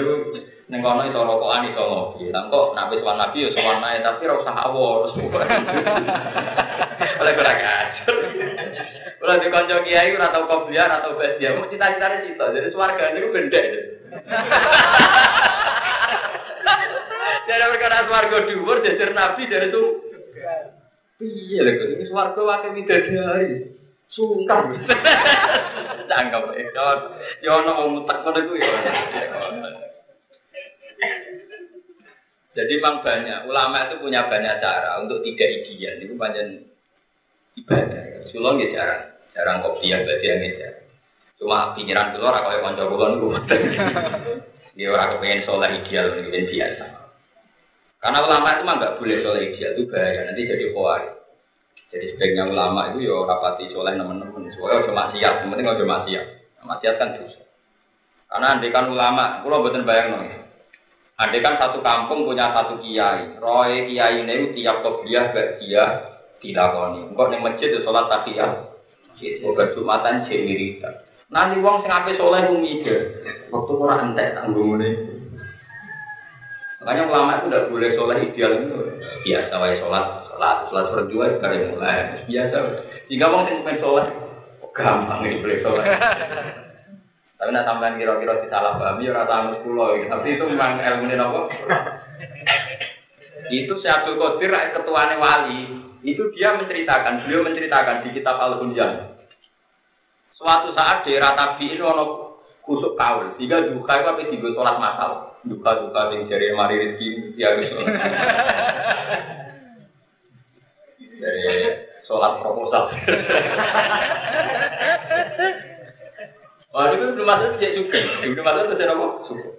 ku 0.63 0.71
ning 0.71 0.79
kono 0.79 1.03
iso 1.03 1.27
rokokan 1.27 1.67
iso 1.67 1.83
ngopi. 1.83 2.31
Lah 2.31 2.47
kok 2.47 2.71
nek 2.71 2.95
wis 2.95 3.03
nabi 3.03 3.43
ya 3.43 3.49
sowan 3.51 3.83
nae 3.83 3.99
tapi 3.99 4.27
ora 4.27 4.39
usah 4.39 4.55
awo 4.63 5.11
terus. 5.11 5.19
Oleh 7.19 7.33
kira 7.35 7.53
kacer. 7.59 8.15
Kalau 9.19 9.39
di 9.39 9.47
konco 9.51 9.83
kiai 9.83 10.15
ora 10.15 10.31
tau 10.31 10.47
kopiah 10.47 10.87
ora 10.87 11.03
tau 11.03 11.19
bes 11.19 11.35
dia 11.35 11.51
mau 11.51 11.67
cita-citane 11.67 12.23
cita. 12.23 12.55
Jadi 12.55 12.71
swarga 12.71 13.11
niku 13.11 13.35
gendek. 13.35 13.65
Jadi 17.43 17.63
perkara 17.75 18.07
swarga 18.07 18.37
dhuwur 18.47 18.79
jajar 18.87 19.11
nabi 19.11 19.51
dari 19.51 19.67
itu 19.67 19.83
Iya 21.23 21.63
lho, 21.63 21.95
ini 21.95 22.03
swarga 22.11 22.41
wakil 22.43 22.75
widadari. 22.75 23.71
Sungkan. 24.11 24.75
Itu. 26.53 26.89
Ya 27.41 27.49
ono 27.57 27.71
wong 27.79 27.87
mutek 27.95 28.21
ngono 28.21 28.53
ya. 28.59 29.92
Jadi 32.53 32.73
memang 32.77 33.01
banyak 33.01 33.49
ulama 33.49 33.89
itu 33.89 33.95
punya 33.97 34.29
banyak 34.29 34.61
cara 34.61 35.01
untuk 35.01 35.25
tidak 35.25 35.49
ideal. 35.49 35.93
Itu 35.97 36.13
panjang 36.13 36.61
ibadah. 37.57 38.29
Sulong 38.29 38.61
ya 38.61 38.67
jarang, 38.77 39.03
jarang 39.33 39.57
berarti 39.65 39.85
yang 40.25 40.41
ya. 40.45 40.69
Cuma 41.41 41.73
pikiran 41.73 42.13
keluar 42.13 42.45
kalau 42.45 42.53
yang 42.53 42.65
kanca 42.77 42.83
kula 42.85 43.07
niku. 43.09 43.27
Dia 44.77 44.89
orang 44.89 45.17
kepengen 45.17 45.45
sholat 45.45 45.69
ideal 45.81 46.17
itu 46.17 46.29
biasa. 46.29 46.85
Karena 48.01 48.19
ulama 48.25 48.47
itu 48.57 48.61
mah 48.65 48.75
nggak 48.81 48.95
boleh 49.01 49.17
sholat 49.21 49.41
ideal 49.41 49.71
itu 49.73 49.83
bahaya. 49.89 50.21
Nanti 50.29 50.49
jadi 50.49 50.65
khawarij. 50.73 51.13
Jadi 51.93 52.05
sebaiknya 52.17 52.49
ulama 52.49 52.89
itu 52.89 53.05
ya 53.05 53.17
rapati 53.21 53.69
soleh 53.69 53.93
teman-teman. 53.93 54.49
Soalnya 54.57 54.89
maksiat, 54.89 55.33
yang 55.45 55.49
penting 55.53 55.69
udah 55.69 55.89
maksiat. 55.89 56.25
Maksiat 56.65 56.95
kan 56.97 57.13
dosa. 57.21 57.41
Karena 58.33 58.47
andai 58.57 58.73
kan 58.73 58.89
ulama, 58.89 59.45
kalau 59.45 59.61
buatan 59.61 59.85
bayang 59.85 60.25
nih. 60.25 60.42
Ada 61.13 61.37
kan 61.45 61.55
satu 61.61 61.79
kampung 61.85 62.25
punya 62.25 62.49
satu 62.49 62.81
kiai. 62.81 63.37
Roy 63.37 63.85
kiai 63.85 64.25
ini 64.25 64.57
tiap 64.57 64.81
gak 64.81 65.61
dia 65.61 65.83
dilakoni. 66.41 67.13
Engkau 67.13 67.29
nih 67.29 67.39
masjid 67.39 67.69
itu 67.69 67.85
sholat 67.85 68.09
tahiyat. 68.09 68.73
Obat 69.45 69.71
jumatan 69.77 70.25
cek 70.27 70.41
wiridan. 70.41 70.93
Nanti 71.31 71.61
uang 71.61 71.85
sing 71.85 71.91
ape 71.93 72.17
soleh 72.17 72.49
mikir. 72.59 73.23
Waktu 73.53 73.71
ora 73.77 74.03
entek 74.03 74.35
tanggung 74.35 74.81
ini. 74.81 74.89
Makanya 76.83 77.07
ulama 77.07 77.39
itu 77.39 77.47
tidak 77.47 77.69
boleh 77.71 77.89
sholat 77.95 78.17
ideal 78.19 78.51
itu 78.59 78.77
biasa 79.23 79.53
wae 79.55 79.79
sholat 79.79 80.05
sholat 80.27 80.57
sholat 80.67 80.85
berdua 80.91 81.25
sekali 81.39 81.57
mulai 81.71 82.27
biasa. 82.27 82.57
Jika 83.07 83.25
uang 83.31 83.43
sing 83.47 83.57
main 83.63 83.77
sholat 83.79 84.07
gampang 84.75 85.23
ini 85.23 85.39
boleh 85.39 85.57
sholat. 85.63 85.85
Tapi 87.43 87.51
nak 87.51 87.67
tambahan 87.67 87.99
kira-kira 87.99 88.39
disalah 88.39 88.79
pahami 88.79 89.03
ya 89.03 89.19
rata 89.19 89.35
angus 89.35 89.59
pulau 89.67 89.99
gitu. 89.99 90.07
Tapi 90.07 90.39
itu 90.39 90.47
memang 90.47 90.79
ilmu 90.79 91.11
ini 91.11 91.19
apa? 91.19 91.39
itu 93.59 93.73
Abdul 93.83 94.15
Qadir 94.15 94.55
ketuanya 94.71 95.19
wali. 95.19 95.67
Itu 96.07 96.31
dia 96.31 96.55
menceritakan, 96.55 97.27
beliau 97.27 97.43
menceritakan 97.43 98.07
di 98.07 98.15
kitab 98.15 98.39
Al 98.39 98.63
Hunjan. 98.63 99.19
Suatu 100.39 100.71
saat 100.71 101.03
di 101.03 101.11
daerah 101.11 101.35
Tabi 101.35 101.75
ini 101.75 101.83
ono 101.83 102.39
kusuk 102.63 102.95
kaul. 102.95 103.35
Tiga 103.35 103.75
duka 103.75 103.91
itu 103.91 104.07
apa 104.07 104.23
tiga 104.23 104.47
sholat 104.55 104.79
masal. 104.79 105.35
Duka 105.43 105.83
duka 105.83 106.15
yang 106.15 106.31
jari 106.31 106.55
mari 106.55 106.79
rezeki 106.79 107.35
dia. 107.35 107.51
Dari 111.19 111.75
sholat 112.07 112.39
proposal. 112.39 112.87
Wah 116.73 116.89
itu 116.89 117.05
belum 117.13 117.29
masuk 117.29 117.61
cek 117.61 117.73
juga. 117.77 118.01
Belum 118.25 118.41
masuk 118.41 118.73
itu 118.73 118.85
apa? 118.89 119.05
Suku. 119.29 119.49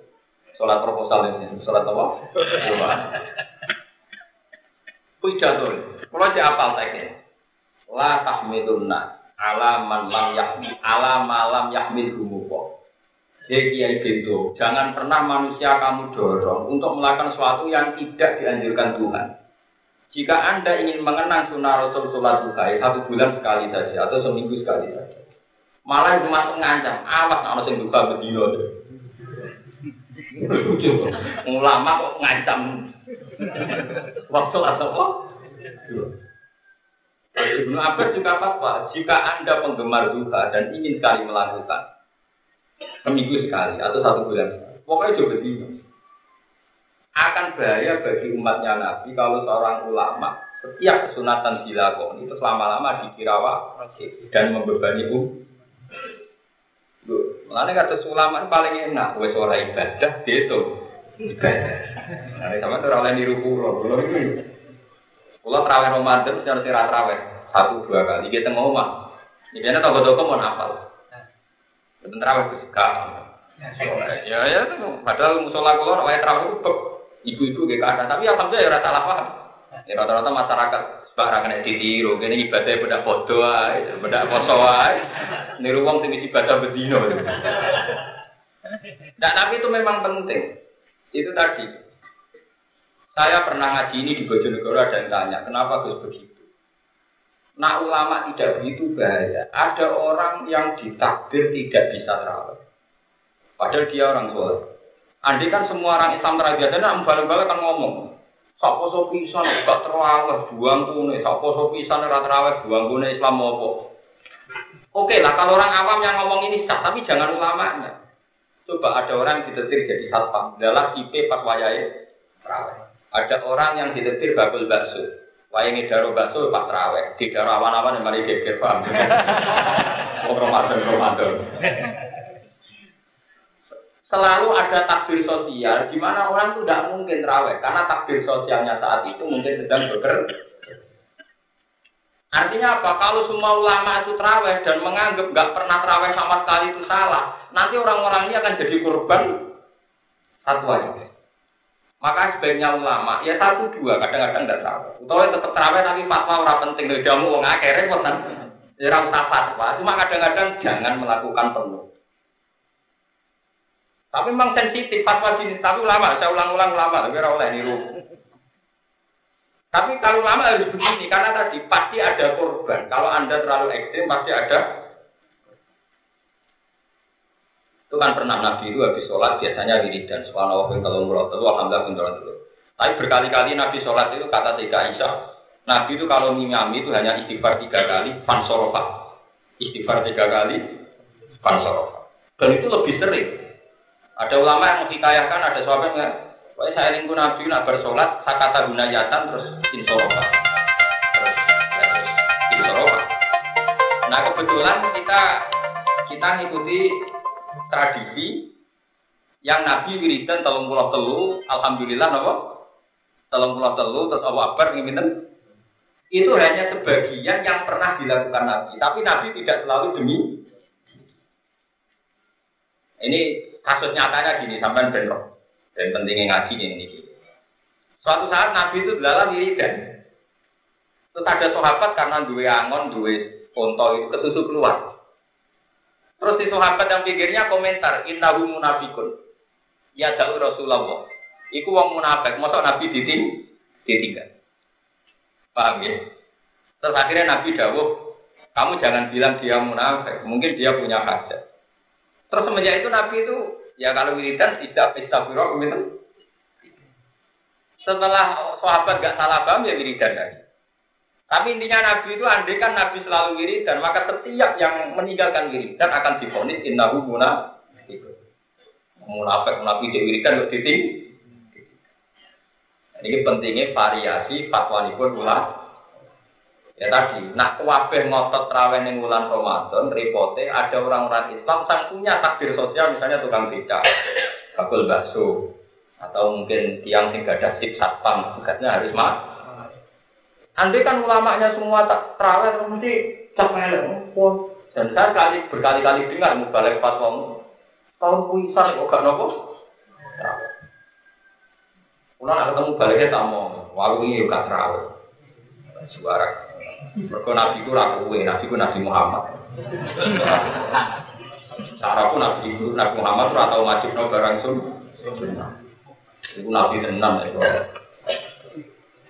Sholat 0.59 0.83
proposal 0.83 1.39
ini. 1.39 1.63
Sholat 1.63 1.87
apa? 1.87 2.05
Belum 2.35 2.83
Pidato. 5.23 5.67
Kalau 6.11 6.29
cek 6.35 6.43
apal 6.43 6.75
teksnya. 6.75 7.23
La 7.95 8.27
tahmidunna 8.27 9.01
ala 9.39 9.87
man 9.87 10.11
lam 10.11 10.35
yahmi 10.35 10.75
ala 10.83 11.23
malam 11.23 11.71
yahmil 11.71 12.19
gumuko. 12.19 12.83
Jadi 13.45 13.77
kiai 13.77 14.01
bento, 14.01 14.57
jangan 14.57 14.97
pernah 14.97 15.21
manusia 15.21 15.77
kamu 15.77 16.17
dorong 16.17 16.65
untuk 16.73 16.97
melakukan 16.97 17.37
sesuatu 17.37 17.69
yang 17.69 17.93
tidak 17.93 18.41
dianjurkan 18.41 18.97
Tuhan. 18.97 19.27
Jika 20.17 20.33
anda 20.33 20.81
ingin 20.81 21.05
mengenang 21.05 21.53
sunnah 21.53 21.85
Rasul 21.85 22.09
sholat 22.09 22.49
duha, 22.49 22.81
satu 22.81 23.05
bulan 23.05 23.37
sekali 23.37 23.69
saja 23.69 24.09
atau 24.09 24.25
seminggu 24.25 24.57
sekali 24.65 24.97
saja. 24.97 25.24
Malah 25.85 26.17
itu 26.17 26.29
masuk 26.33 26.57
ngancam, 26.57 26.97
awas 27.05 27.41
ana 27.45 27.61
sing 27.69 27.77
duka 27.77 28.17
bedino. 28.17 28.49
Ulama 31.45 31.91
kok 32.01 32.15
ngancam. 32.25 32.61
Waktu 34.33 34.59
atau 34.65 34.89
apa? 34.89 35.07
Ibnu 37.35 37.77
Abbas 37.77 38.17
juga 38.17 38.41
apa? 38.41 38.89
Jika 38.97 39.13
Anda 39.13 39.61
penggemar 39.61 40.17
duka 40.17 40.49
dan 40.55 40.73
ingin 40.73 40.97
sekali 40.97 41.29
melakukan 41.29 41.95
seminggu 43.05 43.37
sekali 43.45 43.77
atau 43.79 44.01
satu 44.01 44.21
bulan 44.33 44.81
pokoknya 44.89 45.21
coba 45.21 45.29
bedino. 45.37 45.67
Akan 47.15 47.55
bahaya 47.55 48.03
bagi 48.03 48.35
umatnya 48.35 48.73
Nabi 48.81 49.15
kalau 49.15 49.45
seorang 49.47 49.87
ulama 49.87 50.35
setiap 50.65 51.13
kesunatan 51.13 51.69
dilakoni 51.69 52.25
itu 52.25 52.35
selama-lama 52.41 53.05
dikira 53.07 53.37
dan 54.33 54.57
membebani 54.57 55.13
umat 55.13 55.45
Mulane 57.55 57.71
kata 57.71 58.03
ulama 58.11 58.51
paling 58.51 58.91
enak 58.91 59.15
wis 59.23 59.31
ora 59.39 59.55
ibadah 59.55 60.27
gitu. 60.27 60.91
Nah, 61.39 62.51
sama 62.59 62.83
tuh 62.83 62.91
oleh 62.91 63.15
niru 63.15 63.39
kula. 63.47 63.79
Kula 63.79 63.95
iki 64.11 64.43
kula 65.39 65.63
traweh 65.63 65.95
Ramadan 65.95 66.43
secara 66.43 66.67
sira 66.67 66.91
traweh 66.91 67.15
satu 67.55 67.87
dua 67.87 68.03
kali 68.11 68.35
kita 68.35 68.51
ngomong. 68.51 69.15
Ini 69.55 69.71
ana 69.71 69.87
toko-toko 69.87 70.35
mau 70.35 70.43
nafal. 70.43 70.99
Bener 72.03 72.19
traweh 72.19 72.45
wis 72.59 72.67
gak. 72.75 72.91
Ya 74.27 74.51
ya 74.51 74.67
padahal 75.07 75.47
musola 75.47 75.79
kula 75.79 76.11
wae 76.11 76.19
traweh 76.27 76.59
ibu-ibu 77.23 77.71
gak 77.71 77.87
ada 77.87 78.19
tapi 78.19 78.27
alhamdulillah 78.27 78.67
ya 78.67 78.83
salah 78.83 79.03
paham. 79.07 79.29
Ya 79.87 79.95
rata-rata 79.95 80.31
masyarakat 80.35 80.83
Barang 81.15 81.47
kena 81.47 81.63
ditiru, 81.63 82.19
kini 82.19 82.51
ibadah 82.51 82.75
beda 82.75 82.99
foto 83.07 83.39
aja, 83.47 83.95
beda 84.03 84.27
foto 84.27 84.55
aja. 84.59 85.03
Niru 85.63 85.87
wong 85.87 86.03
sing 86.03 86.11
ibadah 86.11 86.59
bedino. 86.59 87.07
Nah, 89.15 89.31
tapi 89.31 89.63
itu 89.63 89.69
memang 89.71 90.03
penting. 90.03 90.59
Itu 91.15 91.31
tadi. 91.31 91.71
Saya 93.15 93.47
pernah 93.47 93.79
ngaji 93.79 93.97
ini 94.03 94.13
di 94.19 94.27
Bojonegoro 94.27 94.75
ada 94.75 94.99
yang 94.99 95.07
tanya, 95.07 95.39
kenapa 95.47 95.87
Gus 95.87 96.03
begitu? 96.03 96.35
Nah 97.55 97.79
ulama 97.87 98.35
tidak 98.35 98.59
begitu 98.59 98.91
bahaya. 98.99 99.47
Ada 99.55 99.87
orang 99.95 100.51
yang 100.51 100.75
ditakdir 100.83 101.55
tidak 101.55 101.95
bisa 101.95 102.11
terawih. 102.11 102.59
Padahal 103.55 103.87
dia 103.87 104.05
orang 104.11 104.35
soleh. 104.35 104.63
Andai 105.25 105.49
kan 105.49 105.71
semua 105.71 105.97
orang 105.97 106.19
Islam 106.19 106.37
terbiasa, 106.37 106.77
nah 106.83 107.01
balik-balik 107.07 107.49
kan 107.49 107.63
ngomong, 107.63 108.14
Sapa 108.65 108.89
so 108.89 109.13
pisan 109.13 109.45
gak 109.45 109.85
terawih 109.85 110.57
buang 110.57 110.89
kune, 110.89 111.21
sapa 111.21 111.45
so 111.53 111.69
pisan 111.69 112.01
ora 112.01 112.25
terawih 112.25 112.65
buang 112.65 112.89
kune 112.89 113.13
Islam 113.13 113.37
apa? 113.37 113.69
Oke 114.97 115.21
lah 115.21 115.37
kalau 115.37 115.61
orang 115.61 115.69
awam 115.85 116.01
yang 116.01 116.17
ngomong 116.25 116.49
ini 116.49 116.65
sah, 116.65 116.81
tapi 116.81 117.05
jangan 117.05 117.37
ulamanya. 117.37 118.01
Coba 118.65 119.05
ada 119.05 119.21
orang 119.21 119.45
yang 119.45 119.53
ditetir 119.53 119.85
jadi 119.85 120.09
satpam, 120.09 120.57
adalah 120.57 120.97
IP 120.97 121.13
pas 121.29 121.45
wayahe 121.45 122.09
terawih. 122.41 122.89
Ada 123.13 123.37
orang 123.45 123.73
yang 123.77 123.89
ditetir 123.93 124.33
bakul 124.33 124.65
bakso, 124.65 125.13
wayange 125.53 125.85
daro 125.93 126.17
bakso 126.17 126.49
pas 126.49 126.65
terawih, 126.65 127.21
di 127.21 127.37
daro 127.37 127.61
awan-awan 127.61 128.01
yang 128.01 128.05
mari 128.09 128.25
geger 128.25 128.57
paham. 128.65 128.89
Ramadan 130.25 130.81
Ramadan 130.89 131.33
selalu 134.15 134.49
ada 134.55 134.87
takbir 134.87 135.27
sosial 135.27 135.91
di 135.91 135.99
mana 135.99 136.31
orang 136.31 136.55
itu 136.55 136.63
tidak 136.63 136.95
mungkin 136.95 137.19
terawih 137.19 137.59
karena 137.59 137.83
takbir 137.91 138.23
sosialnya 138.23 138.79
saat 138.79 139.03
itu 139.11 139.23
mungkin 139.27 139.59
sedang 139.59 139.91
bekerja. 139.91 140.39
Artinya 142.35 142.79
apa? 142.79 142.91
Kalau 142.99 143.31
semua 143.31 143.59
ulama 143.59 144.07
itu 144.07 144.15
terawih 144.15 144.63
dan 144.63 144.79
menganggap 144.87 145.27
nggak 145.35 145.53
pernah 145.55 145.77
terawih 145.83 146.13
sama 146.15 146.37
sekali 146.47 146.67
itu 146.71 146.83
salah, 146.87 147.25
nanti 147.51 147.75
orang-orang 147.75 148.23
ini 148.31 148.35
akan 148.39 148.59
jadi 148.59 148.77
korban 148.87 149.23
satu 150.47 150.67
aja. 150.71 150.91
Maka 151.99 152.37
sebaiknya 152.37 152.79
ulama 152.79 153.25
ya 153.27 153.35
satu 153.39 153.71
dua 153.79 153.99
kadang-kadang 153.99 154.47
tidak 154.47 154.61
terawih. 154.63 154.93
Atau 155.03 155.31
tetap 155.35 155.51
terawih 155.55 155.83
tapi 155.83 156.03
fatwa 156.07 156.35
orang 156.47 156.61
penting 156.71 156.85
dari 156.91 157.03
jamu 157.03 157.27
orang 157.35 157.55
akhirnya 157.59 157.91
pun 157.91 158.07
ya 158.79 158.89
rasa 158.91 159.21
fatwa. 159.31 159.67
Cuma 159.83 159.93
kadang-kadang 159.99 160.49
jangan 160.63 160.95
melakukan 161.03 161.47
penuh. 161.55 161.94
Tapi 164.15 164.31
memang 164.31 164.55
sensitif 164.55 165.03
fatwa 165.03 165.43
sini, 165.43 165.59
tapi 165.59 165.83
ulama, 165.83 166.15
saya 166.23 166.31
ulang-ulang 166.31 166.71
ulama, 166.71 167.03
tapi 167.03 167.19
oleh 167.19 167.49
niru. 167.51 167.77
Tapi 169.75 169.99
kalau 169.99 170.23
lama 170.23 170.55
harus 170.55 170.71
begini, 170.71 171.11
karena 171.11 171.35
tadi 171.35 171.59
pasti 171.67 171.99
ada 171.99 172.39
korban. 172.39 172.87
Kalau 172.87 173.11
Anda 173.11 173.43
terlalu 173.43 173.75
ekstrim, 173.75 174.07
pasti 174.07 174.31
ada. 174.31 174.59
Itu 177.91 177.99
kan 177.99 178.15
pernah 178.15 178.39
Nabi 178.39 178.71
itu 178.71 178.87
habis 178.87 179.03
sholat, 179.11 179.43
biasanya 179.43 179.83
wiridan. 179.83 180.31
Subhanallah, 180.31 180.79
kalau 180.79 181.11
murah 181.11 181.35
alhamdulillah, 181.35 181.83
pintar 181.91 182.07
dulu. 182.23 182.35
Tapi 182.79 182.93
berkali-kali 183.03 183.59
Nabi 183.59 183.83
sholat 183.83 184.15
itu 184.15 184.31
kata 184.31 184.55
tiga 184.63 184.79
Aisyah. 184.79 185.15
Nabi 185.67 185.99
itu 185.99 186.07
kalau 186.07 186.39
ngimami 186.39 186.87
itu 186.87 186.95
hanya 186.95 187.19
istighfar 187.27 187.59
tiga 187.59 187.83
kali, 187.83 188.15
fansorofa. 188.23 189.11
Istighfar 189.59 190.07
tiga 190.07 190.31
kali, 190.31 190.87
fansorofa. 191.43 192.07
Dan 192.39 192.63
itu 192.63 192.71
lebih 192.71 192.95
sering. 193.03 193.29
Ada 194.15 194.35
ulama 194.39 194.65
yang 194.67 194.79
menghikayahkan, 194.87 195.41
ada 195.43 195.61
sahabat 195.67 195.93
yang 195.99 196.13
Pokoknya 196.55 196.75
saya 196.79 196.95
lingkup 196.95 197.19
Nabi 197.19 197.51
nak 197.51 197.67
bersolat, 197.67 198.23
sakata 198.23 198.71
gunayatan 198.71 199.23
terus 199.27 199.47
insorofa. 199.75 200.23
Terus, 201.11 201.35
ya, 201.51 201.83
terus 201.83 202.11
insorofa. 202.55 203.01
Nah 204.07 204.19
kebetulan 204.31 204.79
kita 204.95 205.21
kita 206.15 206.29
ngikuti 206.39 206.79
tradisi 207.75 208.29
yang 209.43 209.67
Nabi 209.67 209.99
wiridan 209.99 210.47
telung 210.47 210.71
pulau 210.71 210.95
telu, 210.95 211.43
alhamdulillah 211.51 212.07
nopo 212.07 212.35
telung 213.35 213.59
pulau 213.59 213.75
telu 213.75 214.01
terus 214.15 214.23
Akbar 214.23 214.79
ngimiten 214.79 215.27
itu 216.15 216.31
hanya 216.39 216.71
sebagian 216.71 217.43
yang 217.43 217.67
pernah 217.67 217.99
dilakukan 217.99 218.45
Nabi, 218.47 218.79
tapi 218.79 219.03
Nabi 219.03 219.35
tidak 219.43 219.67
selalu 219.67 219.99
demi. 219.99 220.19
Ini 223.03 223.21
Kasus 223.65 223.97
nyatanya 223.97 224.45
gini, 224.45 224.61
sampai 224.61 224.93
bentrok. 224.93 225.41
Dan 225.75 225.91
pentingnya 225.91 226.25
ngaji 226.31 226.55
ini. 226.61 226.87
Suatu 228.05 228.29
saat 228.29 228.53
Nabi 228.53 228.85
itu 228.85 229.01
belalang 229.01 229.33
wiridan. 229.33 230.05
Terus 231.17 231.25
ada 231.25 231.47
sahabat 231.49 231.91
karena 231.97 232.29
dua 232.29 232.45
angon, 232.45 232.93
dua 232.93 233.15
konto 233.57 233.87
itu 233.97 234.07
ketutup 234.13 234.45
keluar. 234.53 234.77
Terus 236.21 236.37
si 236.37 236.47
sahabat 236.53 236.87
yang 236.91 237.03
pikirnya 237.07 237.49
komentar, 237.49 238.05
innahu 238.05 238.45
munafikun. 238.45 239.15
Ya 239.97 240.13
jauh 240.21 240.37
Rasulullah. 240.37 241.07
Iku 241.55 241.71
wong 241.71 241.97
munafik, 241.97 242.37
mosok 242.43 242.67
Nabi 242.67 242.91
diting 242.91 243.47
ditinggal. 243.87 244.29
Paham 245.55 245.87
ya? 245.87 246.03
Terus 246.83 246.99
akhirnya 246.99 247.31
Nabi 247.31 247.55
dawuh, 247.55 248.19
kamu 248.53 248.73
jangan 248.83 249.05
bilang 249.15 249.39
dia 249.39 249.57
munafik, 249.63 250.27
mungkin 250.27 250.59
dia 250.59 250.75
punya 250.75 250.99
hajat. 250.99 251.54
Terus 252.35 252.51
semenjak 252.51 252.83
itu 252.83 252.89
Nabi 252.91 253.17
itu 253.23 253.37
ya 253.79 253.95
kalau 253.95 254.19
wiridan 254.19 254.59
tidak 254.59 254.99
istighfar 254.99 255.55
gitu. 255.63 255.79
Setelah 257.87 258.59
sahabat 258.59 258.99
gak 258.99 259.15
salah 259.15 259.47
paham 259.47 259.63
ya 259.71 259.79
wiridan 259.79 260.19
lagi. 260.19 260.43
Tapi 261.31 261.55
intinya 261.55 261.79
Nabi 261.79 262.19
itu 262.19 262.27
andai 262.27 262.59
kan 262.59 262.75
Nabi 262.75 263.07
selalu 263.07 263.39
wiridan, 263.39 263.79
maka 263.79 264.03
setiap 264.11 264.59
yang 264.59 264.99
meninggalkan 264.99 265.55
wiridan 265.55 265.95
akan 265.95 266.19
difonis 266.19 266.59
innahu 266.67 267.07
munafik. 267.07 268.03
Munafik 269.07 269.55
munafik 269.63 269.95
di 269.95 270.01
wiridan 270.03 270.51
titik 270.51 270.81
ini 273.05 273.23
pentingnya 273.23 273.71
variasi 273.71 274.51
fatwa 274.51 274.91
pun 274.99 275.23
ulah. 275.23 275.64
Ya 276.75 276.91
tadi, 276.91 277.31
nak 277.39 277.63
wabeh 277.63 278.11
ngotot 278.11 278.51
terawih 278.51 278.83
ning 278.83 278.99
bulan 278.99 279.31
Ramadan, 279.31 279.95
repote 279.95 280.43
ada 280.43 280.75
orang-orang 280.83 281.39
Islam 281.39 281.63
sang 281.71 281.87
punya 281.95 282.19
takdir 282.19 282.51
sosial 282.59 282.99
misalnya 282.99 283.23
tukang 283.23 283.47
beca, 283.47 283.79
bakul 284.59 284.91
bakso, 284.91 285.55
atau 286.03 286.35
mungkin 286.35 286.83
tiang 286.83 287.15
tinggal 287.15 287.39
ada 287.39 287.63
sip 287.63 287.79
satpam, 287.79 288.35
tugasnya 288.35 288.75
harus 288.75 288.91
mah. 288.91 289.23
Andai 290.59 290.83
kan 290.83 291.07
ulamanya 291.07 291.55
semua 291.55 291.87
tak 291.87 292.19
terawih 292.19 292.67
mesti 292.67 292.93
cap 293.39 293.55
pun. 294.11 294.51
Dan 294.75 294.91
saya 294.91 295.15
kali 295.15 295.47
berkali-kali 295.55 296.11
dengar 296.11 296.35
balik 296.51 296.83
fatwa 296.83 297.39
tahun 298.03 298.21
puisan 298.27 298.75
kok 298.83 298.91
gak 298.91 299.03
nopo. 299.07 299.27
Nak 302.25 302.47
ketemu 302.51 302.71
baliknya 302.75 303.15
tak 303.15 303.25
mau, 303.31 303.71
walau 303.79 304.03
ini 304.03 304.27
terawih. 304.27 304.91
Suara. 305.95 306.44
Mereka 306.95 307.31
nabi 307.33 307.65
itu 307.65 307.71
ragu 307.73 308.07
nabi 308.07 308.45
itu 308.45 308.55
nabi 308.55 308.79
Muhammad. 308.85 309.25
Cara 311.81 312.13
pun 312.13 312.21
nabi 312.21 312.55
itu 312.55 312.77
nabi 312.77 312.95
Muhammad 313.01 313.33
atau 313.33 313.65
wajib 313.65 313.91
no 313.97 314.13
barang 314.13 314.37
sun. 314.45 314.57
Itu 316.37 316.49
nabi 316.53 316.85
tenang 316.85 317.25
itu. 317.27 317.41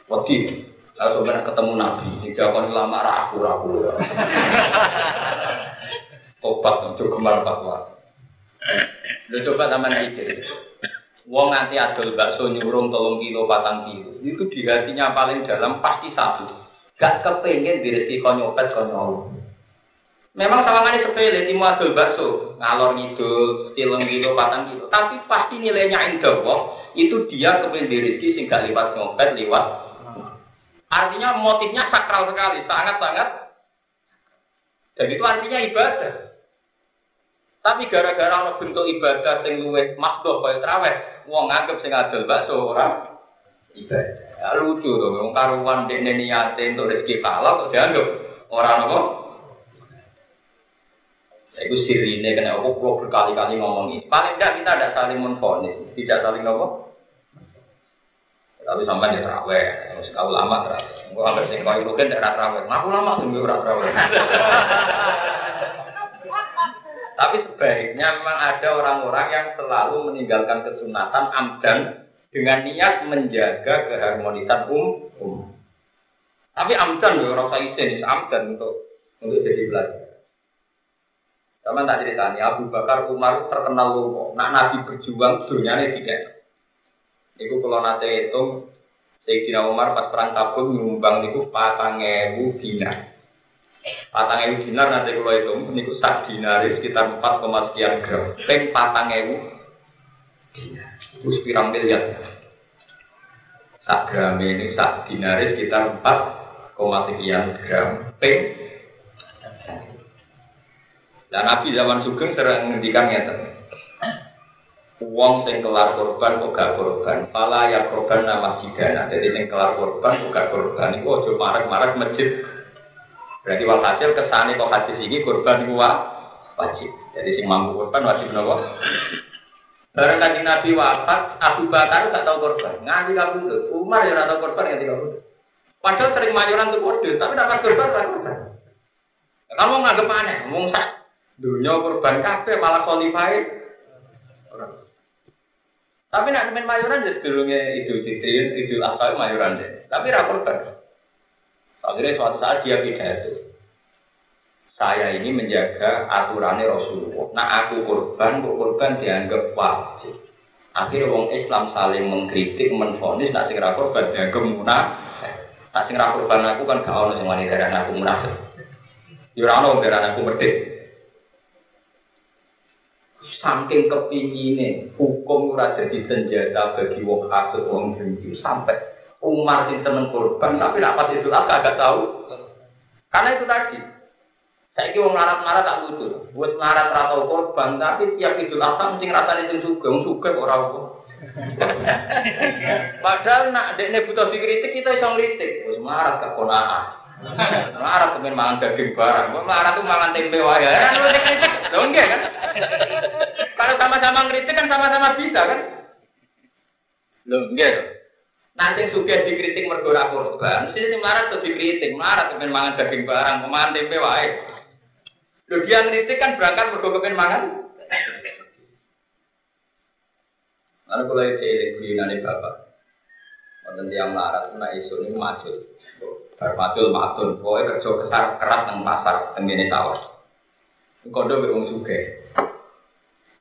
Waktu 0.08 0.34
kalau 0.94 1.20
sebenarnya 1.20 1.48
ketemu 1.50 1.72
nabi, 1.74 2.08
jika 2.22 2.54
kau 2.54 2.62
lama 2.70 2.98
ragu 3.02 3.36
ragu. 3.42 3.72
Tobat 6.38 6.76
untuk 6.92 7.08
kemar 7.16 7.40
fatwa. 7.42 7.98
Lu 9.32 9.38
coba 9.48 9.72
sama 9.72 9.88
mikir. 9.88 10.44
Wong 11.24 11.56
nganti 11.56 11.80
adol 11.80 12.12
bakso 12.12 12.52
nyurung 12.52 12.92
tolong 12.92 13.16
kilo 13.16 13.48
patang 13.48 13.88
kilo. 13.88 14.20
Itu 14.20 14.44
di 14.52 14.60
hatinya 14.68 15.16
paling 15.16 15.48
dalam 15.48 15.80
pasti 15.80 16.12
satu. 16.12 16.63
Gak 16.94 17.26
kepengen 17.26 17.82
diri 17.82 18.22
kau 18.22 18.38
nyopet 18.38 18.70
kau 18.70 19.34
Memang 20.34 20.66
sawangannya 20.66 21.06
sepele, 21.06 21.46
timu 21.46 21.62
adol 21.62 21.94
bakso, 21.94 22.58
ngalor 22.58 22.98
ngidul, 22.98 23.70
tilung 23.78 24.02
kilo, 24.02 24.34
patang 24.34 24.66
kilo. 24.74 24.90
Tapi 24.90 25.22
pasti 25.30 25.62
nilainya 25.62 26.10
indah 26.10 26.42
itu 26.98 27.30
dia 27.30 27.62
kepengen 27.62 28.18
sing 28.18 28.50
gak 28.50 28.66
lewat 28.66 28.98
nyopet, 28.98 29.38
lewat. 29.38 29.64
Artinya 30.90 31.38
motifnya 31.38 31.86
sakral 31.86 32.34
sekali, 32.34 32.66
sangat-sangat. 32.66 33.28
Dan 34.98 35.06
itu 35.10 35.22
artinya 35.22 35.58
ibadah. 35.62 36.14
Tapi 37.62 37.88
gara-gara 37.88 38.34
ono 38.44 38.52
bentuk 38.58 38.84
ibadah 38.90 39.46
sing 39.46 39.62
luwih 39.62 39.94
makdoh 39.96 40.42
kaya 40.42 40.60
traweh, 40.60 40.94
wong 41.30 41.48
nganggep 41.48 41.80
sing 41.80 41.94
adol 41.94 42.28
bakso 42.28 42.54
ora 42.74 43.16
ibadah. 43.72 44.33
Ya, 44.44 44.60
lucu 44.60 44.92
to, 44.92 45.08
wong 45.08 45.32
karuan 45.32 45.88
dekne 45.88 46.20
niate 46.20 46.76
untuk 46.76 46.92
rezeki 46.92 47.24
halal 47.24 47.64
kok 47.64 47.72
dianggap 47.72 48.06
ora 48.52 48.76
nopo. 48.76 49.00
Itu 51.56 51.88
sirine 51.88 52.36
kena 52.36 52.60
aku 52.60 52.76
perlu 52.76 53.00
berkali-kali 53.00 53.56
ngomong 53.56 53.96
ini. 53.96 54.04
Paling 54.04 54.36
tidak 54.36 54.60
kita 54.60 54.70
ada 54.76 54.92
saling 54.92 55.24
menfonis, 55.24 55.96
tidak 55.96 56.20
saling 56.20 56.44
nopo. 56.44 56.92
Tapi 58.68 58.84
sampai 58.84 59.16
di 59.16 59.24
terawih, 59.24 59.64
harus 59.96 60.12
kau 60.12 60.28
lama 60.28 60.56
terawih. 60.68 60.92
Gua 61.16 61.32
ambil 61.32 61.48
sing 61.48 61.64
kau 61.64 61.96
kan 61.96 62.12
tidak 62.12 62.36
terawih. 62.36 62.62
Ngaku 62.68 62.88
lama 62.92 63.12
tunggu 63.24 63.48
terawih. 63.48 63.92
Tapi 67.16 67.36
sebaiknya 67.48 68.20
memang 68.20 68.38
ada 68.44 68.68
orang-orang 68.76 69.28
yang 69.32 69.46
selalu 69.56 70.12
meninggalkan 70.12 70.68
kesunatan 70.68 71.24
amdan 71.32 72.03
dengan 72.34 72.66
niat 72.66 73.06
menjaga 73.06 73.86
keharmonisan 73.86 74.66
um. 74.74 75.06
um. 75.22 75.40
Tapi 76.54 76.72
amdan 76.74 77.22
ya 77.22 77.30
orang 77.30 77.50
saya 77.50 77.86
amdan 78.02 78.58
untuk 78.58 78.74
untuk 79.22 79.42
jadi 79.46 79.70
belajar. 79.70 80.04
Sama 81.64 81.88
tak 81.88 82.04
ceritanya 82.04 82.54
Abu 82.54 82.68
Bakar 82.68 83.08
Umar 83.08 83.48
terkenal 83.48 83.96
loh. 83.96 84.36
Nak 84.36 84.50
Nabi 84.52 84.76
berjuang 84.84 85.48
dunia 85.48 85.80
ini 85.80 85.96
tidak. 85.96 86.44
Iku 87.40 87.58
kalau 87.64 87.80
nanti 87.80 88.28
itu 88.28 88.68
Sayyidina 89.24 89.72
Umar 89.72 89.96
pas 89.96 90.12
perang 90.12 90.36
tabung 90.36 90.76
nyumbang 90.76 91.32
itu 91.32 91.48
patang 91.48 92.04
ewu 92.04 92.60
dinar. 92.60 93.16
Patang 94.12 94.44
ewu 94.44 94.68
dinar 94.68 94.92
nanti 94.92 95.16
kalau 95.16 95.32
itu, 95.32 95.52
ini 95.72 95.82
sak 95.98 96.28
dinar 96.28 96.60
sekitar 96.68 97.16
empat 97.16 97.40
koma 97.40 97.72
sekian 97.72 98.04
gram. 98.04 98.36
Peng 98.44 98.68
patang 98.70 99.08
ewu 99.08 99.34
dinar, 100.52 100.93
itu 101.24 101.40
pirang 101.40 101.72
miliar. 101.72 102.20
Sak 103.88 104.12
gram 104.12 104.36
ini 104.40 104.76
sak 104.76 105.08
dinar 105.08 105.40
sekitar 105.40 105.96
empat 105.96 106.18
koma 106.76 107.08
sekian 107.08 107.56
gram. 107.64 108.12
Peng 108.20 108.64
dan 111.32 111.50
Nabi 111.50 111.74
zaman 111.74 112.06
Sugeng 112.06 112.36
sering 112.38 112.70
menghentikan 112.70 113.10
ya 113.10 113.22
Uang 115.02 115.42
sing 115.44 115.58
kelar 115.60 115.98
korban 115.98 116.38
kok 116.38 116.54
gak 116.54 116.78
korban, 116.78 117.26
pala 117.34 117.66
ya 117.66 117.90
korban 117.90 118.22
nama 118.22 118.62
sidana. 118.62 119.10
Jadi 119.10 119.34
sing 119.34 119.44
kelar 119.50 119.74
korban 119.74 120.22
kok 120.22 120.30
gak 120.30 120.48
korban, 120.54 120.94
itu 120.94 121.04
ojo 121.10 121.34
marek-marek 121.34 121.98
masjid 121.98 122.28
Berarti 123.44 123.64
walhasil 123.68 124.10
kesane 124.16 124.56
kok 124.56 124.72
hadis 124.72 124.96
ini 125.04 125.20
korban 125.20 125.68
gua 125.68 125.90
wajib. 126.56 126.88
Jadi 127.12 127.30
sing 127.36 127.44
mampu 127.44 127.76
korban 127.76 128.06
wajib 128.06 128.32
nopo. 128.32 128.56
Barang 129.94 130.18
kaji 130.18 130.42
Nabi 130.42 130.74
wafat, 130.74 131.38
Abu 131.38 131.70
Bakar 131.70 132.10
tak 132.10 132.26
tahu 132.26 132.42
korban. 132.42 132.82
Nganti 132.82 133.14
kabundut. 133.14 133.70
Umar 133.70 134.02
ya 134.02 134.26
tahu 134.26 134.42
korban 134.42 134.74
nganti 134.74 134.90
kabundut. 134.90 135.22
Padahal 135.78 136.10
sering 136.18 136.34
mayoran 136.34 136.74
tuh 136.74 136.82
kode, 136.82 137.10
tapi 137.14 137.38
dapat 137.38 137.62
korban 137.62 137.94
tak 137.94 138.06
korban. 138.10 138.38
Kamu 139.54 139.74
nganggep 139.86 140.10
aneh, 140.10 140.36
ngomong 140.50 140.66
sak 140.74 140.86
dunia 141.38 141.78
korban 141.78 142.26
kafe 142.26 142.58
malah 142.58 142.82
kualifai. 142.82 143.62
Tapi 146.10 146.28
nak 146.30 146.50
main 146.54 146.66
mayoran 146.66 147.06
jadi 147.06 147.22
dulunya 147.22 147.58
idul 147.78 148.02
fitri, 148.02 148.66
idul 148.66 148.82
adha 148.82 149.14
mayoran 149.14 149.62
deh. 149.62 149.86
Tapi 149.86 150.10
rapor 150.10 150.42
korban. 150.42 150.74
Akhirnya 151.86 152.18
suatu 152.18 152.38
saat 152.42 152.66
dia 152.66 152.82
pidato. 152.82 153.43
Saya 154.74 155.14
ini 155.14 155.30
menjaga 155.30 156.10
aturannya 156.10 156.66
Rasulullah. 156.66 157.30
Nah 157.30 157.46
aku 157.62 157.86
korban, 157.86 158.42
kok 158.42 158.58
korban 158.58 158.98
dianggap 158.98 159.54
wajib. 159.54 160.18
Akhirnya 160.74 161.14
wong 161.14 161.30
Islam 161.30 161.70
saling 161.70 162.10
mengkritik, 162.10 162.74
menfonis, 162.74 163.30
nak 163.30 163.46
sing 163.46 163.62
korban 163.62 164.10
dianggap 164.10 164.42
munafik. 164.42 165.34
Nak 165.70 165.84
sing 165.86 165.94
korban 165.94 166.42
aku 166.42 166.62
kan 166.66 166.82
gak 166.82 166.90
ono 166.90 167.12
sing 167.14 167.26
wani 167.30 167.46
darah 167.46 167.86
aku 167.86 167.92
munafik. 167.94 168.34
Yo 169.38 169.46
ora 169.46 169.62
ono 169.62 169.78
darah 169.78 170.10
aku 170.10 170.20
medhit. 170.26 170.56
Saking 173.38 173.86
kepingine 173.86 174.90
hukum 174.98 175.54
ora 175.54 175.78
jadi 175.78 176.02
senjata 176.10 176.74
bagi 176.74 176.98
wong 177.06 177.30
kasut 177.30 177.70
wong 177.70 177.94
benci 177.94 178.40
sampai 178.42 178.74
Umar 179.22 179.70
sing 179.70 179.86
seneng 179.86 180.10
korban 180.10 180.58
tapi 180.58 180.82
dapat 180.82 181.14
itu 181.14 181.30
agak 181.30 181.62
agak 181.62 181.78
tahu. 181.78 182.26
Karena 183.14 183.38
itu 183.38 183.46
tadi. 183.46 183.93
Saya 184.74 184.90
kira 184.90 185.06
wong 185.06 185.14
larat-larat 185.14 185.62
tak 185.62 185.80
lucu. 185.86 186.06
Buat 186.34 186.58
larat 186.58 186.90
ratau 186.90 187.30
korban 187.30 187.78
tapi 187.78 188.18
tiap 188.18 188.34
itu 188.42 188.58
adha 188.58 188.98
mesti 188.98 189.06
ngrasani 189.06 189.46
sing 189.46 189.58
sugih, 189.62 189.86
wong 189.86 190.02
sugih 190.02 190.34
ora 190.34 190.54
apa. 190.58 190.78
Padahal 193.06 193.54
nak 193.54 193.78
dekne 193.78 194.02
butuh 194.02 194.34
dikritik 194.34 194.74
kita 194.74 194.98
iso 194.98 195.14
ngritik. 195.14 195.70
Wis 195.70 195.78
marah 195.78 196.18
gak 196.18 196.34
konaan. 196.34 196.84
Marah 197.80 198.18
temen 198.18 198.34
mangan 198.36 198.60
daging 198.60 198.92
barang. 198.98 199.32
Marah 199.46 199.78
tuh 199.78 199.86
mangan 199.86 200.12
tempe 200.12 200.42
wae. 200.42 200.66
Kan 200.66 200.98
kritik. 200.98 201.52
Kan? 202.10 202.20
Kalau 203.54 203.74
sama-sama 203.78 204.26
ngritik 204.26 204.54
kan 204.58 204.66
sama-sama 204.66 205.14
bisa 205.16 205.40
kan? 205.40 205.60
Lho 207.30 207.38
enggak. 207.54 207.74
Nanti 208.54 208.90
suka 208.90 209.26
dikritik 209.26 209.66
mergo 209.66 209.90
ora 209.90 210.14
korban, 210.14 210.70
mesti 210.70 210.78
sing 210.78 211.02
marah 211.02 211.26
tuh 211.26 211.42
dikritik, 211.42 211.90
marah 211.98 212.30
kepen 212.30 212.54
mangan 212.54 212.78
daging 212.78 213.02
barang, 213.02 213.50
mangan 213.50 213.74
tempe 213.74 213.98
wae. 213.98 214.53
Lho 215.44 215.60
dia 215.68 215.84
ngritik 215.84 216.16
kan 216.16 216.40
berangkat 216.40 216.72
mergo 216.72 216.88
kepen 216.96 217.16
mangan. 217.16 217.42
Lalu 220.88 221.02
kalau 221.04 221.24
itu 221.26 221.44
eling 221.44 221.70
guyonane 221.80 222.16
bapak. 222.24 222.54
Wonten 223.64 223.92
tiang 223.92 224.16
larat 224.16 224.56
nak 224.56 224.72
isu 224.76 225.04
ini 225.04 225.16
macul. 225.16 225.68
Bar 226.40 226.56
macul 226.56 226.88
macul. 226.92 227.28
Pokoknya 227.40 227.76
kerja 227.76 227.90
kesar 228.04 228.24
keras 228.40 228.62
nang 228.68 228.84
pasar 228.84 229.36
tengene 229.36 229.68
sawah. 229.68 230.00
Kondo 231.12 231.44
be 231.44 231.52
wong 231.52 231.68
sugih. 231.72 232.24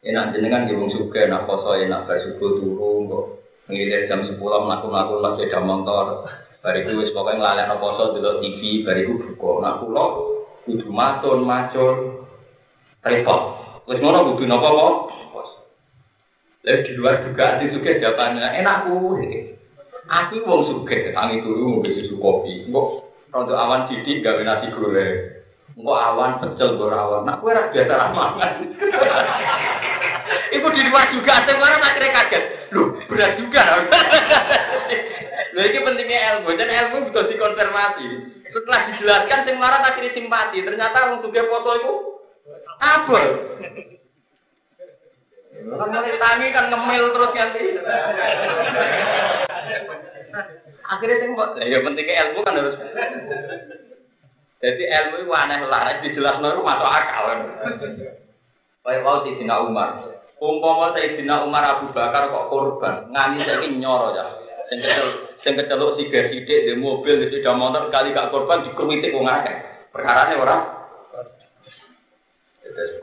Enak 0.04 0.36
jenengan 0.36 0.68
di 0.68 0.76
wong 0.76 0.91
sugih 0.91 1.32
poso 1.47 1.80
enak 1.80 2.04
bar 2.04 2.20
subuh 2.20 2.51
turu. 2.60 3.39
Ngilir 3.72 4.12
jam 4.12 4.28
10 4.28 4.36
mlaku-mlaku 4.43 5.24
lagi 5.24 5.47
sepeda 5.47 5.64
motor. 5.64 6.28
Bariku 6.60 6.99
wis 6.99 7.16
pokoke 7.16 7.39
nglalekno 7.39 7.80
poso 7.80 8.04
delok 8.12 8.43
TV, 8.43 8.84
bariku 8.84 9.24
buka. 9.24 9.51
Nak 9.64 9.76
kula 9.80 10.33
kudu 10.66 10.88
matun 10.91 11.43
macul. 11.43 12.24
Repot. 13.03 13.41
Wis 13.88 13.99
ngono 13.99 14.34
kudu 14.34 14.47
napa 14.47 14.70
kok? 14.72 14.95
Lalu 16.64 16.80
di 16.88 16.91
luar 16.95 17.16
juga 17.28 17.59
di 17.59 17.76
suge 17.76 17.99
jawabannya 17.99 18.64
enak 18.64 18.88
ku. 18.88 19.20
Aku 20.03 20.36
wong 20.47 20.61
suge, 20.68 21.11
tangi 21.11 21.43
dulu 21.43 21.80
mau 21.80 21.84
susu 21.84 22.16
kopi. 22.20 22.68
Kok 22.72 22.88
untuk 23.36 23.59
awan 23.59 23.91
sidik 23.91 24.24
gak 24.24 24.39
nasi 24.43 24.72
goreng. 24.72 25.43
Kok 25.74 25.99
awan 25.99 26.38
pecel 26.39 26.78
gue 26.78 26.88
awan. 26.88 27.26
Nah, 27.26 27.41
gue 27.41 27.49
biasa 27.49 27.93
ramangan. 27.97 28.51
Ibu 30.53 30.68
di 30.70 30.82
luar 30.86 31.09
juga, 31.09 31.34
ada 31.41 31.51
orang 31.57 31.82
akhirnya 31.82 32.14
kaget. 32.14 32.43
Loh, 32.78 32.93
berat 33.09 33.41
juga. 33.41 33.64
Loh, 35.57 35.64
ini 35.66 35.80
pentingnya 35.82 36.20
ilmu. 36.38 36.53
Dan 36.53 36.70
ilmu 36.70 37.09
bisa 37.09 37.26
dikonfirmasi. 37.26 38.05
Setelah 38.54 38.82
dijelaskan, 38.93 39.39
sing 39.49 39.56
marah 39.58 39.82
akhirnya 39.82 40.14
simpati. 40.14 40.62
Ternyata 40.62 41.10
wong 41.10 41.20
suge 41.26 41.41
foto 41.49 41.70
itu 41.74 41.93
apa? 42.78 43.22
Kan 45.64 45.89
tangi 46.22 46.47
kan 46.54 46.66
ngemil 46.70 47.04
terus 47.10 47.34
nanti. 47.34 47.64
Akhirnya 50.84 51.18
sing 51.18 51.30
mbok 51.34 51.58
ya 51.58 51.82
pentingnya 51.82 52.20
ilmu 52.30 52.39
kan 52.45 52.60
harus. 52.62 52.78
Jadi 54.64 54.84
ilmu 54.88 55.16
itu 55.28 55.32
aneh 55.34 55.60
lah, 55.68 55.99
dijelas 55.99 56.39
itu 56.39 56.62
masuk 56.62 56.88
akal. 56.88 57.26
Kayak 58.84 59.04
mau 59.04 59.24
Sayyidina 59.24 59.56
Umar. 59.64 59.89
Umpama 60.43 60.91
Sayyidina 60.91 61.47
Umar 61.47 61.64
Abu 61.64 61.95
Bakar 61.95 62.28
kok 62.28 62.47
korban, 62.51 63.08
ngani 63.12 63.47
saiki 63.47 63.80
nyoro 63.80 64.12
ya. 64.12 64.28
Sing 64.68 64.84
sing 65.44 65.60
keceluk 65.60 66.00
tiga 66.00 66.32
sidik 66.32 66.72
di 66.72 66.74
mobil 66.80 67.20
di 67.20 67.28
sepeda 67.28 67.52
motor 67.52 67.91
kali 67.91 68.16
gak 68.16 68.32
korban 68.32 68.64
dikrumitik 68.64 69.12
wong 69.12 69.28
akeh. 69.28 69.58
Perkarane 69.91 70.39
ora 70.39 70.58
Terus 72.74 72.98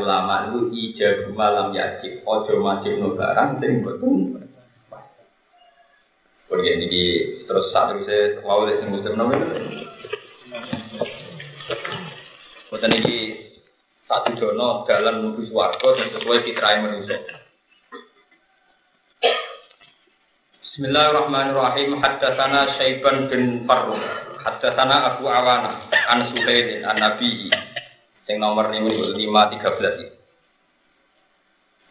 ulama 0.00 0.50
itu 0.50 0.74
ijab 0.74 1.30
malam 1.38 1.70
yajib, 1.70 2.26
ojo 2.26 2.58
wajib 2.58 2.98
no 2.98 3.14
barang, 3.14 3.62
sing 3.62 3.86
betul. 3.86 4.42
Kemudian 6.50 6.82
ini 6.86 7.02
terus 7.46 7.70
saat 7.70 7.94
itu 7.94 8.06
saya 8.10 8.42
mau 8.42 8.66
lihat 8.66 8.86
muslim 8.90 9.14
nomor 9.14 9.38
Kemudian 12.70 12.92
ini 12.94 13.16
satu 14.10 14.34
jono 14.38 14.82
jalan 14.86 15.14
menuju 15.22 15.50
suwargo 15.50 15.88
dan 15.94 16.08
sesuai 16.14 16.44
fitrah 16.46 16.82
manusia. 16.82 17.43
Bismillahirrahmanirrahim. 20.74 22.02
Haddatsana 22.02 22.74
Syaiban 22.74 23.30
bin 23.30 23.62
Farruh. 23.62 23.94
Haddatsana 24.42 25.14
Abu 25.14 25.30
Awana 25.30 25.86
an 25.86 26.34
Suhailin 26.34 26.82
an 26.82 26.98
Nabi 26.98 27.46
yang 28.26 28.42
nomor 28.42 28.74
ini 28.74 29.14
lima 29.14 29.54
tiga 29.54 29.70
belas 29.78 30.02
ini. 30.02 30.10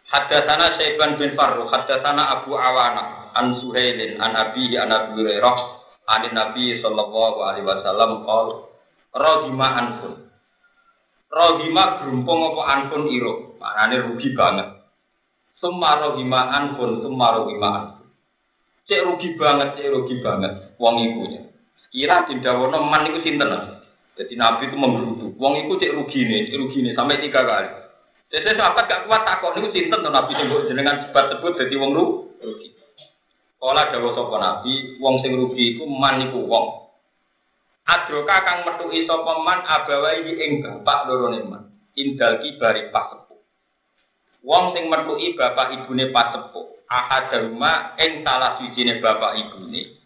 Haddatsana 0.04 0.76
Syaiban 0.76 1.16
bin 1.16 1.32
Farruh, 1.32 1.64
haddatsana 1.72 2.28
Abu 2.28 2.60
Awana 2.60 3.32
an 3.32 3.56
Suhailin 3.64 4.20
an 4.20 4.36
Abi 4.36 4.76
an 4.76 4.92
Abi 4.92 5.16
Hurairah 5.16 5.56
an 6.04 6.22
Nabi 6.36 6.84
sallallahu 6.84 7.40
alaihi 7.40 7.64
wasallam 7.64 8.20
qol 8.28 8.68
Rohima 9.16 9.80
anfun. 9.80 10.28
Rohima 11.32 12.04
gerumpung 12.04 12.52
apa 12.52 12.62
anfun 12.68 13.08
iro, 13.08 13.56
maknane 13.56 14.12
rugi 14.12 14.36
banget. 14.36 14.76
Summa 15.56 16.04
rohima 16.04 16.52
anfun, 16.52 17.00
summa 17.00 17.32
anfun. 17.48 17.93
Cek 18.84 19.00
rugi 19.00 19.32
banget, 19.40 19.80
cek 19.80 19.88
rugi 19.88 20.20
banget, 20.20 20.76
wong 20.76 21.00
iku. 21.00 21.48
Kira 21.88 22.28
dindawono 22.28 22.84
man 22.84 23.08
iku 23.08 23.24
sinten? 23.24 23.80
Jadi 24.14 24.34
Nabi 24.36 24.68
itu 24.68 24.76
menggerutu. 24.76 25.26
Wong 25.40 25.64
itu 25.64 25.72
cek 25.80 25.94
rugi 25.96 26.20
nih, 26.20 26.52
cek 26.52 26.58
rugi 26.60 26.78
nih 26.84 26.92
sampai 26.92 27.24
tiga 27.24 27.48
kali. 27.48 27.70
Jadi 28.28 28.50
sahabat 28.58 28.84
gak 28.90 29.02
kuat 29.06 29.22
takut 29.24 29.56
nih 29.56 29.72
cinta 29.72 29.96
tuh 30.02 30.10
Nabi 30.10 30.34
sebut 30.34 30.66
jenengan 30.66 31.06
sebut 31.08 31.24
sebut 31.32 31.52
jadi 31.54 31.74
wong 31.80 31.90
rugi. 31.96 32.68
Kalau 33.62 33.80
ada 33.80 33.96
sapa 33.96 34.36
Nabi, 34.36 35.00
wong 35.00 35.24
sing 35.24 35.32
rugi 35.32 35.78
iku 35.78 35.88
man 35.88 36.20
iku 36.28 36.44
wong. 36.44 36.84
Adroka 37.88 38.36
kang 38.44 38.68
metuki 38.68 39.08
sapa 39.08 39.32
man 39.40 39.64
abawai 39.64 40.28
ing 40.28 40.60
bapak 40.60 41.08
loro 41.08 41.32
man. 41.48 41.72
Indal 41.96 42.44
kibari 42.44 42.92
pas 42.92 43.08
sepuh. 43.14 43.40
Wong 44.44 44.76
sing 44.76 44.92
metuki 44.92 45.32
bapak 45.32 45.72
ibune 45.80 46.12
pas 46.12 46.36
sepuh. 46.36 46.73
Ahaduma 46.90 47.96
ing 47.96 48.20
salah 48.20 48.60
sijine 48.60 49.00
bapak 49.00 49.40
ibune. 49.40 49.96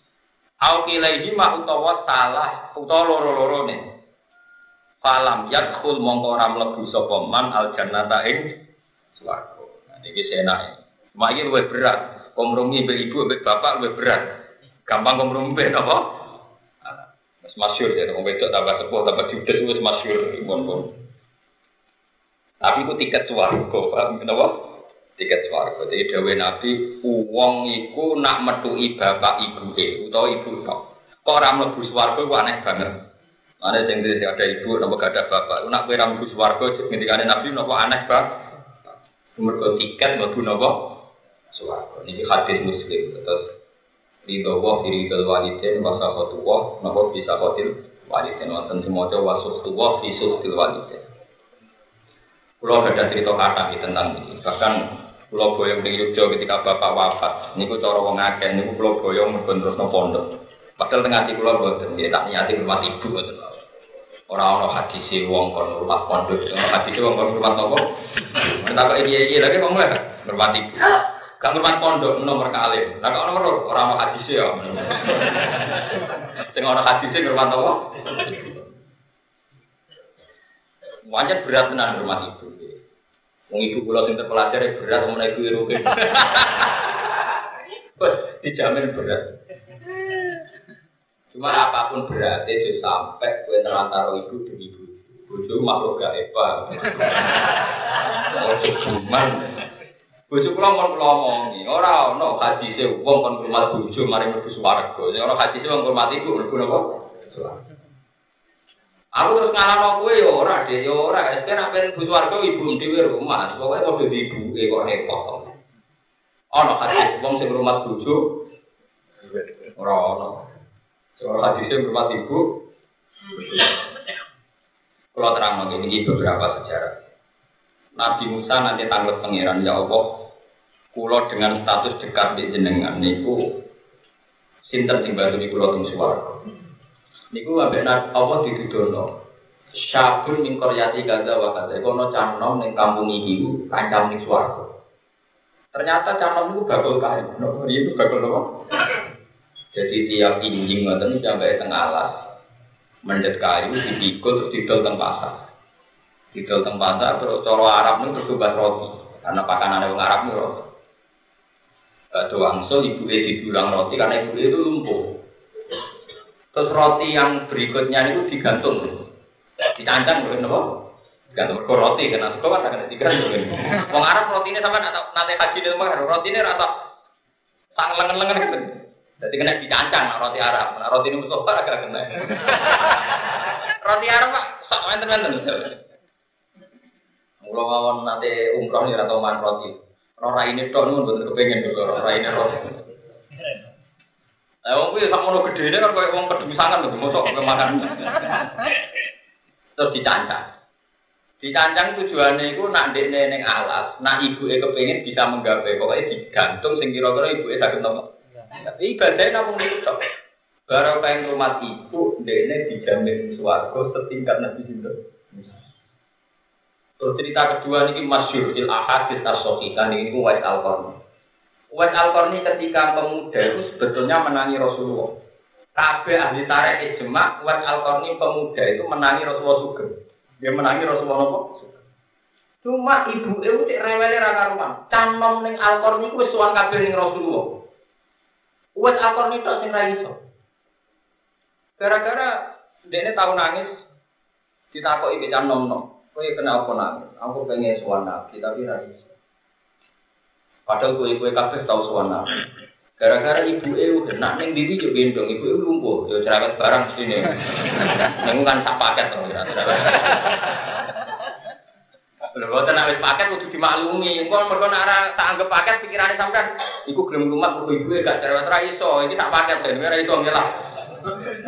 Au 0.58 0.86
kilaihi 0.86 1.34
ma 1.34 1.58
utawa 1.58 2.02
salah 2.06 2.74
utawa 2.74 3.22
loro 3.22 3.66
nih 3.70 3.80
Falam 4.98 5.46
yadkhul 5.46 6.02
mongko 6.02 6.34
ora 6.34 6.46
mlebu 6.50 6.90
sapa 6.90 7.16
man 7.30 7.54
al 7.54 7.70
jannata 7.78 8.18
ing 8.26 8.66
swarga. 9.14 9.62
Nah 9.90 10.02
iki 10.02 10.26
senak. 10.26 10.82
Mak 11.14 11.38
iki 11.38 11.46
luwih 11.46 11.70
berat. 11.70 11.98
Kompromi 12.34 12.82
mbek 12.82 13.06
ibu 13.06 13.26
mbek 13.26 13.46
bapak 13.46 13.78
luwih 13.78 13.94
berat. 13.94 14.22
Gampang 14.82 15.22
kompromi 15.22 15.54
mbek 15.54 15.70
apa? 15.78 15.96
Mas 17.46 17.54
masyur 17.54 17.94
ya, 17.94 18.10
wong 18.10 18.26
wedok 18.26 18.50
tambah 18.50 18.74
sepuh 18.82 19.00
tambah 19.06 19.26
judes 19.30 19.58
wis 19.70 19.78
masyur 19.78 20.34
pun 20.42 20.94
Tapi 22.58 22.78
itu 22.82 22.94
tiket 22.98 23.30
swarga, 23.30 23.80
paham 23.94 24.18
kenapa? 24.18 24.67
Tiket 25.18 25.50
swarga. 25.50 25.82
Jadi 25.90 26.14
dawe 26.14 26.32
Nabi, 26.38 26.70
uang 27.02 27.54
iku 27.66 28.14
nak 28.22 28.46
metuki 28.46 28.94
bapak 28.94 29.42
ibu 29.50 29.74
e 29.74 30.06
utawa 30.06 30.30
ibu 30.30 30.62
tok. 30.62 30.80
Kok 31.26 31.34
ora 31.34 31.58
mlebu 31.58 31.82
swarga 31.90 32.22
ku 32.22 32.34
aneh 32.38 32.62
banget. 32.62 33.08
Mana 33.58 33.82
yang 33.90 34.06
ada 34.06 34.44
ibu, 34.46 34.78
nopo 34.78 34.94
gak 34.94 35.18
ada 35.18 35.26
bapak. 35.26 35.66
Nak 35.66 35.90
kue 35.90 35.98
ramu 35.98 36.22
suwargo, 36.30 36.78
ketika 36.78 37.18
nabi 37.18 37.50
nopo 37.50 37.74
aneh 37.74 38.06
bang. 38.06 38.26
Mereka 39.34 39.74
tiket 39.82 40.22
nopo 40.22 40.38
nopo 40.38 40.70
suwargo. 41.58 42.06
Ini 42.06 42.22
hadis 42.22 42.62
muslim. 42.62 43.18
Terus 43.18 43.44
ridho 44.30 44.62
wah 44.62 44.86
diri 44.86 45.10
ridho 45.10 45.26
walidin 45.26 45.82
wasa 45.82 46.06
kotu 46.14 46.38
wah 46.46 46.78
nopo 46.86 47.10
bisa 47.10 47.34
kotil 47.34 47.82
walidin. 48.06 48.54
Wonten 48.54 48.86
semoga 48.86 49.18
wasuh 49.18 49.66
tuwah 49.66 50.06
disuh 50.06 50.38
til 50.38 50.54
walidin. 50.54 51.02
Pulau 52.62 52.86
ada 52.86 53.10
cerita 53.10 53.34
kata 53.34 53.74
tentang 53.74 54.22
ini. 54.22 54.38
Bahkan 54.38 54.72
Pulau 55.28 55.60
Boyong 55.60 55.84
di 55.84 55.92
Yogyo 55.92 56.32
ketika 56.32 56.64
bapak 56.64 56.96
wafat. 56.96 57.32
Ini 57.56 57.68
ku 57.68 57.76
cara 57.76 58.00
wong. 58.00 58.16
Ini 58.16 58.72
Pulau 58.76 59.04
Boyong 59.04 59.44
terus 59.44 59.76
no 59.76 59.92
pondok. 59.92 60.48
Padahal 60.78 61.02
tengah 61.02 61.26
di 61.26 61.34
pulau 61.34 61.58
boten, 61.58 61.98
dia 61.98 62.06
tak 62.06 62.30
niati 62.30 62.54
rumah 62.54 62.78
ibu 62.78 63.10
boten. 63.10 63.34
Orang 64.30 64.62
orang 64.62 64.78
hadis 64.78 65.10
wong 65.26 65.50
kon 65.50 65.82
rumah 65.82 66.06
pondok, 66.06 66.38
orang 66.54 66.70
hadis 66.70 67.02
wong 67.02 67.18
kon 67.18 67.34
rumah. 67.34 67.58
Kita 68.62 68.86
kok 68.86 68.98
iya 69.02 69.20
iya 69.26 69.38
lagi 69.42 69.58
ngomong 69.58 69.74
lah, 69.74 70.22
rumah 70.30 70.54
ibu. 70.54 70.70
Gak 71.42 71.54
rumah 71.58 71.82
pondok 71.82 72.22
nomor 72.22 72.54
kali. 72.54 72.94
Nah 73.02 73.10
kalau 73.10 73.26
nomor 73.26 73.66
orang 73.74 73.86
orang 73.90 74.00
hadis 74.06 74.30
ya. 74.30 74.46
Tengah 76.54 76.70
orang 76.70 76.86
hadis 76.86 77.26
rumah 77.26 77.46
toko. 77.50 77.72
Wajar 81.10 81.42
berat 81.42 81.74
tenan 81.74 82.06
rumah 82.06 82.18
ibu. 82.38 82.46
Wong 83.48 83.60
ibu 83.64 83.80
kula 83.88 84.04
sing 84.04 84.20
terpelajar 84.20 84.60
ya 84.60 84.76
berat 84.76 85.08
sama 85.08 85.24
ibu 85.24 85.40
ibu 85.40 85.62
ke. 85.72 85.80
dijamin 88.44 88.92
berat. 88.92 89.22
Cuma 91.32 91.48
apapun 91.48 92.12
beratnya 92.12 92.52
itu 92.52 92.84
sampai 92.84 93.48
kue 93.48 93.64
terantara 93.64 94.12
ibu 94.20 94.44
demi 94.44 94.68
ibu. 94.68 94.84
Bojo 95.28 95.54
makhluk 95.64 95.96
gak 95.96 96.12
eva. 96.12 96.46
Bujo 98.36 98.68
cuman. 98.84 99.28
Bojo 100.28 100.48
kula 100.52 100.68
mau 100.68 100.92
kula 100.92 101.06
omongi. 101.08 101.64
Orang 101.64 102.20
no 102.20 102.36
haji 102.36 102.76
sih 102.76 102.84
uang 103.00 103.18
kon 103.24 103.34
rumah 103.48 103.72
bojo 103.72 104.00
mari 104.04 104.28
mau 104.28 104.44
suara 104.44 104.92
kue. 104.92 105.16
Orang 105.16 105.40
haji 105.40 105.64
sih 105.64 105.68
uang 105.72 105.88
rumah 105.88 106.12
ibu 106.12 106.36
berguna 106.36 106.68
kok. 106.68 106.84
Aku 109.08 109.30
terus 109.40 109.54
ngalah 109.56 110.04
kowe 110.04 110.12
ya 110.12 110.28
ora, 110.28 110.68
deh 110.68 110.84
ya 110.84 110.92
ora. 110.92 111.40
Sekarang 111.40 111.72
nak 111.72 111.72
pengen 111.72 111.94
butuh 111.96 112.12
warga 112.12 112.36
ibu 112.44 112.76
dhewe 112.76 113.00
rumah. 113.08 113.56
Pokoke 113.56 114.04
kok 114.04 114.12
ibu 114.12 114.52
e 114.52 114.62
kok 114.68 114.84
repot. 114.84 115.26
Ono 116.48 116.72
haji 116.76 117.20
wong 117.24 117.34
sing 117.40 117.48
rumah 117.48 117.88
bujuk. 117.88 118.24
Ora 119.80 119.94
ono. 119.96 120.28
Soal 121.16 121.40
hadisnya 121.40 121.82
berumah 121.88 122.06
ibu. 122.12 122.38
Kalau 125.18 125.34
terang 125.34 125.66
ini 125.82 126.06
beberapa 126.06 126.62
sejarah. 126.62 126.94
Nabi 127.98 128.30
Musa 128.30 128.54
nanti 128.62 128.86
tanggal 128.86 129.18
pangeran 129.18 129.66
ya 129.66 129.74
Allah, 129.74 130.30
Kulo 130.94 131.26
dengan 131.26 131.66
status 131.66 131.98
dekat 131.98 132.38
di 132.38 132.54
jenengan 132.54 133.02
niku 133.02 133.66
bantu 134.68 135.36
niku 135.40 135.52
kulo 135.56 135.66
teng 135.74 135.84
swarga. 135.90 136.32
Niku 137.28 137.60
ambek 137.60 137.84
Allah 137.84 138.38
dituduhno. 138.48 139.28
Syabun 139.92 140.40
ning 140.40 140.56
koryati 140.56 141.04
gaza 141.04 141.36
wa 141.36 141.52
gaza. 141.52 141.76
Kono 141.84 142.08
canom 142.08 142.64
ning 142.64 142.72
kampung 142.72 143.12
iki 143.12 143.68
kancam 143.68 144.08
ning 144.08 144.24
swarga. 144.24 144.80
Ternyata 145.68 146.16
canom 146.16 146.56
itu 146.56 146.64
bakal 146.64 146.96
kayu. 146.96 147.36
Nopo 147.36 147.68
itu 147.68 147.92
bakal 147.92 148.24
apa? 148.24 148.40
Jadi 149.76 150.08
tiap 150.08 150.40
injing 150.40 150.88
ngoten 150.88 151.20
sampai 151.20 151.60
tengah 151.60 151.80
alas. 151.92 152.12
Mendet 153.04 153.36
kayu 153.36 153.76
dipikul 153.76 154.48
terus 154.48 154.52
didol 154.56 154.80
teng 154.80 154.96
pasar. 154.96 155.52
Didol 156.32 156.64
teng 156.64 156.80
pasar 156.80 157.20
terus 157.20 157.44
cara 157.44 157.64
Arab 157.68 158.08
itu 158.08 158.24
terus 158.24 158.56
roti. 158.56 158.88
Karena 159.20 159.44
pakanan 159.44 159.84
orang 159.92 160.00
Arab 160.00 160.20
itu 160.24 160.32
roti. 160.32 160.62
Batu 162.08 162.36
wangsul 162.40 162.88
ibu 162.88 163.04
e 163.12 163.18
didulang 163.20 163.68
roti 163.68 164.00
karena 164.00 164.24
ibu 164.24 164.32
itu 164.40 164.56
lumpuh. 164.56 165.17
Terus 166.52 166.72
roti 166.72 167.12
yang 167.12 167.46
berikutnya 167.52 168.00
itu 168.12 168.20
digantung, 168.32 169.08
dicancang 169.76 170.26
loh, 170.26 170.36
nopo? 170.40 170.60
Gantung 171.36 171.60
ke 171.68 171.74
roti 171.76 172.08
kena 172.08 172.34
suka 172.40 172.48
apa 172.48 172.64
kena 172.64 172.88
digantung. 172.88 173.52
Wong 173.92 174.04
Arab 174.04 174.32
roti 174.32 174.48
ini 174.48 174.64
sampai 174.64 174.80
nanti 174.80 175.32
haji 175.36 175.58
di 175.60 175.68
rumah 175.68 175.92
roti 175.92 176.32
ini 176.32 176.40
rata 176.40 176.66
sang 177.76 177.94
lengan-lengan 178.00 178.42
gitu. 178.48 178.58
Jadi 179.20 179.34
kena 179.36 179.60
dicancang 179.60 180.18
roti 180.24 180.38
Arab. 180.40 180.80
Nah, 180.80 180.88
roti 180.88 181.12
ini 181.12 181.20
Mustafa 181.20 181.52
agak 181.52 181.84
kena. 181.84 182.00
roti 183.84 184.06
Arab 184.08 184.28
pak 184.32 184.44
sok 184.72 184.84
menten-menten. 184.88 185.34
Mula 187.44 187.62
mawon 187.64 187.96
nanti 188.08 188.28
umroh 188.56 188.88
nih 188.88 188.96
atau 188.96 189.20
man 189.20 189.44
roti. 189.44 189.76
Ora 190.18 190.48
ini 190.48 190.72
tok 190.72 190.90
nun 190.90 191.06
betul 191.06 191.28
kepengen 191.30 191.70
dulu 191.70 191.92
ora 191.92 192.10
ini 192.16 192.28
roh. 192.32 192.50
Lah 194.68 194.76
wong 194.76 194.92
kuwi 194.92 195.08
sakmono 195.08 195.48
gedene 195.48 195.80
kan 195.80 195.96
koyo 195.96 196.12
wong 196.12 196.28
kedemisangan 196.28 196.84
lho 196.84 197.00
mosok 197.00 197.24
kok 197.24 197.40
makan. 197.40 197.80
Terus 199.80 199.92
dicancang. 199.96 200.44
Dicancang 201.40 201.96
tujuannya 201.96 202.52
itu 202.52 202.68
nak 202.68 202.92
ndekne 202.92 203.32
ning 203.32 203.42
alas, 203.48 203.96
nak 204.04 204.20
ibuke 204.20 204.60
kepengin 204.60 205.08
bisa 205.08 205.24
menggawe 205.24 205.64
pokoknya 205.64 206.12
digantung 206.12 206.76
sing 206.76 206.92
kira-kira 206.92 207.32
ibuke 207.32 207.56
saged 207.56 207.80
nopo. 207.80 208.20
Ibadahnya 208.76 209.40
namung 209.40 209.56
niku 209.56 209.80
tok. 209.88 210.04
Barang 210.68 211.00
kain 211.00 211.32
rumah 211.32 211.64
ibu, 211.64 212.20
ndekne 212.20 212.68
dijamin 212.68 213.40
swarga 213.40 213.80
setingkat 213.88 214.36
Nabi 214.44 214.68
sinten. 214.68 214.94
Terus 216.98 217.16
cerita 217.16 217.56
kedua 217.56 217.88
ini 217.94 218.04
masyur 218.04 218.52
il 218.52 218.68
ahadis 218.68 219.22
as-sohihah 219.24 219.94
ini 219.94 220.12
Uwais 220.12 220.42
al-Qarni. 220.44 220.97
Uwais 221.68 221.92
al-Qarni 221.92 222.40
ketika 222.40 222.96
pemuda 222.96 223.40
itu 223.44 223.76
sebetulnya 223.76 224.24
menangi 224.24 224.56
Rasulullah. 224.56 225.20
Kabeh 225.76 226.16
ahli 226.16 226.48
tarik 226.48 226.96
ijma, 226.96 227.44
Uwais 227.44 227.60
al-Qarni 227.60 228.16
pemuda 228.16 228.62
itu 228.64 228.82
menangi 228.88 229.22
Rasulullah 229.28 229.58
juga. 229.68 229.84
Dia 230.40 230.52
menangi 230.56 230.84
Rasulullah 230.88 231.20
apa? 231.28 231.40
Cuma 232.64 232.94
ibu 233.12 233.32
itu 233.44 233.60
cek 233.68 233.80
rewele 233.84 234.16
ra 234.16 234.30
karuan. 234.32 234.72
Canom 234.88 235.34
ning 235.44 235.54
al-Qarni 235.60 236.08
ku 236.08 236.24
wis 236.24 236.32
suwan 236.32 236.56
ning 236.56 236.94
Rasulullah. 236.96 237.46
Uwais 238.72 238.96
al-Qarni 238.96 239.44
tok 239.44 239.58
sing 239.60 239.70
ra 239.70 239.82
iso. 239.92 240.12
Gara-gara 241.78 242.58
dia 242.88 243.14
tahu 243.14 243.32
nangis, 243.38 243.70
ditakoki 244.72 245.20
be 245.20 245.28
nom-nom. 245.30 245.98
Kue 246.10 246.34
kena 246.34 246.66
apa 246.66 246.72
nangis? 246.74 247.10
Aku 247.22 247.46
pengen 247.46 247.78
suan 247.78 248.02
nabi, 248.02 248.42
tapi 248.42 248.66
rasa. 248.66 249.07
Padahal 250.68 251.00
kue 251.00 251.16
kue 251.16 251.32
kafe 251.32 251.64
tahu 251.64 251.80
suan 251.88 252.12
nabi. 252.12 252.44
Gara-gara 253.00 253.40
ibu 253.48 253.72
eu 253.72 254.04
nak 254.20 254.36
neng 254.36 254.52
diri 254.52 254.76
juga 254.76 255.00
gendong, 255.00 255.32
ibu 255.32 255.44
eu 255.48 255.62
lumpuh, 255.64 256.10
yo 256.12 256.20
cerewet 256.20 256.60
barang 256.60 256.92
sini. 256.92 257.24
Neng 258.28 258.44
kan 258.44 258.66
tak 258.66 258.76
paket 258.76 259.06
tuh, 259.16 259.24
ya 259.32 259.40
Lho 262.36 262.46
boten 262.52 262.76
nek 262.76 263.00
paket 263.00 263.32
kudu 263.32 263.48
dimaklumi. 263.48 264.28
Engko 264.28 264.44
mergo 264.44 264.68
nek 264.68 265.16
tak 265.16 265.28
anggap 265.32 265.48
paket 265.48 265.88
pikirane 265.88 266.20
sampean 266.20 266.60
iku 266.84 267.08
gelem 267.08 267.32
lumat 267.32 267.56
mergo 267.56 267.72
ibu 267.72 268.04
gak 268.04 268.20
cerewet 268.20 268.50
ra 268.52 268.58
iso. 268.68 269.08
Iki 269.08 269.16
tak 269.16 269.32
paket 269.32 269.56
ben 269.64 269.80
ora 269.80 269.96
iso 269.96 270.14
ngelah. 270.20 270.46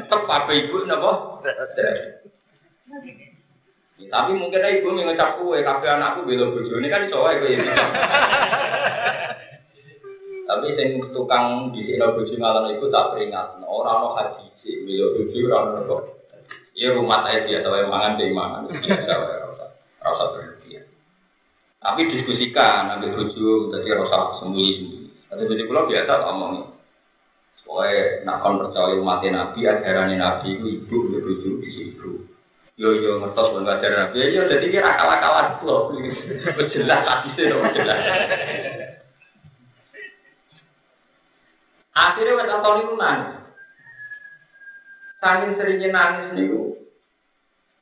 Tetep 0.00 0.20
apa 0.32 0.50
ibu 0.56 0.76
napa? 0.88 1.12
Tapi 4.08 4.32
mungkin 4.38 4.64
ibu 4.64 4.96
ngecap 4.96 5.42
kue, 5.42 5.60
kafe 5.60 5.86
anakku 5.90 6.24
belo 6.24 6.56
bojo 6.56 6.80
ini 6.80 6.88
kan 6.88 7.04
iso 7.04 7.20
wae 7.20 7.36
kowe. 7.36 7.52
Tapi 10.50 10.66
sing 10.74 10.88
tukang 11.12 11.74
di 11.74 11.84
sini 11.84 12.00
bojo 12.00 12.34
ngalah 12.38 12.70
iku 12.72 12.88
tak 12.88 13.12
peringat, 13.12 13.60
ora 13.60 13.92
ono 14.00 14.16
haji 14.16 14.46
sih 14.64 14.88
belo 14.88 15.12
bojo 15.18 15.36
ora 15.44 15.58
ono 15.68 15.80
kok. 15.84 16.02
Iya 16.72 16.96
rumah 16.96 17.26
saya 17.28 17.44
biasa 17.44 17.66
wae 17.68 17.84
mangan 17.84 18.16
dhewe 18.16 18.32
mangan 18.32 18.72
biasa 18.72 19.12
usah 20.00 20.26
berlebihan. 20.32 20.84
Tapi 21.80 22.00
diskusikan 22.08 22.92
ambil 22.96 23.16
bojo 23.16 23.72
dadi 23.72 23.88
rasa 23.92 24.40
sembunyi. 24.40 25.08
Tapi 25.28 25.48
jadi 25.48 25.64
pulau 25.68 25.88
biasa 25.88 26.12
omong. 26.28 26.54
Pokoknya 27.64 28.26
nak 28.26 28.42
kon 28.42 28.58
percaya 28.58 28.98
umat 28.98 29.22
Nabi, 29.22 29.62
ajaran 29.62 30.10
Nabi 30.18 30.58
itu 30.58 30.66
ibu, 30.82 31.14
ibu, 31.14 31.30
di 31.62 31.68
ibu. 31.70 31.89
Yo 32.80 32.96
yo 32.96 33.20
ngetos 33.20 33.52
pun 33.52 33.68
ngajar 33.68 33.92
nabi. 33.92 34.32
Yo 34.32 34.48
jadi 34.48 34.66
kira 34.72 34.88
akal-akalan 34.88 35.60
loh. 35.68 35.92
Jelas 36.72 37.04
hadisnya 37.04 37.52
loh 37.52 37.68
jelas. 37.76 38.00
Akhirnya 41.92 42.40
wes 42.40 42.48
atau 42.48 42.80
itu 42.80 42.94
nangis. 42.96 43.36
Saking 45.20 45.52
seringnya 45.60 45.88
nangis 45.92 46.28
niku 46.32 46.72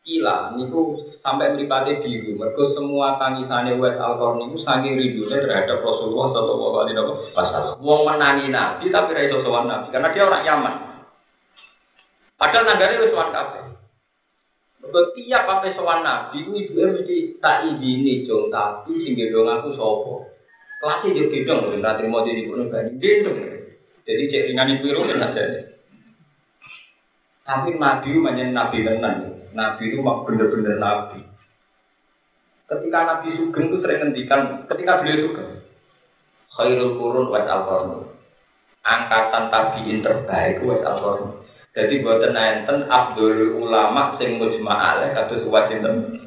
Ila 0.08 0.58
niku 0.58 0.98
sampai 1.22 1.54
melipati 1.54 2.02
biru. 2.02 2.34
Mereka 2.34 2.74
semua 2.74 3.22
tangisannya 3.22 3.78
wes 3.78 3.94
alkor 4.02 4.34
niku 4.34 4.58
saking 4.66 4.98
rindunya 4.98 5.46
terhadap 5.46 5.78
Rasulullah 5.78 6.34
Shallallahu 6.34 6.76
Alaihi 6.82 6.98
Wasallam. 7.38 7.78
Wong 7.78 8.02
menangi 8.02 8.50
Nabi 8.50 8.90
tapi 8.90 9.14
raiso 9.14 9.46
sowan 9.46 9.70
Nabi 9.70 9.94
karena 9.94 10.10
dia 10.10 10.26
orang 10.26 10.42
Yaman. 10.42 10.74
Padahal 12.34 12.66
nanggari 12.66 12.98
wes 12.98 13.14
sowan 13.14 13.30
kabeh. 13.30 13.78
Setiap 14.78 15.42
sampai 15.42 15.74
sowan 15.74 16.06
nabi, 16.06 16.46
ibu 16.46 16.54
mesti 16.78 17.34
tak 17.42 17.66
izini 17.66 18.22
jong 18.22 18.46
tapi 18.46 18.94
sing 19.02 19.18
gendong 19.18 19.50
aku 19.50 19.74
sopo. 19.74 20.14
Kelasnya 20.78 21.18
dia 21.18 21.26
gendong 21.34 21.60
loh, 21.66 21.78
nggak 21.82 21.96
terima 21.98 22.22
jadi 22.22 22.46
pun 22.46 22.70
nggak 22.70 22.86
gendong. 23.02 23.38
Jadi 24.06 24.22
cek 24.30 24.44
ringan 24.48 24.72
ibu 24.78 24.86
aja. 24.94 25.44
Tapi 27.42 27.68
nabi 27.74 28.08
banyak 28.22 28.48
nabi 28.54 28.86
tenan. 28.86 29.16
Nabi 29.56 29.82
itu 29.90 29.98
mak 29.98 30.28
bener-bener 30.28 30.76
nabi. 30.78 31.26
Ketika 32.68 33.00
Nabi 33.00 33.28
Sugeng 33.32 33.72
itu 33.72 33.80
sering 33.80 33.98
ngendikan, 34.04 34.68
ketika 34.68 35.00
beliau 35.00 35.24
Sugeng, 35.24 35.50
khairul 36.52 37.00
kurun 37.00 37.32
wa 37.32 37.40
al 37.40 38.04
Angkatan 38.84 39.44
tabiin 39.48 40.04
terbaik 40.04 40.60
wa 40.60 40.76
al 40.84 41.00
jadi 41.78 42.02
buatan 42.02 42.34
enten 42.34 42.90
Abdul 42.90 43.54
ulama 43.54 44.18
sing 44.18 44.34
mujma 44.34 44.74
alaih 44.74 45.14
kados 45.14 45.46
wajib 45.46 45.78
sinten. 45.78 46.18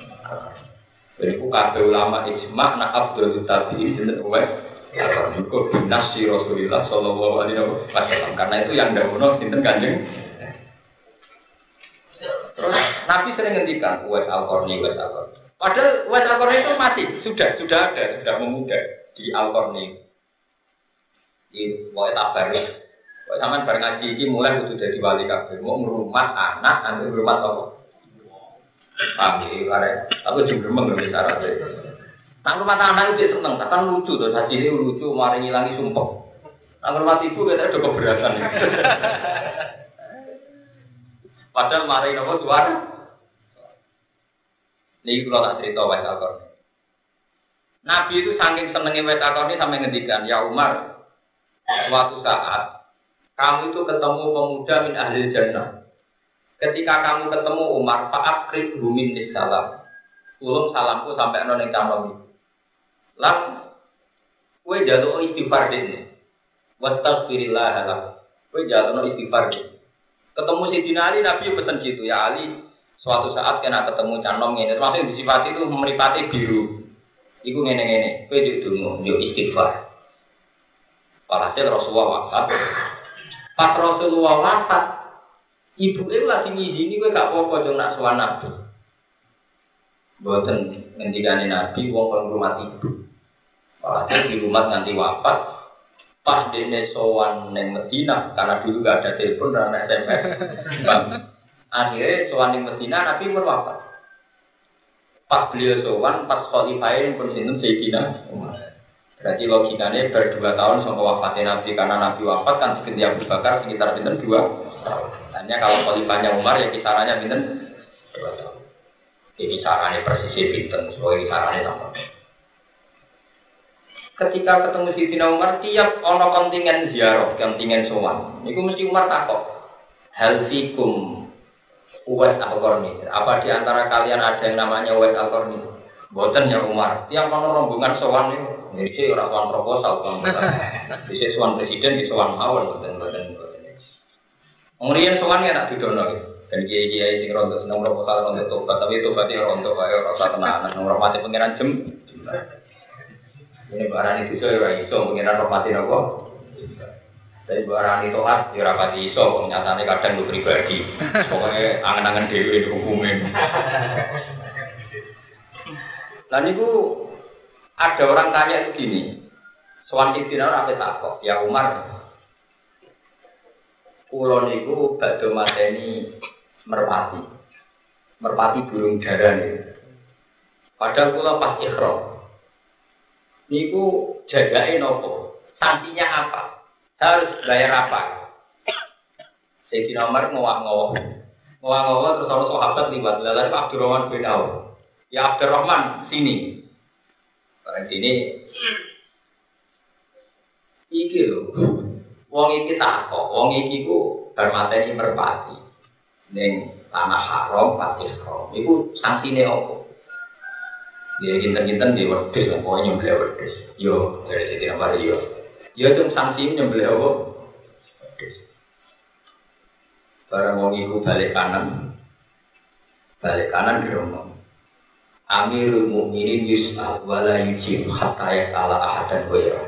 Jadi 1.20 1.44
ku 1.44 1.52
kabeh 1.52 1.92
ulama 1.92 2.24
ijma 2.24 2.80
nak 2.80 2.96
Abdul 2.96 3.44
tabi'in 3.44 4.00
sinten 4.00 4.24
uwais. 4.24 4.48
Ya 4.96 5.12
kok 5.12 5.68
binas 5.76 6.16
si 6.16 6.24
Rasulullah 6.24 6.88
sallallahu 6.88 7.44
alaihi 7.44 7.68
wasallam 7.68 8.32
karena 8.40 8.56
itu 8.64 8.72
yang 8.80 8.96
dawono 8.96 9.36
sinten 9.44 9.60
Kanjeng. 9.60 10.08
Terus 12.56 12.76
Nabi 13.12 13.36
sering 13.36 13.54
ngendikan 13.60 14.08
Uwais 14.08 14.28
Al-Qarni, 14.32 14.80
Uwais 14.80 15.00
Al-Qarni. 15.00 15.36
Padahal 15.60 16.08
Uwais 16.08 16.28
Al-Qarni 16.28 16.64
itu 16.64 16.74
mati, 16.80 17.04
sudah 17.28 17.50
sudah 17.60 17.80
ada, 17.92 18.04
sudah 18.20 18.34
memuda 18.40 18.80
di 19.16 19.32
Al-Qarni. 19.36 19.86
Ini 21.52 21.92
pokoknya 21.92 22.16
tabarnya 22.16 22.81
Kok 23.32 23.40
sampean 23.40 23.64
bar 23.64 23.80
ngaji 23.80 24.12
iki 24.12 24.28
mulai 24.28 24.60
kudu 24.60 24.76
dadi 24.76 25.00
wali 25.00 25.24
kabeh. 25.24 25.64
Mau 25.64 25.80
ngrumat 25.80 26.36
anak, 26.36 26.84
nanti 26.84 27.08
ngrumat 27.08 27.40
apa? 27.40 27.64
Paham 29.16 29.48
ya, 29.48 29.72
kare. 29.72 29.90
Aku 30.28 30.44
juga 30.44 30.68
gremeng 30.68 30.92
lho 30.92 31.00
syaratnya. 31.00 31.50
Nang 32.44 32.60
rumah 32.60 32.76
anak 32.76 33.16
itu 33.16 33.40
seneng, 33.40 33.56
kan 33.56 33.88
lucu 33.88 34.20
tuh, 34.20 34.36
saji 34.36 34.60
ini 34.60 34.76
lucu, 34.76 35.16
mari 35.16 35.48
ngilangi 35.48 35.80
sumpah. 35.80 36.08
Nang 36.84 37.00
rumah 37.00 37.24
ibu 37.24 37.48
kita 37.48 37.72
udah 37.72 37.80
keberatan. 37.80 38.34
Padahal 41.56 41.88
mari 41.88 42.12
nopo 42.12 42.44
suara. 42.44 42.76
Ini 45.08 45.24
kalau 45.32 45.48
tak 45.48 45.56
cerita 45.64 45.88
wajah 45.88 46.20
Alkor. 46.20 46.34
Nabi 47.88 48.28
itu 48.28 48.36
saking 48.36 48.76
senengnya 48.76 49.08
wajah 49.08 49.24
Alkor 49.24 49.48
ini 49.48 49.56
sampai 49.56 49.80
ngendikan, 49.80 50.28
ya 50.28 50.44
Umar, 50.44 51.00
suatu 51.64 52.20
saat 52.28 52.81
kamu 53.42 53.74
itu 53.74 53.82
ketemu 53.90 54.24
pemuda 54.38 54.76
min 54.86 54.94
ahli 54.94 55.34
jannah. 55.34 55.82
Ketika 56.62 56.94
kamu 57.02 57.34
ketemu 57.34 57.64
Umar, 57.74 58.14
Pak 58.14 58.22
Akrik 58.22 58.78
Bumin 58.78 59.18
salam. 59.34 59.82
Tulung 60.38 60.70
salamku 60.70 61.18
sampai 61.18 61.42
yang 61.42 61.74
calon 61.74 62.22
Lan, 63.18 63.38
Kue 64.62 64.86
jaluk 64.86 65.26
istighfar. 65.26 65.74
Wastaghfirillah 66.78 67.76
lah. 67.90 68.02
Kue 68.54 68.70
jaluk 68.70 69.10
istighfar 69.10 69.50
dene. 69.50 69.82
Ketemu 70.38 70.64
si 70.70 70.94
Ali 70.94 71.20
Nabi 71.26 71.58
pesan 71.58 71.82
gitu 71.82 72.06
ya 72.06 72.30
Ali. 72.30 72.62
Suatu 73.02 73.34
saat 73.34 73.66
kena 73.66 73.90
ketemu 73.90 74.22
canom 74.22 74.54
ini, 74.54 74.78
termasuk 74.78 75.10
di 75.10 75.18
sifat 75.18 75.50
itu 75.50 75.66
meripati 75.66 76.30
biru. 76.30 76.86
Iku 77.42 77.60
ngene 77.66 77.84
ngene. 77.90 78.10
Kue 78.30 78.46
juk 78.62 79.18
istighfar. 79.18 79.90
Walhasil 81.26 81.66
Rasulullah 81.66 82.30
wafat. 82.30 82.46
Pas 83.62 83.78
Rasulullah 83.78 84.42
wafat, 84.42 84.86
ibu 85.78 86.10
itu 86.10 86.26
lagi 86.26 86.50
ngizini 86.50 86.98
gue 86.98 87.14
gak 87.14 87.30
apa-apa 87.30 87.62
dong 87.62 87.78
nak 87.78 87.94
suan 87.94 88.18
nabi. 88.18 88.50
Boten 90.18 90.90
ngendikane 90.98 91.46
nabi 91.46 91.94
wong 91.94 92.10
kon 92.10 92.34
rumah 92.34 92.58
ibu. 92.58 93.06
Walhasil 93.86 94.34
di 94.34 94.42
rumah 94.42 94.66
nanti 94.66 94.98
wafat, 94.98 95.38
pas 96.26 96.50
dene 96.50 96.90
sowan 96.90 97.54
neng 97.54 97.78
Medina 97.78 98.34
karena 98.34 98.66
dulu 98.66 98.82
gak 98.82 98.98
ada 99.06 99.22
telepon 99.22 99.54
dan 99.54 99.78
SMS. 99.78 100.22
Akhirnya 101.70 102.34
sowan 102.34 102.58
neng 102.58 102.66
Medina 102.66 103.14
nabi 103.14 103.30
pun 103.30 103.46
wafat. 103.46 103.78
Pas 105.30 105.54
beliau 105.54 105.86
sowan, 105.86 106.26
pas 106.26 106.50
khalifah 106.50 107.14
pun 107.14 107.30
sinten 107.38 107.62
Sayyidina. 107.62 108.26
Berarti 109.22 109.46
logikanya 109.46 110.10
berdua 110.10 110.58
tahun 110.58 110.82
sama 110.82 111.02
wafatnya 111.06 111.44
Nabi 111.46 111.78
karena 111.78 111.96
Nabi 112.02 112.22
wafat 112.26 112.56
kan 112.58 112.72
sekitar 112.82 113.14
Abu 113.14 113.24
Bakar 113.30 113.54
sekitar 113.62 113.94
bintang 113.94 114.18
dua 114.18 114.40
tahun. 114.82 115.10
Hanya 115.38 115.56
kalau 115.62 115.78
khalifahnya 115.86 116.42
Umar 116.42 116.58
ya 116.58 116.74
kisarannya 116.74 117.22
bintang 117.22 117.42
dua 118.18 118.30
tahun. 118.34 118.58
Jadi 119.38 119.46
kisarannya 119.58 120.00
persis 120.02 120.50
bintang, 120.54 120.90
sesuai 120.90 121.22
kisarannya 121.26 121.62
sama. 121.70 121.88
Ketika 124.22 124.54
ketemu 124.70 124.90
Tina 124.94 125.26
Umar, 125.34 125.52
tiap 125.66 125.98
ono 126.06 126.30
kontingen 126.30 126.94
ziarah, 126.94 127.34
kontingen 127.42 127.90
sowan. 127.90 128.46
Itu 128.46 128.62
mesti 128.62 128.86
Umar 128.86 129.10
takut. 129.10 129.42
Hal 130.14 130.46
fikum 130.46 131.26
Uwais 132.06 132.38
Al-Qarni. 132.38 133.02
Apa 133.10 133.42
di 133.42 133.50
antara 133.50 133.90
kalian 133.90 134.22
ada 134.22 134.46
yang 134.46 134.62
namanya 134.62 134.94
Uwais 134.94 135.18
Al-Qarni? 135.18 135.58
Boten 136.14 136.54
ya 136.54 136.62
Umar. 136.62 137.10
Tiap 137.10 137.34
ono 137.34 137.50
rombongan 137.50 137.98
sowan 137.98 138.38
itu 138.38 138.61
jadi 138.76 139.12
orang 139.12 139.28
tuan 139.28 139.48
proposal, 139.52 139.94
tuan 140.00 140.18
Bisa 141.12 141.28
suan 141.36 141.60
presiden, 141.60 142.00
bisa 142.00 142.12
suan 142.16 142.40
mawon, 142.40 142.80
dan 142.80 142.96
badan 142.96 143.36
Kemudian 144.82 145.22
suan 145.22 145.46
ya 145.46 145.54
nak 145.54 145.70
didono 145.70 146.04
dan 146.52 146.68
kiai 146.68 146.90
kiai 146.90 147.22
sing 147.24 147.32
rontok 147.32 147.64
seneng 147.64 147.80
proposal 147.86 148.28
rontok 148.28 148.50
tobat, 148.50 148.82
tapi 148.82 149.00
itu 149.00 149.14
berarti 149.14 149.40
rontok 149.40 149.78
kayak 149.78 150.04
rasa 150.04 150.26
tenanan, 150.36 150.72
nomor 150.76 150.98
mati 150.98 151.24
pengiran 151.24 151.56
jem. 151.56 151.70
Ini 153.72 153.88
barang 153.88 154.28
itu 154.28 154.36
saya 154.44 154.84
iso 154.84 154.98
pengiran 155.14 155.48
mati 155.48 155.70
nopo. 155.72 156.00
Dari 157.48 157.64
barang 157.64 158.00
itu 158.10 158.20
kan 158.20 158.52
ya 158.52 158.64
rapati 158.68 159.00
iso, 159.12 159.48
nyatanya 159.48 159.84
kadang 159.86 160.20
lu 160.20 160.28
pribadi. 160.28 160.82
Pokoknya 161.30 161.80
angen-angen 161.88 162.28
dewi 162.28 162.68
hukumnya. 162.68 163.16
Lalu 166.32 166.48
itu 166.56 166.68
ada 167.82 168.04
orang 168.06 168.30
tanya 168.30 168.70
begini, 168.70 169.26
Soan 169.90 170.14
Sidina 170.14 170.54
apa 170.54 170.78
takok? 170.78 171.26
Ya 171.26 171.42
Umar, 171.42 171.82
kulon 174.14 174.54
itu 174.54 175.02
badhe 175.02 175.28
mateni 175.34 176.14
merpati. 176.70 177.26
Merpati 178.22 178.70
burung 178.70 179.02
darah 179.02 179.34
nih. 179.34 179.66
Padahal 180.78 181.18
kula 181.18 181.34
pas 181.42 181.58
ikhram. 181.58 181.98
Niku 183.50 183.86
jagain 184.30 184.78
nopo? 184.78 185.42
Santinya 185.58 186.06
apa? 186.06 186.42
Harus 187.02 187.42
bayar 187.50 187.90
apa? 187.90 188.30
Sayyidina 189.74 190.06
Umar 190.06 190.30
ngowah-ngowah. 190.30 191.02
Ngowah-ngowah 191.66 192.12
terus 192.22 192.30
orang 192.30 192.46
sahabat. 192.86 193.18
Lalu 193.26 193.50
Abdurrahman 193.50 194.04
bin. 194.14 194.26
Ya 195.10 195.34
Abdurrahman, 195.34 196.14
sini. 196.14 196.61
Barang 197.72 197.88
sini 197.88 198.36
iki 200.92 201.24
lho. 201.24 201.56
Wong 202.28 202.48
iki 202.60 202.76
tak 202.76 203.08
kok, 203.08 203.32
wong 203.32 203.56
iki 203.64 203.88
ku 203.88 204.28
bermateni 204.36 204.92
merpati. 204.92 205.56
Ning 206.36 206.76
tanah 206.92 207.24
haram 207.24 207.80
pati 207.80 208.12
haram. 208.12 208.52
Iku 208.52 208.92
santine 209.00 209.48
opo? 209.48 209.88
Ya 211.24 211.40
kinten-kinten 211.40 211.96
di 211.96 212.12
wedhus, 212.12 212.60
pokoke 212.60 212.84
nyembelih 212.84 213.16
wedhus. 213.24 213.56
Yo, 213.80 214.28
dari 214.28 214.52
sini 214.52 214.68
nomor 214.68 215.00
yo. 215.00 215.16
Yo 215.80 215.96
itu 215.96 216.12
sanksi 216.12 216.52
nyembelih 216.52 216.92
opo? 216.92 217.10
Wedhus. 218.04 218.36
Barang 220.28 220.60
wong 220.60 220.76
iku 220.76 221.00
balik 221.00 221.32
kanan. 221.32 221.96
Balik 223.24 223.48
kanan 223.48 223.88
di 223.88 223.96
rumah. 223.96 224.31
Amirul 225.32 225.88
Mukminin 225.88 226.44
yus'al 226.44 227.08
wala 227.08 227.40
yujib 227.40 227.88
hatta 227.88 228.28
yas'ala 228.36 228.76
ahadan 228.76 229.32
ghayra. 229.32 229.64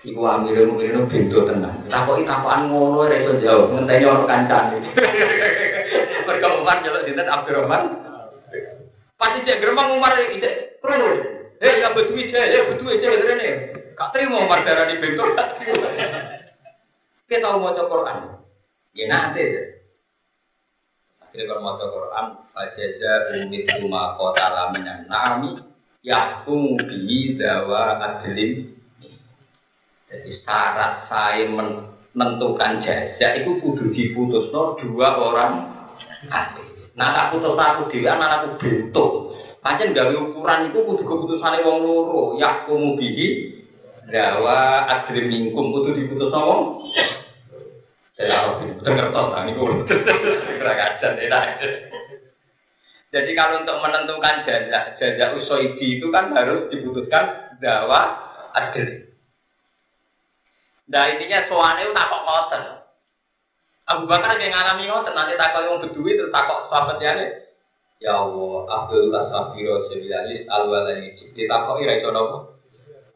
Iku 0.00 0.20
Amirul 0.24 0.72
Mukminin 0.72 1.04
bento 1.12 1.44
tenan. 1.44 1.84
Takoki 1.92 2.24
takokan 2.24 2.72
ngono 2.72 3.04
ora 3.04 3.12
iso 3.20 3.36
jawab, 3.44 3.76
ngenteni 3.76 4.08
ono 4.08 4.24
kancane. 4.24 4.80
Mergo 6.26 6.48
Umar 6.64 6.80
njaluk 6.80 7.04
sinten 7.04 7.28
Abdurrahman. 7.28 7.82
Pasti 9.20 9.44
cek 9.44 9.60
geremang 9.60 9.92
Umar 9.92 10.16
iki 10.16 10.40
krono. 10.80 11.20
Hei 11.60 11.84
ya 11.84 11.92
betul 11.92 12.24
cek, 12.24 12.46
ya 12.48 12.60
betul 12.72 12.96
cek 12.96 13.12
rene. 13.28 13.48
Kak 14.00 14.16
terima 14.16 14.40
Umar 14.40 14.64
darani 14.64 15.04
bento. 15.04 15.24
Kita 17.28 17.52
mau 17.52 17.68
maca 17.68 17.84
Quran. 17.84 18.18
Ya 18.96 19.04
nanti 19.12 19.73
jadi 21.34 21.50
kalau 21.50 21.66
mau 21.66 21.74
Quran, 21.74 22.26
fajaja 22.54 23.12
umit 23.42 23.66
rumah 23.82 24.14
kota 24.14 24.54
lamanya 24.54 25.02
nami, 25.10 25.66
yakum 26.06 26.78
bi 26.78 27.34
dawa 27.34 27.98
adlim. 27.98 28.70
Jadi 30.06 30.30
syarat 30.46 31.10
saya 31.10 31.50
menentukan 31.50 32.86
jajak 32.86 33.42
itu 33.42 33.50
kudu 33.58 33.90
diputus 33.90 34.54
no 34.54 34.78
dua 34.78 35.18
orang 35.18 35.74
ahli. 36.30 36.70
Nah 36.94 37.10
tak 37.10 37.34
putus 37.34 37.58
aku 37.58 37.90
dia, 37.90 38.14
anak 38.14 38.30
aku 38.38 38.48
bentuk. 38.62 39.34
Pancen 39.58 39.90
gawe 39.90 40.14
ukuran 40.14 40.70
itu 40.70 40.86
kudu 40.86 41.02
keputusan 41.02 41.66
wong 41.66 41.82
loro, 41.82 42.38
yakum 42.38 42.94
bi 42.94 43.10
dawa 44.06 44.86
adlim 44.86 45.26
mingkum 45.26 45.74
kudu 45.74 45.98
diputus 45.98 46.30
wong 46.30 46.94
keragasan 50.62 51.18
Jadi 53.14 53.30
kalau 53.34 53.62
untuk 53.62 53.78
menentukan 53.78 54.42
jajak 54.46 54.98
jajak 54.98 55.38
usoidi 55.38 55.98
itu 55.98 56.06
kan 56.14 56.30
harus 56.34 56.66
dibutuhkan 56.70 57.58
dawa 57.58 58.14
adil. 58.54 59.06
Nah 60.90 61.10
intinya 61.14 61.46
soalnya 61.50 61.86
itu 61.86 61.94
takok 61.94 62.22
ngoten. 62.22 62.62
Abu 63.84 64.04
Bakar 64.06 64.38
yang 64.38 64.50
ngalami 64.54 64.90
ngoten 64.90 65.14
nanti 65.14 65.34
takok 65.34 65.62
yang 65.66 65.82
kedua 65.82 66.08
itu 66.10 66.24
takok 66.30 66.70
sahabat 66.70 66.98
ya 67.02 67.12
Ya 68.02 68.20
Allah, 68.20 68.66
Abdullah 68.68 69.22
Safiro 69.30 69.86
Sebilalis 69.88 70.44
Al-Walani 70.50 71.14
Ditakok 71.32 71.78
ira 71.80 72.02
iso 72.02 72.10
nopo? 72.10 72.53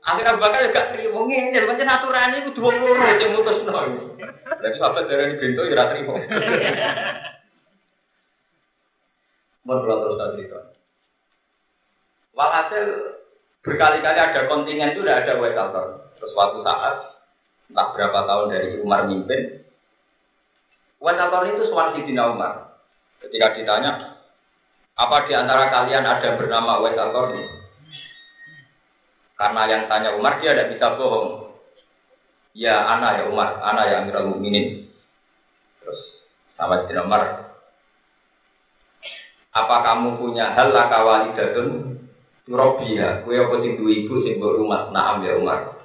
Akhirnya 0.07 0.31
Abu 0.35 0.41
Bakar 0.41 0.71
gak 0.71 0.89
terima 0.95 1.21
ngene, 1.27 1.67
pancen 1.67 1.91
aturane 1.91 2.47
kudu 2.49 2.61
wong 2.63 2.77
loro 2.81 3.07
sing 3.19 3.31
mutusno. 3.35 3.81
Lha 4.49 4.69
sahabat 4.79 5.05
darani 5.11 5.37
bento 5.37 5.63
ya 5.67 5.75
ora 5.75 5.91
terima. 5.93 6.15
Mun 9.69 9.85
kula 9.85 9.97
terus 10.01 10.21
cerita. 10.33 10.61
Walhasil 12.33 12.85
berkali-kali 13.67 14.17
ada 14.17 14.49
kontingen 14.49 14.95
itu 14.95 15.05
udah 15.05 15.21
ada 15.21 15.37
Wesalter. 15.43 15.87
Terus 16.17 16.33
suatu 16.33 16.65
saat, 16.65 17.19
entah 17.69 17.87
berapa 17.93 18.25
tahun 18.25 18.55
dari 18.55 18.69
Umar 18.81 19.05
mimpin, 19.11 19.67
Wesalter 21.03 21.53
itu 21.53 21.69
suara 21.69 21.93
Sidina 21.99 22.33
Umar. 22.33 22.81
Ketika 23.21 23.59
ditanya, 23.59 24.23
apa 24.97 25.27
di 25.27 25.35
antara 25.35 25.69
kalian 25.69 26.07
ada 26.07 26.39
bernama 26.39 26.81
Wesalter 26.81 27.35
ini? 27.35 27.58
Karena 29.39 29.63
yang 29.71 29.83
tanya 29.87 30.19
Umar 30.19 30.43
dia 30.43 30.51
tidak 30.51 30.75
bisa 30.75 30.99
bohong. 30.99 31.55
Ya 32.59 32.75
anak 32.83 33.23
ya 33.23 33.25
Umar, 33.31 33.63
anak 33.63 33.85
yang 33.87 34.01
Amirul 34.11 34.35
Mukminin. 34.35 34.91
Terus 35.79 36.01
sama 36.59 36.91
di 36.91 36.95
Umar, 36.99 37.55
apa 39.55 39.77
kamu 39.87 40.19
punya 40.19 40.59
hal 40.59 40.75
lah 40.75 40.91
kawalidatun 40.91 41.99
Robia, 42.49 43.29
kue 43.29 43.37
apa 43.37 43.61
sing 43.61 43.77
ibu 43.77 44.15
sing 44.25 44.41
rumah 44.41 44.89
naam 44.89 45.21
ya 45.21 45.37
Umar. 45.37 45.79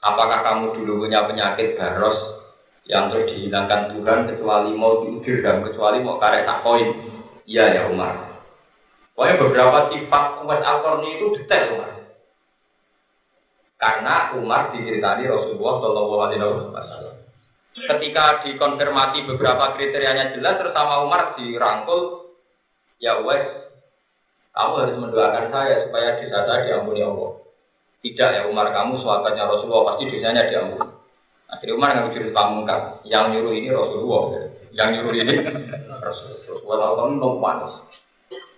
Apakah 0.00 0.40
kamu 0.42 0.80
dulu 0.80 1.06
punya 1.06 1.28
penyakit 1.28 1.76
baros 1.76 2.42
yang 2.88 3.12
terus 3.12 3.30
dihilangkan 3.30 3.94
Tuhan 3.94 4.32
kecuali 4.32 4.72
mau 4.74 5.04
diudir 5.04 5.44
dan 5.44 5.60
kecuali 5.62 6.00
mau 6.00 6.16
karek 6.18 6.48
takoin? 6.48 6.88
Iya 7.44 7.64
ya 7.68 7.82
Umar. 7.92 8.42
Pokoknya 9.12 9.38
beberapa 9.44 9.78
sifat 9.92 10.24
umat 10.40 10.60
al 10.64 11.04
itu 11.04 11.36
detail 11.36 11.78
Umar. 11.78 12.01
Karena 13.82 14.30
Umar 14.38 14.70
diceritani 14.70 15.26
Rasulullah 15.26 15.74
Shallallahu 15.82 16.22
Alaihi 16.22 16.38
Wasallam. 16.70 17.18
Ketika 17.74 18.46
dikonfirmasi 18.46 19.26
beberapa 19.26 19.74
kriterianya 19.74 20.38
jelas, 20.38 20.62
terutama 20.62 21.02
Umar 21.02 21.34
dirangkul, 21.34 22.30
ya 23.02 23.18
wes, 23.26 23.42
kamu 24.54 24.86
harus 24.86 24.96
mendoakan 25.02 25.50
saya 25.50 25.82
supaya 25.82 26.14
dosa 26.22 26.46
saya 26.46 26.60
diampuni 26.62 27.02
Allah. 27.02 27.42
Tidak 28.06 28.30
ya 28.30 28.42
Umar, 28.46 28.70
kamu 28.70 29.02
sahabatnya 29.02 29.50
Rasulullah 29.50 29.94
pasti 29.94 30.14
dosanya 30.14 30.42
diampuni. 30.46 30.86
Akhirnya 31.50 31.74
Umar 31.74 31.88
nggak 31.90 32.12
cerita 32.14 32.38
pamungkas, 32.38 32.82
yang 33.02 33.34
nyuruh 33.34 33.50
ini 33.50 33.68
Rasulullah, 33.74 34.22
yang 34.70 34.88
nyuruh 34.94 35.14
ini 35.18 35.34
Rasulullah. 36.06 36.38
Rasulullah 36.46 36.90
kamu 37.02 37.34
panas. 37.42 37.72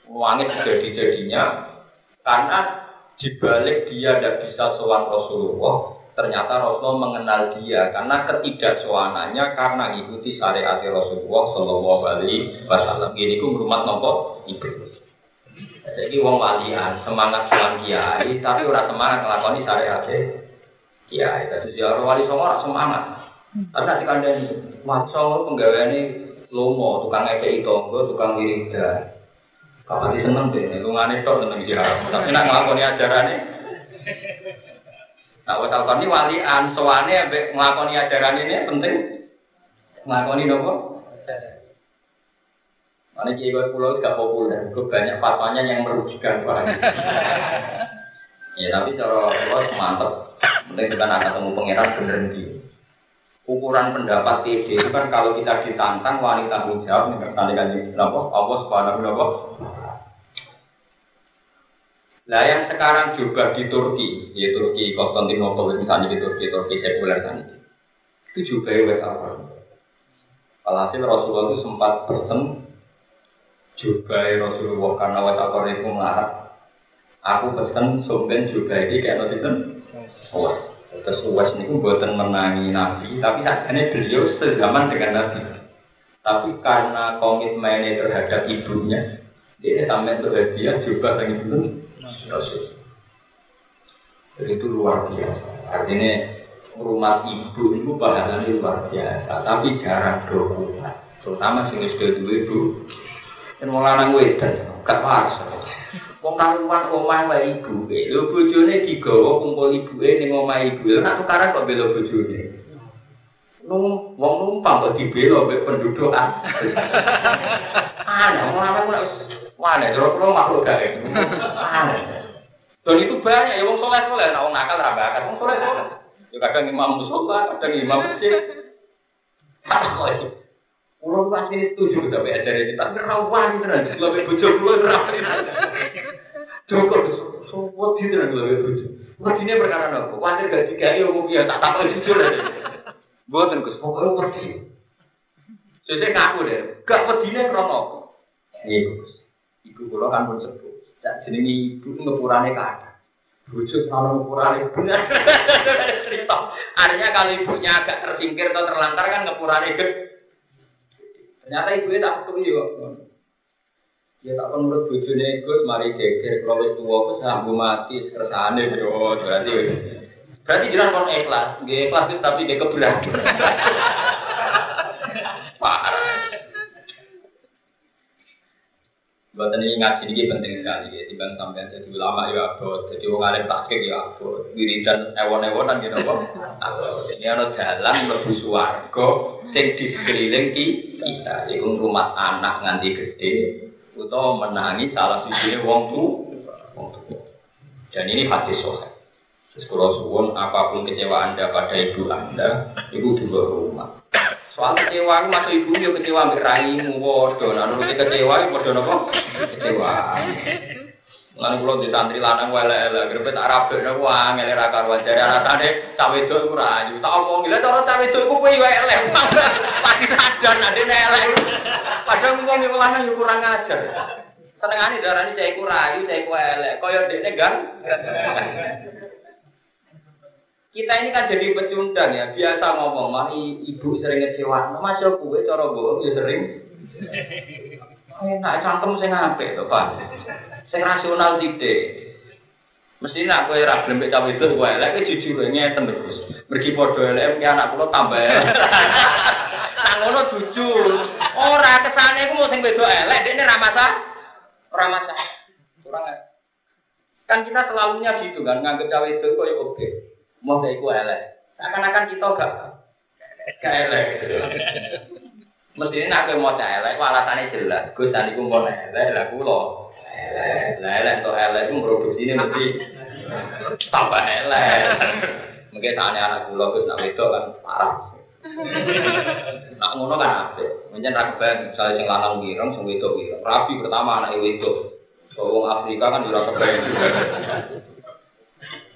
Wangit 0.05 0.53
jadi-jadinya 0.53 1.73
karena 2.21 2.84
dibalik 3.19 3.91
dia 3.91 4.19
tidak 4.19 4.35
bisa 4.47 4.65
sowan 4.79 5.07
Rasulullah, 5.07 5.99
ternyata 6.15 6.53
Rasulullah 6.63 7.01
mengenal 7.11 7.41
dia 7.59 7.91
karena 7.91 8.17
ketidaksowanannya 8.27 9.45
karena 9.55 9.85
ikuti 10.03 10.39
syariat 10.39 10.83
Rasulullah 10.83 11.45
Shallallahu 11.55 12.03
Alaihi 12.07 12.67
Wasallam. 12.67 13.13
Ini 13.15 13.39
ku 13.39 13.55
rumah 13.59 13.87
nopo 13.87 14.43
ibu. 14.51 14.67
Jadi 15.85 16.17
wong 16.19 16.43
walian 16.43 17.07
semangat 17.07 17.47
sowan 17.53 17.87
kiai, 17.87 18.31
tapi 18.43 18.67
ora 18.67 18.91
semangat 18.91 19.19
ngelakoni 19.23 19.61
syariat 19.63 20.03
kiai. 21.07 21.43
Jadi 21.51 21.69
dia 21.79 21.95
orang 21.95 22.07
wali 22.09 22.23
songo 22.27 22.47
semangat. 22.67 23.05
Tapi 23.55 23.87
nanti 23.87 24.03
kandang 24.03 24.39
maco 24.83 25.47
penggaweane 25.47 26.01
lomo, 26.51 27.07
tukang 27.07 27.27
itu 27.39 27.63
tonggo, 27.63 28.11
tukang 28.11 28.35
wiridan. 28.39 29.15
Kapan 29.85 30.17
sih 30.17 30.25
seneng 30.25 30.49
deh, 30.49 30.81
lungane 30.81 31.21
tok 31.21 31.45
seneng 31.45 31.61
dia. 31.69 32.09
Tapi 32.09 32.33
nak 32.33 32.45
ngelakoni 32.49 32.83
ajarannya, 32.89 33.37
nah 35.45 35.61
wes 35.61 35.77
ini 35.77 36.07
walian, 36.09 36.63
soane 36.73 37.13
ambek 37.13 37.53
ngelakoni 37.53 37.93
ajaran 38.01 38.41
ini 38.41 38.65
penting. 38.65 38.95
Ngelakoni 40.09 40.49
nopo? 40.49 40.73
Mana 43.15 43.31
kiai 43.39 43.71
pulau 43.71 44.01
gak 44.01 44.17
populer, 44.19 44.73
banyak 44.75 45.21
fatwanya 45.23 45.63
yang 45.63 45.87
merugikan 45.87 46.43
pak. 46.43 46.67
ya 48.59 48.67
tapi 48.75 48.99
cara 48.99 49.31
pulau 49.31 49.71
mantep, 49.77 50.11
penting 50.73 50.87
kita 50.97 51.05
nak 51.05 51.23
ketemu 51.29 51.55
pangeran 51.55 51.95
bener 52.01 52.19
nih. 52.33 52.49
Ukuran 53.45 53.93
pendapat 53.93 54.49
TD 54.49 54.81
itu 54.81 54.89
kan 54.89 55.13
kalau 55.13 55.37
kita 55.37 55.69
ditantang 55.69 56.25
wanita 56.25 56.65
tanggung 56.65 56.81
jawab, 56.89 57.21
nih 57.21 57.29
kan 57.37 57.69
apa? 57.93 58.19
Allah 58.33 58.57
subhanahu 58.65 59.05
wa 59.05 59.29
Nah 62.25 62.41
yang 62.49 62.73
sekarang 62.73 63.21
juga 63.21 63.53
di 63.53 63.69
Turki, 63.69 64.33
di 64.33 64.49
Turki 64.57 64.97
Konstantinopel 64.97 65.77
misalnya 65.77 66.09
di 66.09 66.17
Turki, 66.25 66.49
Turki 66.49 66.81
sekuler 66.81 67.21
tadi, 67.21 67.45
itu 68.33 68.41
juga 68.49 68.73
ya 68.73 68.97
apa? 69.05 69.45
Alhasil 70.65 71.05
Rasulullah 71.05 71.45
itu 71.53 71.59
sempat 71.61 71.93
pesen 72.09 72.41
juga 73.77 74.17
ya 74.25 74.41
Rasulullah 74.41 74.93
karena 74.97 75.19
wetapor 75.21 75.63
itu 75.69 75.85
melarang. 75.85 76.33
Aku 77.21 77.47
pesen 77.53 78.09
sumben 78.09 78.49
juga 78.57 78.73
ini 78.73 79.05
kayak 79.05 79.17
nanti 79.21 79.37
kan, 79.45 79.55
uas. 80.33 80.59
Terus 81.05 81.21
uas 81.29 81.53
ini 81.61 81.69
pun 81.69 81.85
buatan 81.85 82.17
menangi 82.17 82.73
Nabi, 82.73 83.21
tapi 83.21 83.45
akhirnya 83.45 83.93
beliau 83.93 84.41
sezaman 84.41 84.89
dengan 84.89 85.13
Nabi. 85.13 85.41
Tapi 86.25 86.51
karena 86.65 87.21
komitmennya 87.21 88.01
terhadap 88.01 88.49
ibunya, 88.49 89.21
dia 89.61 89.85
sampai 89.85 90.25
bahagia 90.25 90.81
juga 90.89 91.21
dengan 91.21 91.45
ibu 91.45 91.85
Rasul. 92.35 92.75
Jadi 94.35 94.51
itu 94.59 94.67
luar 94.67 95.07
biasa. 95.15 95.51
Artinya 95.71 96.13
rumah 96.75 97.23
ibu 97.23 97.79
itu 97.79 97.91
pahalanya 97.95 98.51
luar 98.51 98.91
biasa, 98.91 99.47
tapi 99.47 99.79
jarang 99.87 100.27
dokumen. 100.27 100.83
Terutama 101.23 101.71
sing 101.71 101.79
wis 101.79 101.95
dua 101.97 102.35
ibu. 102.43 102.59
Dan 103.63 103.71
mau 103.71 103.81
lanang 103.81 104.19
wedan, 104.19 104.83
gak 104.83 105.01
pas. 105.01 105.31
Wong 106.19 106.35
karuan 106.41 106.89
omah 106.91 107.31
wae 107.31 107.61
ibu, 107.61 107.87
lho 107.87 108.21
bojone 108.33 108.89
digawa 108.89 109.45
kumpul 109.45 109.71
ibuke 109.77 110.09
ning 110.19 110.35
omah 110.35 110.67
ibu. 110.67 110.99
Lah 110.99 111.21
tukaran 111.21 111.55
kok 111.55 111.69
bela 111.69 111.95
bojone. 111.95 112.41
Nung 113.65 114.17
wong 114.19 114.35
numpang 114.41 114.83
kok 114.83 114.95
dibela 114.99 115.47
mbek 115.47 115.65
penduduk 115.65 116.13
ah. 116.13 116.43
Aneh, 118.09 118.41
wong 118.51 118.59
lanang 118.61 118.87
Mana? 119.55 119.97
Terus 119.97 120.21
lo 120.21 120.35
makhluk 120.35 120.67
gak 120.67 120.81
Aneh. 121.57 122.24
Dan 122.85 123.01
itu 123.01 123.17
banyak 123.25 123.57
ya 123.57 123.65
wong 123.65 123.81
soleh 123.81 124.03
soleh, 124.13 124.29
nah 124.29 124.45
wong 124.45 124.53
nakal 124.53 124.77
raba 124.77 125.17
kan 125.17 125.23
wong 125.33 125.41
soleh 125.41 125.57
soleh. 125.57 125.87
Ya 126.35 126.39
kadang 126.45 126.69
imam 126.69 127.01
musola, 127.01 127.57
kadang 127.57 127.81
imam 127.81 128.01
masjid. 128.05 128.45
Apa 129.65 130.05
itu? 130.21 130.29
Kulo 131.01 131.33
pasti 131.33 131.73
setuju 131.73 132.09
tapi 132.13 132.33
ada 132.33 132.53
di 132.53 132.77
tapi 132.77 132.97
rawan 133.01 133.65
tenan, 133.65 133.97
lebih 133.97 134.29
bojo 134.29 134.49
kulo 134.61 134.73
rawan. 134.85 135.15
Cukup 136.69 137.91
di 137.97 138.05
tenan 138.13 138.37
lebih 138.37 138.59
bojo. 138.69 138.87
Wadine 139.23 139.57
perkara 139.57 139.95
nopo? 139.95 140.21
Wajar 140.21 140.51
gak 140.51 140.75
digawe 140.75 141.01
umum 141.09 141.31
ya 141.31 141.47
tak 141.47 141.63
tak 141.63 141.87
jujur 141.87 142.19
aja. 142.19 142.43
Boten 143.31 143.63
Gus, 143.65 143.81
pokoke 143.81 144.21
pergi. 144.21 144.75
Sesuk 145.87 146.13
ngaku 146.13 146.39
deh, 146.45 146.61
gak 146.85 147.05
pedine 147.09 147.49
krono? 147.49 148.11
Iya. 148.67 148.91
Ibu 149.71 149.89
kula 149.89 150.13
kan 150.13 150.29
pun 150.29 150.43
Dan 151.05 151.21
jenenge 151.29 151.53
ibu 151.53 152.01
ngepurane 152.01 152.57
kata. 152.57 152.97
Bojo 153.53 153.77
selalu 153.85 154.25
ngepurane 154.25 154.61
bener. 154.73 155.01
Cerita. 156.09 156.37
Artinya 156.81 157.09
kalau 157.13 157.33
ibunya 157.37 157.71
agak 157.85 158.01
tersingkir 158.01 158.57
atau 158.57 158.65
terlantar 158.65 159.05
kan 159.05 159.29
ngepurane 159.29 159.77
gede. 159.77 160.25
Ternyata 161.45 161.69
ibunya 161.77 162.01
tak 162.01 162.25
ketemu 162.25 162.41
ya. 162.49 162.65
Ya 164.25 164.33
tak 164.41 164.57
menurut 164.57 164.89
bojone 164.89 165.45
Gus 165.45 165.61
mari 165.69 165.93
geger 166.01 166.49
kalau 166.49 166.65
wis 166.65 166.73
tuwa 166.81 166.99
wis 167.13 167.21
sambu 167.21 167.53
mati 167.53 168.09
kersane 168.09 168.73
yo 168.73 169.21
berarti 169.21 169.53
berarti 170.49 170.73
jelas 170.73 170.89
kon 170.97 171.13
ikhlas, 171.13 171.61
nggih 171.61 171.93
ikhlas 171.93 172.09
tapi 172.25 172.49
dia 172.49 172.57
kebelah. 172.57 173.05
Parah. 175.61 176.25
Buat 179.35 179.51
ini 179.59 179.83
ngaji 179.83 180.15
ini 180.15 180.31
penting 180.31 180.63
sekali 180.63 180.95
ya. 180.95 181.03
Tiba 181.11 181.27
sampai 181.35 181.67
jadi 181.67 181.91
ulama 181.91 182.31
ya 182.31 182.55
abot, 182.55 182.87
jadi 182.87 183.03
wong 183.11 183.23
alim 183.27 183.51
takik 183.51 183.83
ya 183.83 183.99
abot. 183.99 184.47
Wiridan 184.55 185.11
ewon-ewonan 185.11 185.83
gitu 185.83 185.99
kok. 186.07 186.19
Abot. 186.63 187.11
Ini 187.11 187.27
ada 187.35 187.51
jalan 187.59 188.15
lebih 188.15 188.39
suwargo, 188.47 189.43
sing 189.51 189.75
di 189.75 189.91
sekeliling 189.91 190.55
kita. 190.55 191.51
Iku 191.51 191.83
rumah 191.83 192.15
anak 192.15 192.63
nganti 192.63 192.95
gede, 192.95 193.35
atau 193.99 194.39
menangi 194.39 194.95
salah 194.95 195.27
sisi 195.27 195.59
wong 195.67 195.83
tu. 195.91 196.05
Dan 197.91 198.07
ini 198.11 198.31
hati 198.31 198.55
sohe. 198.63 198.87
Terus 199.55 199.67
kalau 199.71 199.99
suwon 199.99 200.27
apa 200.35 200.75
pun 200.75 200.87
kecewa 200.87 201.31
anda 201.31 201.51
pada 201.51 201.75
ibu 201.75 202.07
anda, 202.11 202.75
ibu 202.91 203.19
juga 203.19 203.51
rumah. 203.51 203.91
Soal 204.55 204.79
kecewa 204.79 205.27
masuk 205.27 205.51
ibu 205.51 205.75
yo 205.83 205.91
kecewa 205.99 206.31
mbek 206.31 206.47
raimu 206.47 207.03
padha. 207.03 207.47
Lah 207.59 207.67
nek 207.75 207.99
kecewa 207.99 208.35
padha 208.55 208.71
napa? 208.71 208.95
Kecewa. 209.51 209.93
Lan 211.35 211.59
kula 211.59 211.83
di 211.83 211.91
santri 211.91 212.23
lanang 212.23 212.55
elek-elek 212.55 213.11
grepe 213.11 213.35
tak 213.35 213.51
rabek 213.51 213.83
napa 213.83 214.07
angel 214.07 214.55
ra 214.55 214.71
karuan 214.71 215.03
jare 215.03 215.19
rasane 215.19 215.69
tak 215.99 216.11
wedok 216.15 216.47
iku 216.47 216.55
ra 216.55 216.87
ayu. 216.87 217.03
Tak 217.03 217.15
omong 217.19 217.51
lha 217.51 217.59
cara 217.59 217.83
tak 217.83 217.99
wedok 217.99 218.23
iku 218.31 218.35
kowe 218.39 218.51
yo 218.55 218.63
elek. 218.63 219.01
Pasti 219.83 220.07
sadar 220.15 220.55
nek 220.63 220.75
dene 220.79 220.97
elek. 221.03 221.25
Padahal 222.07 222.39
wong 222.47 222.61
iku 222.63 222.77
lanang 222.79 223.03
yo 223.11 223.13
kurang 223.19 223.43
ajar. 223.43 223.81
Senengane 224.63 225.03
darani 225.03 225.35
cah 225.35 225.47
iku 225.51 225.63
ra 225.67 225.79
ayu, 225.91 226.07
cah 226.07 226.17
iku 226.23 226.31
elek. 226.31 226.75
Kaya 226.79 227.11
dekne 227.11 227.31
gan. 227.35 227.55
Kita 230.75 230.91
ini 230.91 231.15
kan 231.15 231.31
jadi 231.31 231.55
pecundang 231.55 232.11
ya, 232.19 232.35
biasa 232.35 232.67
ngomong, 232.83 233.09
mami 233.15 233.63
ibu 233.63 233.95
sering 234.03 234.27
ngecewa, 234.27 234.75
mas 234.83 234.99
yo 234.99 235.23
kue 235.23 235.47
cara 235.47 235.71
bohong 235.71 236.03
ya 236.03 236.11
sering. 236.19 236.43
Enak 238.15 238.63
cangkem 238.63 238.99
sing 238.99 239.11
apik 239.15 239.55
to, 239.55 239.67
Pak. 239.71 239.87
Sing 240.71 240.83
rasional 240.83 241.39
tidak. 241.39 241.79
Mesti 243.03 243.27
nak 243.27 243.51
kowe 243.51 243.59
ra 243.59 243.85
gelem 243.85 244.07
cawe 244.07 244.29
itu 244.31 244.47
kowe 244.55 244.65
elek 244.65 245.03
jujur 245.03 245.47
ngeten 245.51 245.91
terus. 245.91 246.19
Mergi 246.47 246.73
padha 246.73 247.11
elek 247.11 247.43
ki 247.43 247.47
anak 247.47 247.75
kula 247.75 247.87
tambah. 247.91 248.17
Nang 249.85 249.97
ngono 250.01 250.21
jujur. 250.31 250.87
Ora 251.35 251.73
kesane 251.85 252.31
iku 252.31 252.35
mau 252.39 252.49
sing 252.49 252.63
wedok 252.63 252.87
elek, 252.87 253.23
dekne 253.27 253.43
ra 253.45 253.57
masalah. 253.61 253.95
Ora 254.73 254.87
masalah. 254.89 255.29
Kurang 255.83 256.05
Kan 257.25 257.41
kita 257.45 257.61
selalunya 257.73 258.21
gitu 258.21 258.45
kan, 258.45 258.61
nganggep 258.61 258.89
cawe 258.89 259.09
itu 259.09 259.27
kok 259.33 259.49
ya 259.49 259.55
oke. 259.57 259.89
Mau 260.45 260.61
gak 260.61 260.77
iku 260.77 260.93
elek. 260.93 261.21
Seakan-akan 261.57 262.05
kita 262.13 262.27
gak 262.37 262.53
gak 263.65 263.75
elek. 263.89 264.07
Mesti 265.75 265.97
ini 266.07 266.15
aku 266.15 266.39
mau 266.39 266.55
cah 266.55 266.71
elek, 266.79 267.01
alasannya 267.01 267.51
jelas. 267.51 267.91
Gus 267.97 268.13
tadi 268.15 268.37
ku 268.37 268.47
mau 268.47 268.69
elek, 268.69 269.17
lah 269.17 269.25
ku 269.33 269.41
lo. 269.41 269.91
Lah 270.79 270.93
elek 271.01 271.25
to 271.25 271.31
elek 271.33 271.73
ku 271.73 271.83
produksi 271.83 272.23
ini 272.29 272.37
mesti 272.37 272.65
Tambah 273.89 274.23
elek. 274.23 274.79
Mungkin 275.73 275.97
saatnya 275.97 276.21
anak 276.29 276.41
kula 276.53 276.67
wis 276.77 276.87
nak 276.87 277.01
wedok 277.03 277.29
kan 277.35 277.45
parah. 277.65 277.95
Nak 279.81 279.93
ngono 279.99 280.15
kan 280.21 280.31
apik. 280.55 280.71
Menyen 280.95 281.17
ra 281.17 281.35
kebayang 281.35 281.73
misalnya 281.73 281.99
sing 281.99 282.07
lanang 282.07 282.35
wireng 282.45 282.71
sing 282.77 282.85
wedok 282.87 283.17
wireng. 283.19 283.43
Rabi 283.43 283.81
pertama 283.83 284.23
anak 284.23 284.39
wedok. 284.39 284.77
Wong 285.35 285.67
Afrika 285.67 286.15
kan 286.15 286.29
ora 286.31 286.41
kebayang 286.53 286.81
juga. 286.87 287.09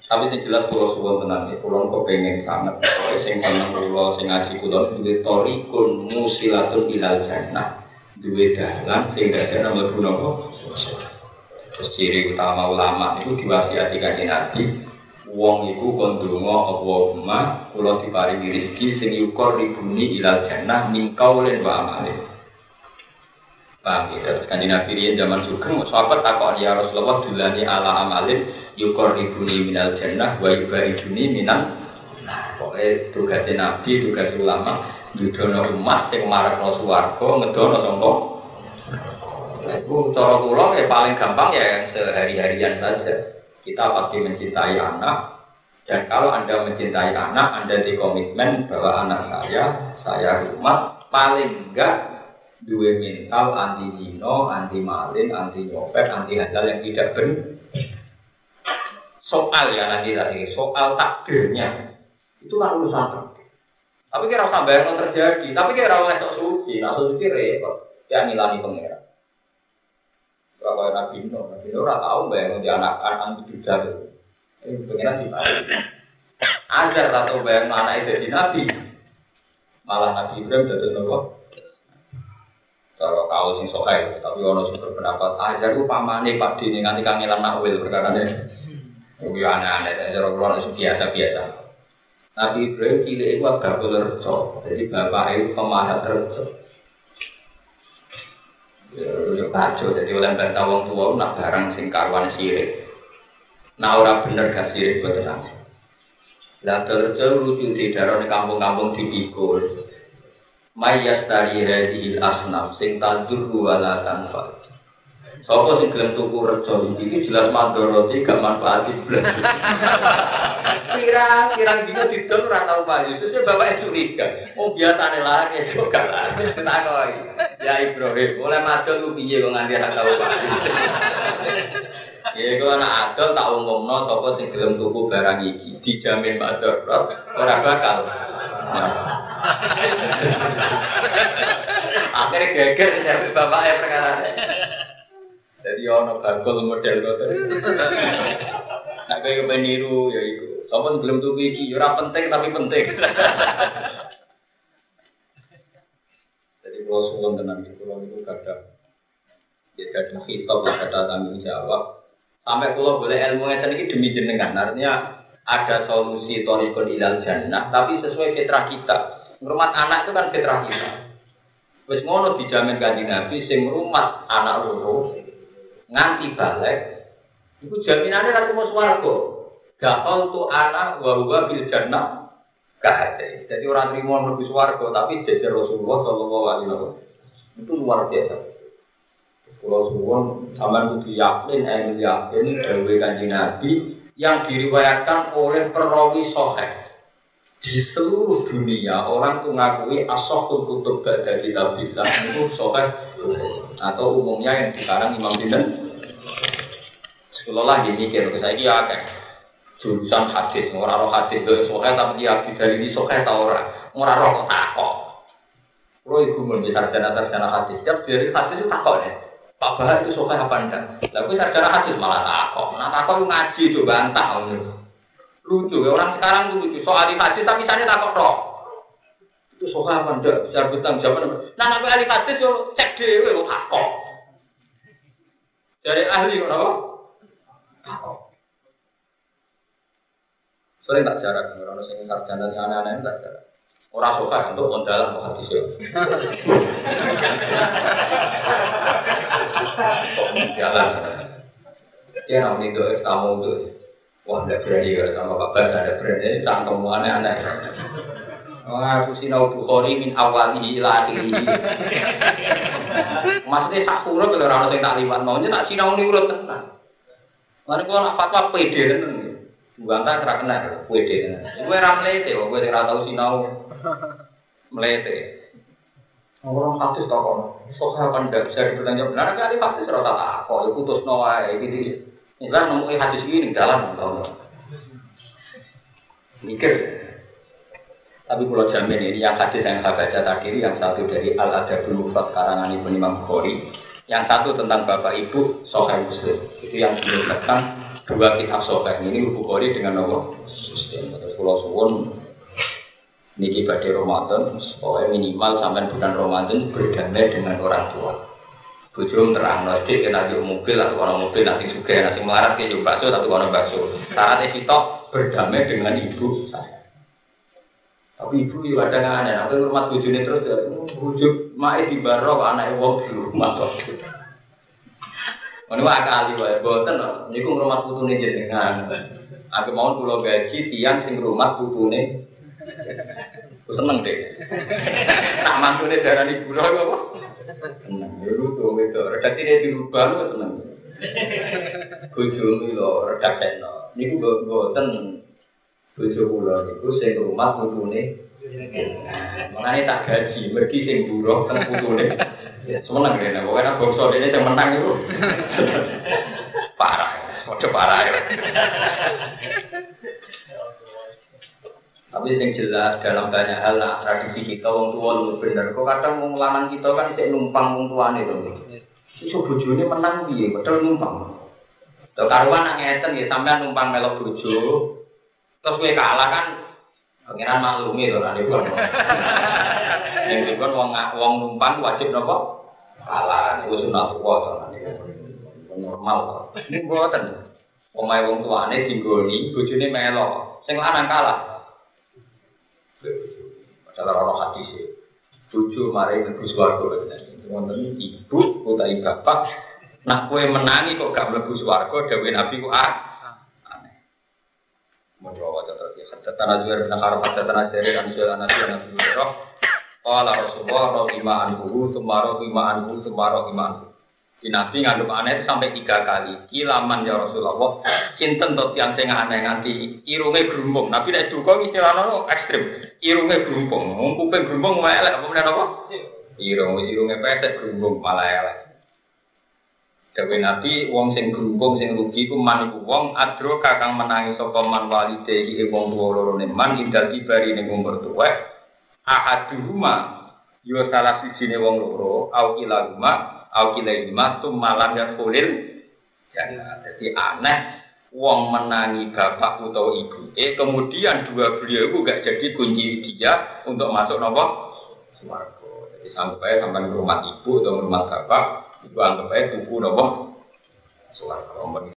Tapi 0.09 0.25
sing 0.33 0.41
jelas 0.49 0.65
kula 0.73 0.97
suwun 0.97 1.21
tenan 1.21 1.53
iki 1.53 1.61
kula 1.61 1.85
kok 1.85 2.01
pengen 2.09 2.41
sanget. 2.41 2.81
Pokoke 2.81 3.17
sing 3.29 3.45
kangen 3.45 3.77
kula 3.77 4.17
sing 4.17 4.25
ngaji 4.25 4.53
kula 4.57 4.79
duwe 4.97 5.13
torikun 5.21 5.89
musilatun 6.09 6.89
ilal 6.89 7.29
jannah. 7.29 7.85
Duwe 8.17 8.57
dalan 8.57 9.13
sing 9.13 9.29
dadi 9.29 9.61
mlebu 9.61 10.01
napa? 10.01 10.29
Utama 11.99 12.63
ulama 12.73 13.21
itu 13.21 13.37
diwasiati 13.37 14.01
kanjeng 14.01 14.33
Nabi. 14.33 14.63
Wong 15.29 15.77
iku 15.77 15.93
kon 15.93 16.25
donga 16.25 16.57
Allahumma 16.73 17.69
kula 17.77 18.01
diparingi 18.01 18.49
rezeki 18.49 18.87
sing 18.97 19.09
yukor 19.13 19.61
ribuni 19.61 20.17
ilal 20.17 20.49
jannah 20.49 20.89
min 20.89 21.13
qaulin 21.13 21.61
wa 21.61 21.85
amalin. 21.85 22.17
Paham 23.85 24.17
ya, 24.25 24.41
kanjeng 24.49 24.73
Nabi 24.73 24.89
riyen 24.97 25.21
zaman 25.21 25.45
sugeng 25.45 25.85
sahabat 25.85 26.25
takok 26.25 26.57
ya 26.57 26.73
Rasulullah 26.81 27.21
dulani 27.29 27.61
ala 27.61 28.09
amalin 28.09 28.58
yukor 28.79 29.19
ribuni 29.19 29.67
minal 29.67 29.99
jannah 29.99 30.39
wa 30.39 30.47
yubariduni 30.47 31.35
minal 31.35 31.75
nah 32.23 32.55
pokoknya 32.55 33.11
tugasnya 33.11 33.53
Nabi, 33.59 33.91
tugas 34.07 34.31
ulama 34.39 34.73
yudono 35.19 35.75
umat 35.75 36.13
yang 36.15 36.31
marakno 36.31 36.79
suwargo 36.79 37.43
ngedono 37.43 37.77
tongko 37.83 38.11
itu 39.69 39.95
cara 40.17 40.41
pulang 40.41 40.73
ya 40.73 40.89
paling 40.89 41.13
gampang 41.17 41.53
ya 41.53 41.65
yang 41.65 41.83
sehari-harian 41.93 42.81
saja. 42.81 43.15
Kita 43.61 43.83
pasti 43.91 44.17
mencintai 44.17 44.77
anak. 44.81 45.17
Dan 45.85 46.05
kalau 46.05 46.29
anda 46.29 46.69
mencintai 46.69 47.13
anak 47.13 47.65
anda 47.65 47.81
di 47.81 47.97
komitmen 47.97 48.69
bahwa 48.69 49.05
anak 49.05 49.21
saya 49.29 49.63
saya 50.05 50.31
rumah 50.45 51.05
paling 51.09 51.69
enggak 51.69 52.21
dua 52.61 53.01
mental 53.01 53.57
anti 53.57 53.87
zino, 53.97 54.53
anti 54.53 54.77
malin, 54.83 55.33
anti 55.33 55.65
nyopet, 55.65 56.05
anti 56.13 56.37
hal 56.37 56.65
yang 56.65 56.81
tidak 56.85 57.07
benar. 57.17 57.58
Soal 59.29 59.77
ya 59.77 59.85
nanti 59.85 60.17
tadi, 60.17 60.49
soal 60.57 60.97
takdirnya 60.97 61.93
itu 62.41 62.55
kan 62.57 62.81
urusan. 62.81 63.29
Tapi 64.09 64.25
kira 64.25 64.49
usah 64.49 64.65
bayang 64.65 64.97
terjadi, 64.97 65.53
tapi 65.53 65.77
kira 65.77 66.01
usah 66.01 66.17
sok 66.17 66.33
suci, 66.41 66.81
nah 66.81 66.97
suci 66.97 67.29
repot, 67.29 67.93
ya 68.09 68.25
nilai 68.25 68.57
pengira. 68.57 69.05
Berapa 70.57 70.97
Nabi 70.97 71.29
Nuh, 71.29 71.45
Nabi 71.45 71.69
Nuh 71.69 71.85
ora 71.85 72.01
tahu 72.01 72.33
bayang 72.33 72.57
di 72.59 72.67
anak 72.73 72.99
anak 73.05 73.45
itu 73.45 73.61
jadi. 73.61 73.93
Ini 74.65 74.89
pengira 74.89 75.13
mana? 75.29 75.77
Ajar 76.73 77.07
atau 77.13 77.45
bayang 77.45 77.69
anak 77.69 78.01
itu 78.01 78.17
jadi 78.17 78.27
Nabi. 78.33 78.61
Malah 79.85 80.11
Nabi 80.17 80.41
Ibrahim 80.41 80.73
jadi 80.73 80.87
nopo. 80.97 81.37
Kalau 82.99 83.31
kau 83.31 83.61
sing 83.61 83.71
sokai, 83.71 84.19
tapi 84.19 84.43
ono 84.43 84.67
sing 84.67 84.75
berpendapat 84.81 85.39
ajar 85.39 85.71
ku 85.71 85.87
pamane 85.87 86.35
Pak 86.35 86.59
Dini 86.59 86.83
nganti 86.83 86.99
kangelan 87.05 87.39
nakwil 87.39 87.79
perkara 87.79 88.11
ini. 88.11 88.58
Ini 89.19 89.39
aneh-aneh, 89.43 90.15
cara 90.15 90.27
kula 90.31 90.49
itu 90.63 90.69
biasa-biasa. 90.79 91.43
Nabi 92.39 92.59
Ibrahim 92.71 93.03
cilik 93.03 93.29
itu 93.35 93.43
agak 93.43 93.83
rejo, 93.83 94.35
jadi 94.63 94.83
bapak 94.87 95.25
itu 95.35 95.47
pemahat 95.59 95.99
rejo. 96.07 96.43
Ya 98.95 99.45
kacau, 99.51 99.91
jadi 99.91 100.11
oleh 100.15 100.33
bantah 100.39 100.65
wong 100.65 100.87
tua 100.87 101.19
nak 101.19 101.35
barang 101.35 101.75
sing 101.75 101.91
karuan 101.91 102.33
sirik. 102.39 102.89
Nah 103.75 103.99
orang 103.99 104.31
bener 104.31 104.55
gak 104.55 104.71
sirik 104.71 105.03
buat 105.03 105.19
nanti. 105.23 105.51
Lah 106.63 106.83
terus 106.83 107.15
lucu 107.15 107.75
di 107.75 107.95
daerah 107.95 108.23
kampung-kampung 108.23 108.97
dipikul. 108.97 109.87
Mayas 110.75 111.27
dari 111.27 111.63
hadil 111.63 112.23
asnam 112.23 112.75
sing 112.79 112.99
tandur 113.03 113.51
wala 113.51 114.03
tanfa. 114.03 114.68
Sopo 115.49 115.81
sing 115.81 115.89
gelem 115.89 116.13
tuku 116.13 116.45
rejo 116.45 116.93
iki 116.93 117.25
jelas 117.25 117.49
mandoroti 117.49 118.21
gak 118.21 118.37
manfaat 118.37 118.85
iblis. 118.85 119.25
Kira 120.93 121.57
kira 121.57 121.73
dino 121.89 122.05
didol 122.05 122.45
ora 122.45 122.69
tau 122.69 122.85
payu. 122.85 123.17
Terus 123.17 123.41
bapak 123.49 123.81
curiga. 123.81 124.53
Oh 124.61 124.77
biasane 124.77 125.25
lari 125.25 125.73
kok 125.73 125.89
gak 125.89 126.05
lari. 126.05 126.53
Takoi. 126.53 127.13
Ya 127.65 127.81
Ibrahim, 127.81 128.37
oleh 128.45 128.61
madol 128.61 129.01
lu 129.01 129.17
piye 129.17 129.41
kok 129.41 129.49
nganti 129.49 129.73
ora 129.73 129.89
tau 129.97 130.11
payu. 130.21 130.49
Ya 132.37 132.45
iku 132.53 132.65
anak 132.69 133.17
adol 133.17 133.33
tak 133.33 133.49
umumno 133.49 133.97
sapa 134.05 134.29
sing 134.37 134.53
gelem 134.53 134.77
tuku 134.77 135.09
barang 135.09 135.49
iki 135.49 135.81
dijamin 135.81 136.37
mador 136.37 136.85
ora 137.33 137.55
bakal. 137.65 138.05
Akhirnya 142.13 142.53
geger 142.53 142.89
nyari 143.01 143.33
bapaknya 143.33 143.81
perkara 143.81 144.13
Jadi 145.59 145.83
ono 145.91 146.23
bagol 146.23 146.63
model 146.63 146.95
ngoten. 147.03 147.29
Nek 149.09 149.17
kowe 149.19 149.33
kepen 149.43 149.59
niru 149.65 150.07
ya 150.13 150.21
iku. 150.23 150.47
Sapa 150.71 151.01
belum 151.01 151.19
tuku 151.19 151.39
iki 151.51 151.63
ora 151.75 151.99
penting 151.99 152.23
tapi 152.31 152.47
penting. 152.53 152.85
Jadi 156.63 156.77
kalau 156.85 157.11
suwon 157.11 157.33
tenan 157.35 157.65
iki 157.65 157.75
kula 157.75 157.99
niku 157.99 158.23
kadang 158.23 158.59
ya 159.75 159.85
kadang 159.91 160.21
hitop 160.29 160.63
ya 160.63 160.73
kadang 160.87 161.03
tanggung 161.11 161.43
jawab. 161.43 162.07
Sampai 162.47 162.71
kalau 162.77 163.03
boleh 163.03 163.19
ilmu 163.19 163.51
ngeten 163.51 163.75
iki 163.75 163.91
demi 163.91 164.15
jenengan. 164.15 164.55
Artinya 164.55 165.25
ada 165.43 165.89
solusi 165.89 166.45
torikon 166.47 166.87
ilal 166.93 167.19
jannah 167.25 167.67
tapi 167.67 167.99
sesuai 167.99 168.37
fitrah 168.37 168.71
kita. 168.71 168.97
Ngrumat 169.43 169.71
anak 169.75 170.07
itu 170.07 170.11
kan 170.15 170.31
fitrah 170.31 170.59
kita. 170.69 170.89
Wis 171.89 172.05
ngono 172.05 172.37
dijamin 172.37 172.77
kanjeng 172.77 173.09
Nabi 173.09 173.49
sing 173.49 173.65
ngrumat 173.65 174.29
anak 174.29 174.69
loro 174.69 175.18
nganti 175.89 176.37
balik, 176.37 176.79
itu 177.59 177.75
jaminannya 177.83 178.31
nanti 178.31 178.51
mau 178.55 178.69
swargo. 178.71 179.15
Gakal 179.79 180.31
tuh 180.35 180.51
anak 180.51 180.99
wa 180.99 181.47
bil 181.47 181.65
jannah 181.71 182.35
kahate. 182.83 183.47
Jadi 183.47 183.63
orang 183.67 183.95
terima 183.95 184.23
lebih 184.31 184.51
swargo, 184.51 184.91
tapi 184.91 185.23
jadi 185.23 185.49
Rasulullah 185.51 185.97
Shallallahu 186.03 186.45
Alaihi 186.47 186.67
Wasallam 186.69 186.95
itu 187.59 187.71
luar 187.75 187.99
biasa. 188.07 188.35
Kalau 189.59 189.91
suwon 189.91 190.23
sama 190.55 190.87
kudu 190.87 191.11
yakin, 191.19 191.67
ayat 191.67 191.99
yakin 191.99 192.45
dari 192.63 192.95
kanji 192.95 193.25
Nabi 193.27 193.71
yang 194.15 194.47
diriwayatkan 194.47 195.35
oleh 195.35 195.67
perawi 195.75 196.31
soheh 196.31 196.88
di 197.59 197.83
seluruh 197.91 198.47
dunia 198.47 199.03
orang 199.03 199.43
tuh 199.43 199.51
ngakui 199.51 200.07
asokul 200.07 200.63
kutub 200.63 201.03
gada 201.03 201.43
kitab 201.43 201.75
bisa 201.75 202.01
itu 202.31 202.55
soheh 202.55 202.87
atau 203.83 204.15
umumnya 204.15 204.55
yang 204.55 204.71
sekarang 204.79 205.19
Imam 205.19 205.35
Binten 205.35 205.89
Sekolah 207.49 207.81
lagi 207.81 207.97
mikir, 207.97 208.29
saya 208.37 208.53
ini 208.53 208.69
ya 208.69 208.85
kan 208.85 209.01
jurusan 209.81 210.29
hadis, 210.29 210.69
orang 210.69 211.01
roh 211.01 211.09
hadis 211.09 211.41
itu 211.41 211.65
sokai 211.65 211.97
tapi 211.97 212.21
dia 212.21 212.45
dari 212.45 212.77
ini 212.77 212.93
sokai 212.93 213.25
tau 213.25 213.49
orang, 213.49 213.65
orang 213.97 214.19
roh 214.21 214.31
kok 214.37 214.47
takok. 214.53 214.93
Kalau 216.05 216.21
ibu 216.29 216.45
mau 216.45 216.61
jadi 216.61 216.77
sarjana 216.77 217.09
sarjana 217.17 217.47
hadis, 217.49 217.81
setiap 217.81 218.05
dari 218.05 218.29
hadis 218.29 218.53
itu 218.59 218.69
takok 218.69 218.95
deh. 219.01 219.15
Pak 219.57 219.71
Bahar 219.81 219.97
itu 220.05 220.13
sokai 220.13 220.37
apa 220.37 220.55
enggak? 220.61 220.83
Tapi 221.09 221.31
sarjana 221.41 221.69
hadis 221.73 221.97
malah 221.97 222.21
takok. 222.21 222.67
Nah 222.77 222.89
takok 222.93 223.15
ngaji 223.25 223.63
itu 223.65 223.81
bantah. 223.81 224.27
Lucu 225.49 225.81
ya 225.81 225.89
orang 225.97 226.21
sekarang 226.21 226.61
lucu 226.61 226.77
soal 226.85 227.09
hadis 227.09 227.41
tapi 227.41 227.65
misalnya 227.65 227.89
takok 227.89 228.13
roh. 228.13 228.35
Itu 229.57 229.65
sokai 229.73 229.97
apa 229.97 230.21
enggak? 230.21 230.45
Bisa 230.45 230.69
bertanggung 230.69 231.01
jawab. 231.01 231.49
Nah 231.57 231.65
nabi 231.65 231.89
ahli 231.89 232.05
hadis 232.05 232.37
yo 232.37 232.69
cek 232.77 233.01
dewe 233.01 233.33
lo 233.33 233.49
takok. 233.49 233.89
Dari 235.81 236.05
ahli 236.05 236.37
apa? 236.45 236.69
Sering 240.85 241.05
tak 241.05 241.21
jarak, 241.21 241.57
orang 241.57 241.85
sing 241.89 242.05
sarjana 242.05 242.53
sana 242.53 242.85
aneh 242.85 243.01
tak 243.01 243.17
jarak. 243.25 243.49
Orang 243.89 244.21
suka 244.21 244.53
untuk 244.53 244.69
kondalan 244.69 245.13
kok 245.17 245.25
hati 245.33 245.43
sih. 245.49 245.63
Jalan. 250.61 250.87
Ya 252.29 252.37
namun 252.45 252.69
itu 252.69 252.81
tamu 253.01 253.41
itu. 253.41 253.78
Wah, 254.29 254.45
tidak 254.45 254.61
berani 254.69 254.93
ya 254.93 255.09
sama 255.17 255.41
bapak 255.41 255.73
ada 255.73 255.97
berani 255.97 256.45
cangkem 256.45 256.85
aneh-aneh. 256.85 257.35
Wah, 258.69 259.01
aku 259.01 259.17
sinau 259.17 259.49
min 259.89 260.13
awali 260.13 260.77
ila. 260.77 261.09
Maksudnya 263.49 263.89
tak 263.89 264.05
orang 264.05 264.69
yang 264.69 264.85
tak 264.85 264.97
liwat 265.01 265.21
maunya 265.25 265.49
tak 265.49 265.65
sinau 265.65 265.97
ini 265.97 266.05
urut 266.05 266.29
kalau 267.65 268.01
nak 268.05 268.17
fatwa 268.17 268.49
pede 268.53 268.81
kan? 268.85 269.01
Bukan 269.81 270.05
tak 270.05 270.21
kena 270.25 270.37
kena 270.41 270.85
pede 270.85 271.15
kan? 271.25 271.33
Gue 271.65 271.77
ram 271.77 272.01
melete, 272.01 272.33
gue 272.33 272.59
tidak 272.65 272.85
tahu 272.85 272.99
sinau 273.09 273.33
melete. 274.69 275.17
Orang 276.45 276.81
hadis 276.81 277.09
toko, 277.09 277.61
sok 277.75 277.99
apa 277.99 278.29
tidak 278.29 278.45
bisa 278.49 278.61
dipertanggung 278.71 279.11
benar 279.11 279.35
kali 279.35 279.59
pasti 279.59 279.83
serata 279.83 280.13
tak 280.15 280.47
kok, 280.47 280.61
ya 280.65 280.69
putus 280.71 281.03
noa 281.03 281.51
gitu. 281.51 282.08
Enggak 282.39 282.71
nemu 282.71 282.87
hadis 282.95 283.23
ini 283.27 283.51
dalam 283.51 283.99
Allah. 283.99 284.31
Mikir. 286.39 286.71
Tapi 288.31 288.45
kalau 288.47 288.71
jamin 288.71 289.11
ini 289.11 289.19
yang 289.19 289.35
hadis 289.35 289.59
yang 289.59 289.83
saya 289.83 289.91
baca 289.91 290.19
tadi, 290.23 290.63
yang 290.63 290.79
satu 290.79 291.03
dari 291.09 291.35
Al 291.35 291.65
Adabul 291.65 291.99
Mufrad 292.07 292.31
karangan 292.31 292.71
Ibu 292.79 292.87
Imam 292.95 293.25
Bukhari, 293.25 293.73
yang 294.07 294.23
satu 294.29 294.55
tentang 294.55 294.87
bapak 294.87 295.17
ibu 295.17 295.65
Sohail 295.67 296.07
Muslim. 296.07 296.37
Itu 296.63 296.75
yang 296.77 296.95
menyebutkan 296.95 297.59
dua 298.07 298.39
kitab 298.39 298.63
Sohail 298.69 299.03
ini 299.03 299.35
Bukhari 299.35 299.75
dengan 299.75 299.99
Allah. 300.05 300.39
Muslim. 300.47 301.03
Terus 301.11 301.33
Pulau 301.35 301.57
Suwon 301.65 301.91
niki 303.35 303.67
badai 303.67 303.91
Ramadan, 303.95 304.59
pokoknya 304.79 305.15
minimal 305.15 305.51
sampai 305.59 305.91
bulan 305.91 306.13
Ramadan 306.15 306.59
berdamai 306.71 307.25
dengan 307.31 307.55
orang 307.63 307.85
tua. 307.95 308.28
Bujum 308.99 309.31
terang 309.31 309.63
nanti 309.63 310.03
kena 310.03 310.27
di 310.27 310.35
mobil 310.35 310.75
atau 310.75 310.99
orang 310.99 311.23
mobil 311.23 311.47
nanti 311.47 311.71
juga 311.71 312.03
nanti 312.03 312.19
melarat 312.19 312.59
ke 312.59 312.83
bakso 312.83 313.07
atau 313.07 313.31
orang 313.31 313.47
bakso. 313.47 313.95
Saatnya 314.11 314.51
kita 314.51 314.75
berdamai 315.15 315.71
dengan 315.71 315.95
ibu 315.95 316.51
saya. 316.51 316.83
Tapi 318.19 318.43
ibu 318.43 318.59
juga 318.59 318.91
ada 318.91 319.23
aneh, 319.23 319.39
aku 319.39 319.71
rumah 319.71 319.87
bujune 319.87 320.19
terus 320.19 320.43
bujuk 320.99 321.55
mai 321.55 321.87
di 321.87 322.03
baro 322.03 322.43
anak 322.43 322.75
wong 322.75 323.07
di 323.07 323.15
rumah. 323.15 323.71
Ini 325.71 325.79
wah 325.79 325.99
kali 326.03 326.35
wae, 326.35 326.59
boten 326.59 326.99
loh. 326.99 327.31
Niku 327.31 327.55
rumah 327.55 327.87
putune 327.87 328.19
jenengan. 328.19 328.83
Aku 329.63 329.71
mau 329.71 329.95
pulau 329.95 330.19
gaji 330.19 330.75
tiang 330.75 331.07
sing 331.07 331.23
rumah 331.23 331.55
putune. 331.55 332.27
Seneng 333.63 334.03
deh. 334.03 334.17
Tak 335.39 335.55
mantune 335.63 336.03
darani 336.03 336.43
buruh 336.43 336.67
apa? 336.67 337.18
Seneng. 337.57 338.11
Redaksi 338.21 339.41
dia 339.41 339.63
dirubah 339.65 340.05
lu 340.13 340.23
seneng. 340.37 340.53
Bojomu 342.13 342.69
lho 342.75 342.89
redaksekno. 343.09 343.95
Niku 343.97 344.21
boten 344.21 344.87
bojo 345.97 346.21
kula 346.29 346.55
niku 346.69 346.87
sing 347.01 347.17
rumah 347.17 347.57
putune 347.57 348.29
Mengenai 349.49 349.83
tak 349.83 350.07
gaji, 350.07 350.55
pergi 350.55 350.77
sing 350.87 350.97
buruh 351.09 351.49
teng 351.49 351.59
putune. 351.69 352.07
Semenang 352.85 353.17
ya, 353.17 353.41
pokoknya 353.41 353.81
bangsa 353.81 354.03
ini 354.13 354.29
yang 354.29 354.45
menang 354.45 354.69
itu. 354.77 354.91
parah, 356.79 357.11
udah 357.49 357.69
parah 357.73 357.99
ya. 358.05 358.13
Tapi 362.09 362.41
yang 362.41 362.57
jelas 362.57 363.05
dalam 363.05 363.29
banyak 363.29 363.59
hal 363.61 363.77
lah 363.77 364.01
tradisi 364.01 364.41
kita 364.57 364.65
wong 364.65 364.97
tua 364.97 365.11
lu 365.13 365.37
bener. 365.37 365.77
Kok 365.77 365.85
kadang 365.85 366.25
wong 366.25 366.41
lanang 366.41 366.73
kita 366.73 366.89
kan 366.89 367.13
cek 367.13 367.29
numpang 367.29 367.77
wong 367.77 367.85
tuane 367.93 368.25
to. 368.25 368.35
Iso 369.21 369.45
bojone 369.45 369.83
menang 369.85 370.25
piye, 370.25 370.49
padahal 370.49 370.81
numpang. 370.81 371.15
Tuh 372.17 372.25
karuan 372.25 372.65
nang 372.65 372.81
ngeten 372.81 373.19
ya 373.19 373.29
sampean 373.29 373.61
numpang 373.61 373.93
melok 373.93 374.25
bojo. 374.25 374.57
Terus 375.59 375.75
kowe 375.77 375.91
kalah 375.91 376.29
kan 376.33 376.45
Pengiran 377.29 377.61
maklumi 377.61 378.09
loh 378.09 378.25
nanti 378.25 378.41
pun. 378.49 378.65
Yang 380.33 380.57
pun 380.57 380.71
wong 380.73 380.89
wong 381.13 381.33
numpang 381.45 381.77
wajib 381.77 382.09
nopo 382.09 382.65
kalah. 383.05 383.69
Itu 383.69 383.85
sunat 383.85 384.17
tua 384.17 384.35
tuh 384.41 384.53
nanti. 384.65 384.77
Normal. 385.77 386.49
Ini 386.57 386.89
buatan. 386.89 387.53
Omai 387.93 388.25
wong 388.25 388.41
tuane 388.41 388.89
tinggoni, 388.89 389.53
bujune 389.53 389.93
melo. 389.93 390.57
Sing 390.65 390.81
lanang 390.81 391.05
kalah. 391.05 391.58
Padahal 393.99 394.31
orang 394.31 394.39
hati 394.47 394.61
sih. 394.71 394.87
Buju 395.51 395.91
mari 395.91 396.23
mlebu 396.23 396.45
swarga. 396.55 396.87
Wonten 397.51 397.99
ibu 397.99 398.39
utawi 398.63 399.03
bapak 399.03 399.39
nak 400.07 400.31
kue 400.31 400.47
menangi 400.47 400.95
kok 400.95 401.11
gak 401.11 401.35
mlebu 401.35 401.51
swarga 401.59 402.07
dawuh 402.07 402.31
Nabi 402.31 402.55
ku 402.63 402.71
ah. 402.71 402.91
Mun 405.19 405.35
waca 405.35 405.75
terus 405.75 405.99
Hadatana 406.15 406.63
Zuhair 406.63 406.87
bin 406.87 406.95
Harb, 406.95 407.19
hadatana 407.19 407.67
Jarir 407.75 407.99
an 407.99 408.07
Nabi 408.15 408.55
an 408.55 408.69
Nabi 408.71 408.87
Hurairah. 408.95 409.29
Qala 409.99 410.31
Rasulullah 410.31 410.85
rahimah 410.95 411.37
anhu, 411.51 411.91
summa 411.91 412.23
rahimah 412.23 412.65
anhu, 412.71 413.03
summa 413.03 413.25
rahimah 413.35 413.65
anhu. 413.67 413.88
Di 414.39 414.47
Nabi 414.47 414.79
ngandung 414.79 415.11
aneh 415.11 415.43
sampai 415.43 415.75
tiga 415.75 416.07
kali. 416.07 416.47
Kilaman 416.47 417.03
ya 417.03 417.19
Rasulullah. 417.19 417.83
Cinten 418.15 418.55
tot 418.55 418.71
yang 418.71 418.95
sing 418.95 419.11
aneh 419.11 419.43
nganti 419.43 419.99
irunge 420.07 420.47
gerumbung. 420.47 420.87
Nabi 420.87 421.11
nek 421.11 421.27
duka 421.27 421.59
istilahno 421.59 422.23
ekstrim. 422.31 422.87
Irunge 423.03 423.43
gerumbung. 423.43 423.99
Wong 423.99 424.15
kuping 424.15 424.47
gerumbung 424.47 424.79
elek 424.79 425.19
apa 425.19 425.25
meneh 425.27 425.43
apa? 425.43 425.65
Irung 426.39 426.79
irunge 426.87 427.19
pesek 427.19 427.59
gerumbung 427.59 427.99
malah 427.99 428.27
elek. 428.31 428.57
Dewe 430.15 430.39
Nabi 430.39 430.87
wong 430.87 431.15
sing 431.19 431.35
gerumbung 431.35 431.75
sing 431.79 431.99
rugi 431.99 432.31
ku 432.31 432.39
man 432.39 432.71
iku 432.71 432.83
wong 432.83 433.19
adro 433.19 433.59
kakang 433.59 433.95
menangi 433.99 434.35
sapa 434.39 434.63
man 434.63 434.91
walide 434.91 435.31
iki 435.31 435.67
wong 435.67 435.95
tuwa 435.95 436.15
loro 436.15 436.33
ne 436.35 436.47
man 436.47 436.75
indal 436.79 437.07
kibari 437.11 437.55
ning 437.55 437.71
umur 437.71 437.99
tuwa. 438.03 438.27
Ahaduhuma 439.03 439.95
yo 440.63 440.87
salah 440.91 441.23
siji 441.23 441.47
ne 441.51 441.59
wong 441.59 441.75
loro 441.79 442.31
au 442.35 442.59
kilahuma 442.59 443.38
au 443.55 443.77
kilaima 443.77 444.43
malam 444.53 444.91
yang 444.97 445.11
kulil 445.17 445.47
ya 446.33 446.43
jadi 446.85 447.07
aneh. 447.15 447.59
Wong 448.09 448.49
menangi 448.49 449.13
bapak 449.13 449.61
atau 449.69 449.93
ibu. 449.93 450.33
Eh 450.33 450.57
kemudian 450.57 451.29
dua 451.29 451.61
beliau 451.61 451.93
itu 451.93 451.97
gak 452.01 452.25
jadi 452.25 452.57
kunci 452.57 453.05
dia 453.05 453.61
untuk 453.69 453.93
masuk 453.93 454.17
nopo? 454.17 454.73
Swarga 455.21 455.69
jadi 455.93 456.09
sampai 456.17 456.57
sampai 456.57 456.89
rumah 456.89 457.21
ibu 457.21 457.61
atau 457.61 457.85
rumah 457.85 458.09
bapak 458.09 458.43
ibu 458.89 458.97
anggap 458.97 459.29
aja 459.29 459.45
tubuh 459.53 459.77
nopo 459.77 460.05